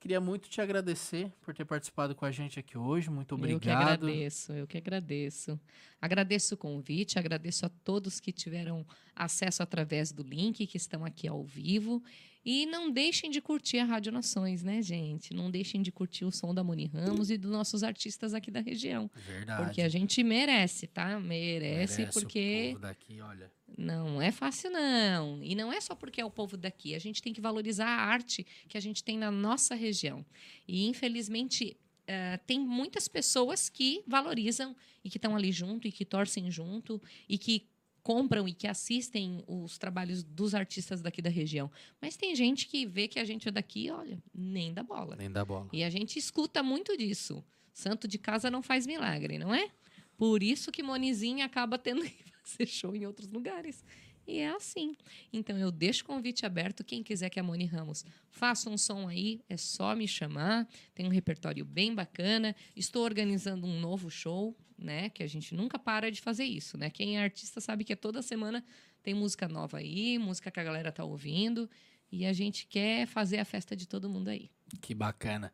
Queria 0.00 0.18
muito 0.18 0.48
te 0.48 0.62
agradecer 0.62 1.30
por 1.42 1.54
ter 1.54 1.66
participado 1.66 2.14
com 2.14 2.24
a 2.24 2.30
gente 2.32 2.58
aqui 2.58 2.76
hoje. 2.76 3.10
Muito 3.10 3.34
Eu 3.34 3.38
que 3.38 3.54
obrigado. 3.54 3.82
agradeço, 3.82 4.52
eu 4.52 4.66
que 4.66 4.78
agradeço. 4.78 5.60
Agradeço 6.00 6.54
o 6.54 6.58
convite, 6.58 7.18
agradeço 7.18 7.66
a 7.66 7.68
todos 7.68 8.18
que 8.18 8.32
tiveram 8.32 8.84
acesso 9.14 9.62
através 9.62 10.10
do 10.10 10.22
link, 10.22 10.66
que 10.66 10.76
estão 10.78 11.04
aqui 11.04 11.28
ao 11.28 11.44
vivo. 11.44 12.02
E 12.44 12.64
não 12.66 12.90
deixem 12.90 13.30
de 13.30 13.40
curtir 13.40 13.78
a 13.78 13.84
Rádio 13.84 14.10
Nações, 14.10 14.62
né, 14.62 14.80
gente? 14.80 15.34
Não 15.34 15.50
deixem 15.50 15.82
de 15.82 15.92
curtir 15.92 16.24
o 16.24 16.30
som 16.30 16.54
da 16.54 16.64
Moni 16.64 16.86
Ramos 16.86 17.30
e 17.30 17.36
dos 17.36 17.50
nossos 17.50 17.82
artistas 17.82 18.32
aqui 18.32 18.50
da 18.50 18.60
região. 18.60 19.10
Verdade. 19.26 19.62
Porque 19.64 19.82
a 19.82 19.88
gente 19.88 20.22
merece, 20.22 20.86
tá? 20.86 21.20
Merece, 21.20 21.98
Merece 21.98 22.02
o 22.04 22.12
porque 22.12 22.68
povo 22.72 22.80
daqui, 22.82 23.20
olha. 23.20 23.52
não 23.76 24.22
é 24.22 24.32
fácil, 24.32 24.70
não. 24.70 25.42
E 25.44 25.54
não 25.54 25.70
é 25.70 25.80
só 25.82 25.94
porque 25.94 26.20
é 26.20 26.24
o 26.24 26.30
povo 26.30 26.56
daqui. 26.56 26.94
A 26.94 26.98
gente 26.98 27.20
tem 27.20 27.32
que 27.34 27.40
valorizar 27.42 27.86
a 27.86 28.02
arte 28.06 28.46
que 28.68 28.78
a 28.78 28.80
gente 28.80 29.04
tem 29.04 29.18
na 29.18 29.30
nossa 29.30 29.74
região. 29.74 30.24
E, 30.66 30.86
infelizmente, 30.86 31.76
eh, 32.06 32.38
tem 32.46 32.58
muitas 32.58 33.06
pessoas 33.06 33.68
que 33.68 34.02
valorizam 34.06 34.74
e 35.04 35.10
que 35.10 35.18
estão 35.18 35.36
ali 35.36 35.52
junto 35.52 35.86
e 35.86 35.92
que 35.92 36.04
torcem 36.04 36.50
junto 36.50 37.00
e 37.28 37.36
que 37.38 37.66
compram 38.02 38.48
e 38.48 38.52
que 38.52 38.66
assistem 38.66 39.42
os 39.46 39.78
trabalhos 39.78 40.22
dos 40.22 40.54
artistas 40.54 41.00
daqui 41.00 41.20
da 41.22 41.30
região. 41.30 41.70
Mas 42.00 42.16
tem 42.16 42.34
gente 42.34 42.66
que 42.66 42.86
vê 42.86 43.08
que 43.08 43.18
a 43.18 43.24
gente 43.24 43.48
é 43.48 43.50
daqui, 43.50 43.90
olha, 43.90 44.22
nem 44.34 44.72
dá 44.72 44.82
bola. 44.82 45.16
Nem 45.16 45.30
dá 45.30 45.44
bola. 45.44 45.68
E 45.72 45.84
a 45.84 45.90
gente 45.90 46.18
escuta 46.18 46.62
muito 46.62 46.96
disso. 46.96 47.44
Santo 47.72 48.08
de 48.08 48.18
casa 48.18 48.50
não 48.50 48.62
faz 48.62 48.86
milagre, 48.86 49.38
não 49.38 49.54
é? 49.54 49.70
Por 50.16 50.42
isso 50.42 50.70
que 50.70 50.82
Monizinha 50.82 51.46
acaba 51.46 51.78
tendo 51.78 52.02
que 52.04 52.24
fazer 52.42 52.66
show 52.66 52.94
em 52.94 53.06
outros 53.06 53.30
lugares. 53.30 53.84
E 54.26 54.38
é 54.38 54.50
assim. 54.50 54.96
Então 55.32 55.58
eu 55.58 55.70
deixo 55.70 56.04
o 56.04 56.06
convite 56.06 56.46
aberto. 56.46 56.84
Quem 56.84 57.02
quiser 57.02 57.30
que 57.30 57.40
a 57.40 57.42
Moni 57.42 57.64
Ramos 57.64 58.04
faça 58.28 58.70
um 58.70 58.78
som 58.78 59.08
aí, 59.08 59.40
é 59.48 59.56
só 59.56 59.94
me 59.96 60.06
chamar. 60.06 60.68
Tem 60.94 61.06
um 61.06 61.10
repertório 61.10 61.64
bem 61.64 61.94
bacana. 61.94 62.54
Estou 62.76 63.02
organizando 63.02 63.66
um 63.66 63.80
novo 63.80 64.10
show, 64.10 64.56
né? 64.80 65.10
Que 65.10 65.22
a 65.22 65.26
gente 65.26 65.54
nunca 65.54 65.78
para 65.78 66.10
de 66.10 66.20
fazer 66.20 66.44
isso, 66.44 66.76
né? 66.78 66.90
Quem 66.90 67.18
é 67.18 67.22
artista 67.22 67.60
sabe 67.60 67.84
que 67.84 67.92
é 67.92 67.96
toda 67.96 68.22
semana 68.22 68.64
tem 69.02 69.14
música 69.14 69.48
nova 69.48 69.78
aí, 69.78 70.18
música 70.18 70.50
que 70.50 70.60
a 70.60 70.64
galera 70.64 70.90
tá 70.92 71.04
ouvindo. 71.04 71.68
E 72.12 72.26
a 72.26 72.32
gente 72.32 72.66
quer 72.66 73.06
fazer 73.06 73.38
a 73.38 73.44
festa 73.44 73.76
de 73.76 73.86
todo 73.86 74.08
mundo 74.08 74.28
aí. 74.28 74.50
Que 74.80 74.94
bacana. 74.94 75.52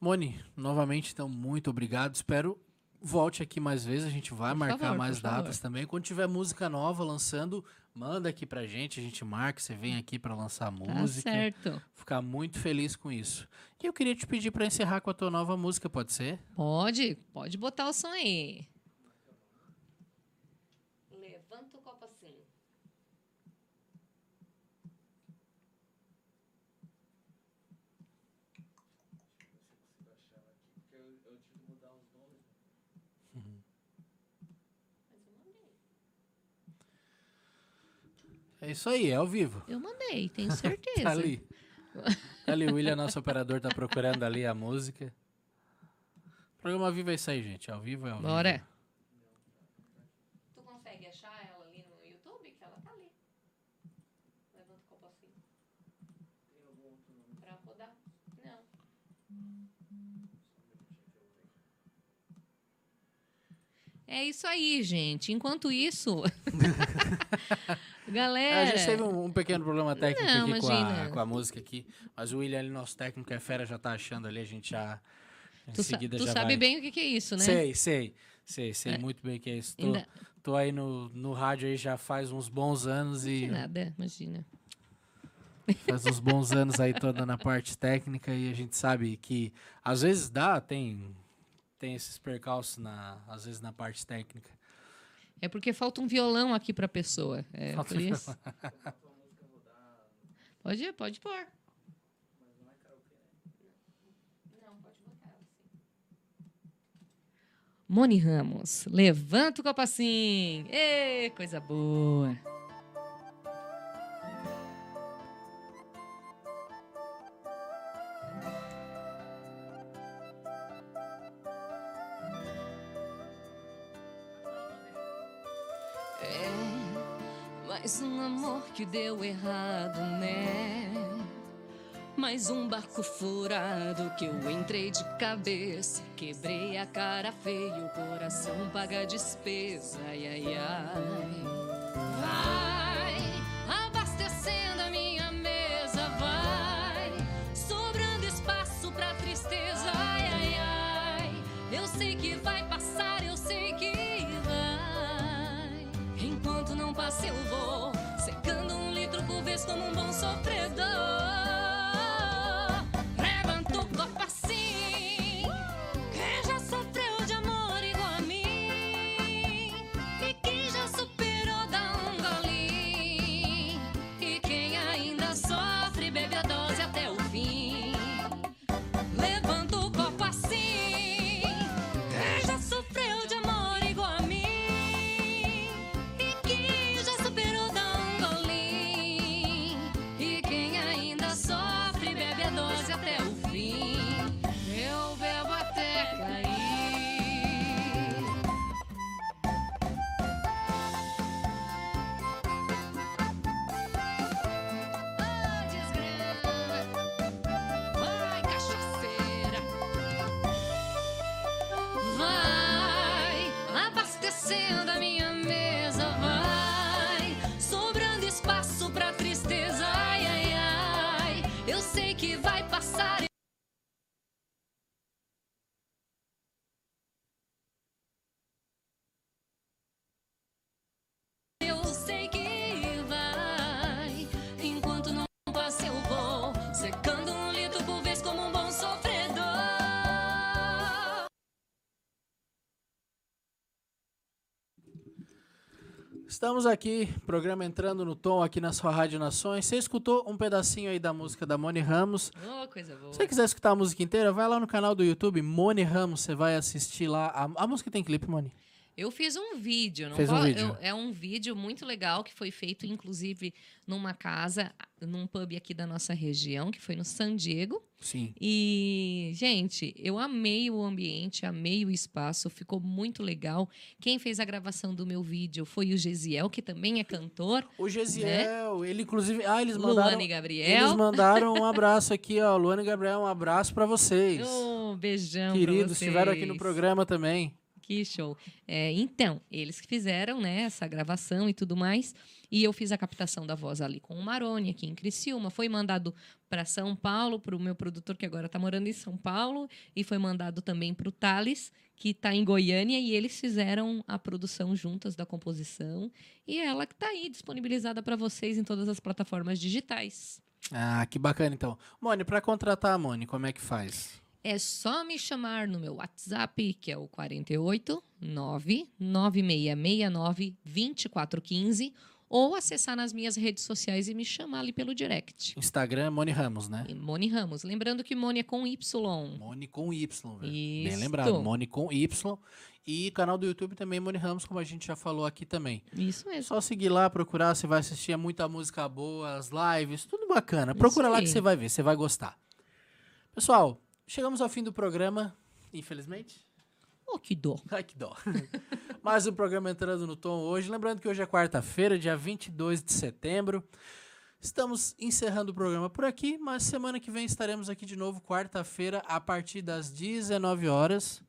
Moni, 0.00 0.40
novamente, 0.56 1.12
então, 1.12 1.28
muito 1.28 1.70
obrigado. 1.70 2.14
Espero 2.14 2.60
volte 3.00 3.42
aqui 3.42 3.60
mais 3.60 3.84
vezes. 3.84 4.06
A 4.06 4.10
gente 4.10 4.32
vai 4.32 4.52
Por 4.52 4.58
marcar 4.58 4.78
favor, 4.78 4.98
mais 4.98 5.16
por 5.18 5.22
favor. 5.22 5.42
datas 5.42 5.58
também. 5.58 5.86
Quando 5.86 6.04
tiver 6.04 6.26
música 6.26 6.68
nova 6.68 7.04
lançando, 7.04 7.64
manda 7.94 8.28
aqui 8.28 8.44
pra 8.46 8.66
gente. 8.66 9.00
A 9.00 9.02
gente 9.02 9.24
marca, 9.24 9.60
você 9.60 9.74
vem 9.74 9.96
aqui 9.96 10.18
pra 10.18 10.34
lançar 10.34 10.66
Tá 10.72 10.94
música. 10.94 11.30
certo. 11.30 11.82
Ficar 11.94 12.20
muito 12.22 12.58
feliz 12.58 12.96
com 12.96 13.10
isso. 13.12 13.48
E 13.82 13.86
eu 13.86 13.92
queria 13.92 14.14
te 14.14 14.26
pedir 14.26 14.50
pra 14.50 14.66
encerrar 14.66 15.00
com 15.00 15.10
a 15.10 15.14
tua 15.14 15.30
nova 15.30 15.56
música, 15.56 15.88
pode 15.90 16.12
ser? 16.12 16.38
Pode, 16.54 17.16
pode 17.32 17.56
botar 17.58 17.88
o 17.88 17.92
som 17.92 18.08
aí. 18.08 18.66
É 38.62 38.70
isso 38.70 38.88
aí, 38.88 39.10
é 39.10 39.16
ao 39.16 39.26
vivo. 39.26 39.60
Eu 39.66 39.80
mandei, 39.80 40.28
tenho 40.28 40.50
certeza. 40.54 41.02
Tá 41.02 41.10
ali. 41.10 41.44
Tá 42.46 42.52
ali, 42.52 42.66
o 42.66 42.74
William, 42.74 42.94
nosso 42.94 43.18
operador, 43.18 43.60
tá 43.60 43.68
procurando 43.70 44.22
ali 44.22 44.46
a 44.46 44.54
música. 44.54 45.12
O 46.58 46.62
programa 46.62 46.86
ao 46.86 46.92
vivo 46.92 47.10
é 47.10 47.14
isso 47.14 47.28
aí, 47.28 47.42
gente. 47.42 47.72
Ao 47.72 47.80
vivo 47.80 48.06
é 48.06 48.12
ao 48.12 48.18
vivo. 48.18 48.28
Bora. 48.28 48.64
Tu 50.54 50.62
consegue 50.62 51.08
achar 51.08 51.44
ela 51.44 51.64
ali 51.66 51.84
no 51.88 52.06
YouTube? 52.06 52.52
Que 52.52 52.62
ela 52.62 52.76
tá 52.84 52.92
ali. 52.92 53.10
Levanta 54.54 54.80
o 54.84 54.88
copo 54.88 55.06
assim. 55.06 55.26
Pra 57.40 57.58
rodar? 57.66 57.92
Não. 58.44 58.58
É 64.06 64.24
isso 64.24 64.46
aí, 64.46 64.84
gente. 64.84 65.32
Enquanto 65.32 65.72
isso, 65.72 66.22
Galera. 68.08 68.62
A 68.62 68.64
gente 68.76 68.84
teve 68.86 69.02
um, 69.02 69.24
um 69.26 69.32
pequeno 69.32 69.64
problema 69.64 69.94
técnico 69.94 70.30
Não, 70.32 70.50
aqui 70.52 70.60
com 70.60 70.68
a, 70.72 71.08
com 71.08 71.20
a 71.20 71.26
música 71.26 71.60
aqui. 71.60 71.86
Mas 72.16 72.32
o 72.32 72.38
William, 72.38 72.62
nosso 72.64 72.96
técnico, 72.96 73.32
é 73.32 73.38
fera, 73.38 73.64
já 73.64 73.78
tá 73.78 73.92
achando 73.92 74.26
ali, 74.28 74.40
a 74.40 74.44
gente 74.44 74.70
já. 74.70 75.00
Em 75.68 75.72
Tu, 75.72 75.82
sa- 75.84 75.90
seguida 75.90 76.16
tu 76.16 76.26
já 76.26 76.32
sabe 76.32 76.46
vai. 76.48 76.56
bem 76.56 76.78
o 76.78 76.80
que, 76.82 76.90
que 76.90 77.00
é 77.00 77.04
isso, 77.04 77.36
né? 77.36 77.44
Sei, 77.44 77.74
sei. 77.74 78.14
Sei, 78.44 78.74
sei 78.74 78.94
É. 78.94 78.98
muito 78.98 79.22
bem 79.24 79.36
o 79.36 79.40
que 79.40 79.48
é 79.50 79.56
isso. 79.56 79.76
Tô, 79.76 79.86
Ainda- 79.86 80.08
tô 80.42 80.56
aí 80.56 80.72
no, 80.72 81.08
no 81.10 81.32
rádio 81.32 81.68
aí 81.68 81.76
já 81.76 81.96
faz 81.96 82.32
uns 82.32 82.48
bons 82.48 82.86
anos 82.86 83.24
e. 83.24 83.46
Nada, 83.46 83.94
imagina. 83.96 84.44
Faz 85.88 86.04
uns 86.04 86.18
bons 86.18 86.50
anos 86.50 86.80
aí 86.80 86.92
toda 86.92 87.24
na 87.24 87.38
parte 87.38 87.78
técnica 87.78 88.34
e 88.34 88.50
a 88.50 88.54
gente 88.54 88.76
sabe 88.76 89.16
que 89.16 89.52
às 89.84 90.02
vezes 90.02 90.28
dá, 90.28 90.60
tem, 90.60 91.14
tem 91.78 91.94
esses 91.94 92.18
percalços 92.18 92.78
na, 92.78 93.22
às 93.28 93.44
vezes 93.44 93.60
na 93.60 93.72
parte 93.72 94.04
técnica. 94.04 94.50
É 95.42 95.48
porque 95.48 95.72
falta 95.72 96.00
um 96.00 96.06
violão 96.06 96.54
aqui 96.54 96.72
pra 96.72 96.86
pessoa. 96.86 97.44
É 97.52 97.74
Falta 97.74 97.94
por 97.94 98.00
isso. 98.00 98.38
Pode, 100.62 100.92
pode 100.92 101.20
pôr. 101.20 101.46
Moni 107.88 108.16
Ramos, 108.16 108.86
levanta 108.86 109.60
o 109.60 109.64
copo 109.64 109.80
assim. 109.82 110.64
Ê, 110.70 111.28
coisa 111.36 111.58
boa. 111.60 112.38
Mais 127.82 128.00
um 128.00 128.20
amor 128.20 128.62
que 128.72 128.86
deu 128.86 129.24
errado, 129.24 129.98
né? 130.20 130.88
Mais 132.16 132.48
um 132.48 132.68
barco 132.68 133.02
furado 133.02 134.08
que 134.16 134.24
eu 134.24 134.50
entrei 134.52 134.92
de 134.92 135.02
cabeça. 135.18 136.00
Quebrei 136.14 136.78
a 136.78 136.86
cara 136.86 137.32
feia, 137.32 137.74
o 137.74 137.88
coração 137.88 138.54
paga 138.72 139.00
a 139.00 139.04
despesa. 139.04 139.98
Ai, 140.06 140.28
ai, 140.28 140.56
ai. 140.56 141.42
Vai 142.20 142.51
como 159.64 159.86
um 159.86 159.92
bom 159.92 160.12
sofredor. 160.12 161.01
Estamos 246.42 246.66
aqui, 246.66 247.08
programa 247.24 247.64
entrando 247.64 248.04
no 248.04 248.16
tom 248.16 248.42
aqui 248.42 248.60
na 248.60 248.72
sua 248.72 248.90
Rádio 248.90 249.16
Nações. 249.16 249.64
Você 249.64 249.76
escutou 249.76 250.28
um 250.28 250.36
pedacinho 250.36 250.90
aí 250.90 250.98
da 250.98 251.12
música 251.12 251.46
da 251.46 251.56
Moni 251.56 251.78
Ramos. 251.78 252.32
Oh, 252.44 252.66
coisa 252.66 252.96
boa. 252.96 253.12
Se 253.12 253.18
você 253.18 253.28
quiser 253.28 253.44
escutar 253.44 253.70
a 253.70 253.76
música 253.76 254.02
inteira, 254.02 254.32
vai 254.32 254.48
lá 254.48 254.58
no 254.58 254.66
canal 254.66 254.92
do 254.92 255.04
YouTube, 255.04 255.40
Moni 255.40 255.84
Ramos, 255.84 256.22
você 256.22 256.34
vai 256.34 256.56
assistir 256.56 257.06
lá. 257.06 257.28
A, 257.28 257.62
a 257.62 257.66
música 257.68 257.92
tem 257.92 258.02
clipe, 258.02 258.28
Moni? 258.28 258.50
Eu 258.94 259.10
fiz 259.10 259.36
um 259.36 259.58
vídeo, 259.58 260.10
não 260.10 260.16
Fez 260.16 260.28
um 260.30 260.42
vídeo. 260.42 260.60
eu- 260.66 260.76
é 260.80 260.92
um 260.92 261.12
vídeo 261.12 261.56
muito 261.56 261.86
legal 261.86 262.22
que 262.22 262.32
foi 262.34 262.50
feito, 262.50 262.84
inclusive, 262.84 263.54
numa 263.86 264.12
casa, 264.12 264.70
num 265.00 265.26
pub 265.26 265.54
aqui 265.56 265.72
da 265.72 265.86
nossa 265.86 266.12
região, 266.12 266.70
que 266.70 266.78
foi 266.80 266.94
no 266.94 267.04
San 267.04 267.34
Diego. 267.34 267.82
Sim. 267.98 268.34
E, 268.38 269.30
gente, 269.34 269.94
eu 269.96 270.18
amei 270.18 270.70
o 270.70 270.82
ambiente, 270.82 271.46
amei 271.46 271.86
o 271.86 271.90
espaço, 271.90 272.50
ficou 272.50 272.80
muito 272.80 273.22
legal. 273.22 273.66
Quem 273.98 274.18
fez 274.18 274.38
a 274.38 274.44
gravação 274.44 274.94
do 274.94 275.06
meu 275.06 275.22
vídeo 275.22 275.64
foi 275.64 275.94
o 275.94 275.96
Gesiel, 275.96 276.50
que 276.50 276.60
também 276.60 277.00
é 277.00 277.04
cantor. 277.04 277.66
O 277.78 277.88
Gesiel, 277.88 278.84
ele 278.84 279.02
inclusive. 279.04 279.42
Ah, 279.46 279.62
eles 279.62 279.76
mandaram. 279.78 280.08
Luana 280.10 280.22
e 280.22 280.26
Gabriel. 280.28 280.82
Eles 280.84 280.96
mandaram 280.96 281.54
um 281.54 281.64
abraço 281.64 282.12
aqui, 282.12 282.40
ó. 282.40 282.56
Luana 282.58 282.82
e 282.82 282.84
Gabriel, 282.84 283.20
um 283.20 283.26
abraço 283.26 283.72
pra 283.72 283.86
vocês. 283.86 284.46
Oh, 284.46 284.94
beijão. 284.96 285.54
Queridos, 285.54 285.92
estiveram 285.92 286.32
aqui 286.32 286.44
no 286.44 286.58
programa 286.58 287.06
também. 287.06 287.56
Que 287.82 288.04
show. 288.04 288.36
É, 288.66 288.92
então, 288.92 289.40
eles 289.50 289.80
que 289.80 289.88
fizeram 289.88 290.40
né, 290.40 290.62
essa 290.62 290.86
gravação 290.86 291.48
e 291.48 291.52
tudo 291.52 291.76
mais. 291.76 292.14
E 292.50 292.62
eu 292.62 292.72
fiz 292.72 292.92
a 292.92 292.98
captação 292.98 293.46
da 293.46 293.54
voz 293.54 293.80
ali 293.80 293.98
com 293.98 294.14
o 294.14 294.22
Maroni, 294.22 294.70
aqui 294.70 294.86
em 294.86 294.94
Criciúma. 294.94 295.50
Foi 295.50 295.68
mandado 295.68 296.14
para 296.48 296.64
São 296.64 296.94
Paulo, 296.94 297.40
para 297.40 297.56
o 297.56 297.58
meu 297.58 297.74
produtor, 297.74 298.16
que 298.16 298.24
agora 298.24 298.46
está 298.46 298.58
morando 298.58 298.86
em 298.86 298.92
São 298.92 299.16
Paulo. 299.16 299.68
E 299.96 300.04
foi 300.04 300.16
mandado 300.16 300.62
também 300.62 300.94
para 300.94 301.08
o 301.08 301.12
Thales, 301.12 301.72
que 301.96 302.10
está 302.10 302.32
em 302.32 302.44
Goiânia. 302.44 303.00
E 303.00 303.12
eles 303.12 303.40
fizeram 303.40 304.04
a 304.06 304.18
produção 304.18 304.76
juntas 304.76 305.16
da 305.16 305.26
composição. 305.26 306.10
E 306.46 306.60
ela 306.60 306.86
que 306.86 306.94
está 306.94 307.08
aí, 307.08 307.28
disponibilizada 307.28 308.00
para 308.02 308.14
vocês 308.14 308.56
em 308.56 308.64
todas 308.64 308.88
as 308.88 309.00
plataformas 309.00 309.58
digitais. 309.58 310.40
Ah, 310.70 311.04
que 311.06 311.18
bacana 311.18 311.54
então. 311.54 311.76
Moni, 312.00 312.22
pra 312.22 312.40
contratar 312.40 312.94
a 312.94 312.98
Moni, 312.98 313.26
como 313.26 313.46
é 313.46 313.52
que 313.52 313.60
faz? 313.60 314.21
É 314.44 314.58
só 314.58 315.04
me 315.04 315.18
chamar 315.18 315.68
no 315.68 315.78
meu 315.78 315.94
WhatsApp, 315.94 316.74
que 316.74 316.90
é 316.90 316.98
o 316.98 317.06
48 317.08 318.02
99669 318.20 320.56
2415, 320.64 321.94
ou 322.28 322.54
acessar 322.54 322.96
nas 322.96 323.12
minhas 323.12 323.36
redes 323.36 323.62
sociais 323.62 324.08
e 324.08 324.14
me 324.14 324.24
chamar 324.24 324.60
ali 324.60 324.72
pelo 324.72 324.94
direct. 324.94 325.54
Instagram, 325.58 326.10
Moni 326.10 326.32
Ramos, 326.32 326.68
né? 326.68 326.84
E 326.88 326.94
Moni 326.94 327.28
Ramos. 327.28 327.62
Lembrando 327.62 328.02
que 328.02 328.16
Moni 328.16 328.40
é 328.40 328.42
com 328.42 328.66
Y. 328.66 329.38
Moni 329.38 329.66
com 329.68 329.92
Y, 329.92 330.38
velho. 330.38 330.52
Bem 330.52 330.96
lembrado, 330.96 331.42
Moni 331.42 331.66
com 331.66 331.92
Y. 331.92 332.38
E 332.84 333.12
canal 333.12 333.38
do 333.38 333.46
YouTube 333.46 333.76
também, 333.76 334.00
Moni 334.00 334.18
Ramos, 334.18 334.44
como 334.44 334.58
a 334.58 334.64
gente 334.64 334.88
já 334.88 334.96
falou 334.96 335.24
aqui 335.24 335.46
também. 335.46 335.84
Isso 335.96 336.28
É 336.28 336.32
mesmo. 336.32 336.48
só 336.48 336.60
seguir 336.60 336.88
lá, 336.88 337.08
procurar, 337.08 337.54
você 337.54 337.64
vai 337.66 337.78
assistir 337.78 338.10
é 338.10 338.16
muita 338.16 338.48
música 338.48 338.88
boa, 338.88 339.36
as 339.36 339.50
lives, 339.50 340.04
tudo 340.04 340.26
bacana. 340.26 340.74
Procura 340.74 341.08
lá 341.08 341.20
que 341.20 341.28
você 341.28 341.40
vai 341.40 341.54
ver, 341.54 341.68
você 341.68 341.80
vai 341.82 341.94
gostar. 341.94 342.36
Pessoal, 343.32 343.80
chegamos 344.12 344.42
ao 344.42 344.48
fim 344.50 344.62
do 344.62 344.74
programa, 344.74 345.34
infelizmente. 345.72 346.46
Oh, 347.08 347.18
que 347.18 347.34
dó. 347.34 347.56
Ai, 347.72 347.82
que 347.82 347.96
dó. 347.96 348.14
Mais 349.02 349.26
um 349.26 349.32
programa 349.32 349.70
entrando 349.70 350.06
no 350.06 350.14
tom 350.14 350.40
hoje. 350.40 350.70
Lembrando 350.70 351.00
que 351.00 351.08
hoje 351.08 351.22
é 351.22 351.26
quarta-feira, 351.26 351.98
dia 351.98 352.14
22 352.14 352.84
de 352.84 352.92
setembro. 352.92 353.66
Estamos 354.38 354.94
encerrando 354.98 355.52
o 355.52 355.54
programa 355.54 355.88
por 355.88 356.04
aqui, 356.04 356.36
mas 356.36 356.62
semana 356.62 357.00
que 357.00 357.10
vem 357.10 357.24
estaremos 357.24 357.70
aqui 357.70 357.86
de 357.86 357.96
novo, 357.96 358.20
quarta-feira, 358.20 359.02
a 359.06 359.18
partir 359.18 359.62
das 359.62 359.90
19 359.90 360.68
horas. 360.68 361.22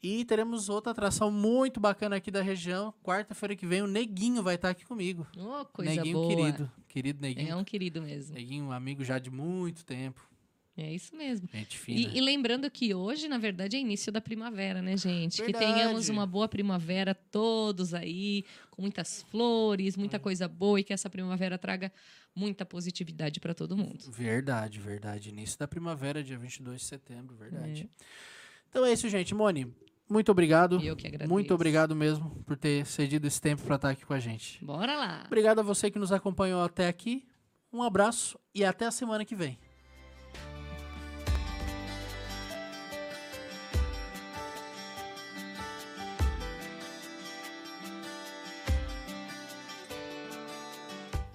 E 0.00 0.24
teremos 0.26 0.68
outra 0.68 0.92
atração 0.92 1.28
muito 1.28 1.80
bacana 1.80 2.16
aqui 2.16 2.30
da 2.30 2.40
região. 2.40 2.94
Quarta-feira 3.02 3.56
que 3.56 3.66
vem 3.66 3.82
o 3.82 3.88
Neguinho 3.88 4.44
vai 4.44 4.54
estar 4.54 4.70
aqui 4.70 4.84
comigo. 4.84 5.26
Ô, 5.36 5.64
coisa 5.64 5.96
Neguinho 5.96 6.18
boa. 6.18 6.28
querido. 6.28 6.72
Querido 6.86 7.20
Neguinho. 7.20 7.50
É 7.50 7.56
um 7.56 7.64
querido 7.64 8.00
mesmo. 8.00 8.34
Neguinho, 8.34 8.70
amigo 8.70 9.02
já 9.02 9.18
de 9.18 9.30
muito 9.30 9.84
tempo. 9.84 10.35
É 10.76 10.92
isso 10.92 11.16
mesmo. 11.16 11.48
Gente 11.52 11.78
fina. 11.78 11.98
E, 12.12 12.18
e 12.18 12.20
lembrando 12.20 12.70
que 12.70 12.94
hoje, 12.94 13.28
na 13.28 13.38
verdade, 13.38 13.76
é 13.76 13.80
início 13.80 14.12
da 14.12 14.20
primavera, 14.20 14.82
né, 14.82 14.94
gente? 14.96 15.36
Que 15.36 15.50
Verdade. 15.50 15.64
tenhamos 15.72 16.10
uma 16.10 16.26
boa 16.26 16.46
primavera, 16.46 17.14
todos 17.14 17.94
aí, 17.94 18.44
com 18.70 18.82
muitas 18.82 19.22
flores, 19.30 19.96
Hum. 19.96 20.00
muita 20.00 20.18
coisa 20.18 20.46
boa 20.46 20.78
e 20.78 20.84
que 20.84 20.92
essa 20.92 21.08
primavera 21.08 21.56
traga 21.56 21.90
muita 22.34 22.66
positividade 22.66 23.40
para 23.40 23.54
todo 23.54 23.74
mundo. 23.74 24.10
Verdade, 24.10 24.78
verdade. 24.78 25.30
Início 25.30 25.58
da 25.58 25.66
primavera, 25.66 26.22
dia 26.22 26.36
22 26.36 26.82
de 26.82 26.86
setembro, 26.86 27.34
verdade. 27.34 27.88
É. 27.98 28.04
Então 28.68 28.84
é 28.84 28.92
isso, 28.92 29.08
gente. 29.08 29.34
Mone, 29.34 29.74
muito 30.06 30.30
obrigado. 30.30 30.78
Eu 30.82 30.94
que 30.94 31.06
agradeço. 31.06 31.30
Muito 31.32 31.54
obrigado 31.54 31.96
mesmo 31.96 32.30
por 32.44 32.54
ter 32.56 32.84
cedido 32.84 33.26
esse 33.26 33.40
tempo 33.40 33.62
para 33.62 33.76
estar 33.76 33.90
aqui 33.90 34.04
com 34.04 34.12
a 34.12 34.20
gente. 34.20 34.62
Bora 34.62 34.94
lá. 34.94 35.22
Obrigado 35.26 35.60
a 35.60 35.62
você 35.62 35.90
que 35.90 35.98
nos 35.98 36.12
acompanhou 36.12 36.62
até 36.62 36.86
aqui. 36.86 37.26
Um 37.72 37.82
abraço 37.82 38.38
e 38.54 38.62
até 38.62 38.84
a 38.84 38.90
semana 38.90 39.24
que 39.24 39.34
vem. 39.34 39.58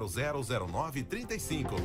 0009 0.00 1.04
35. 1.04 1.76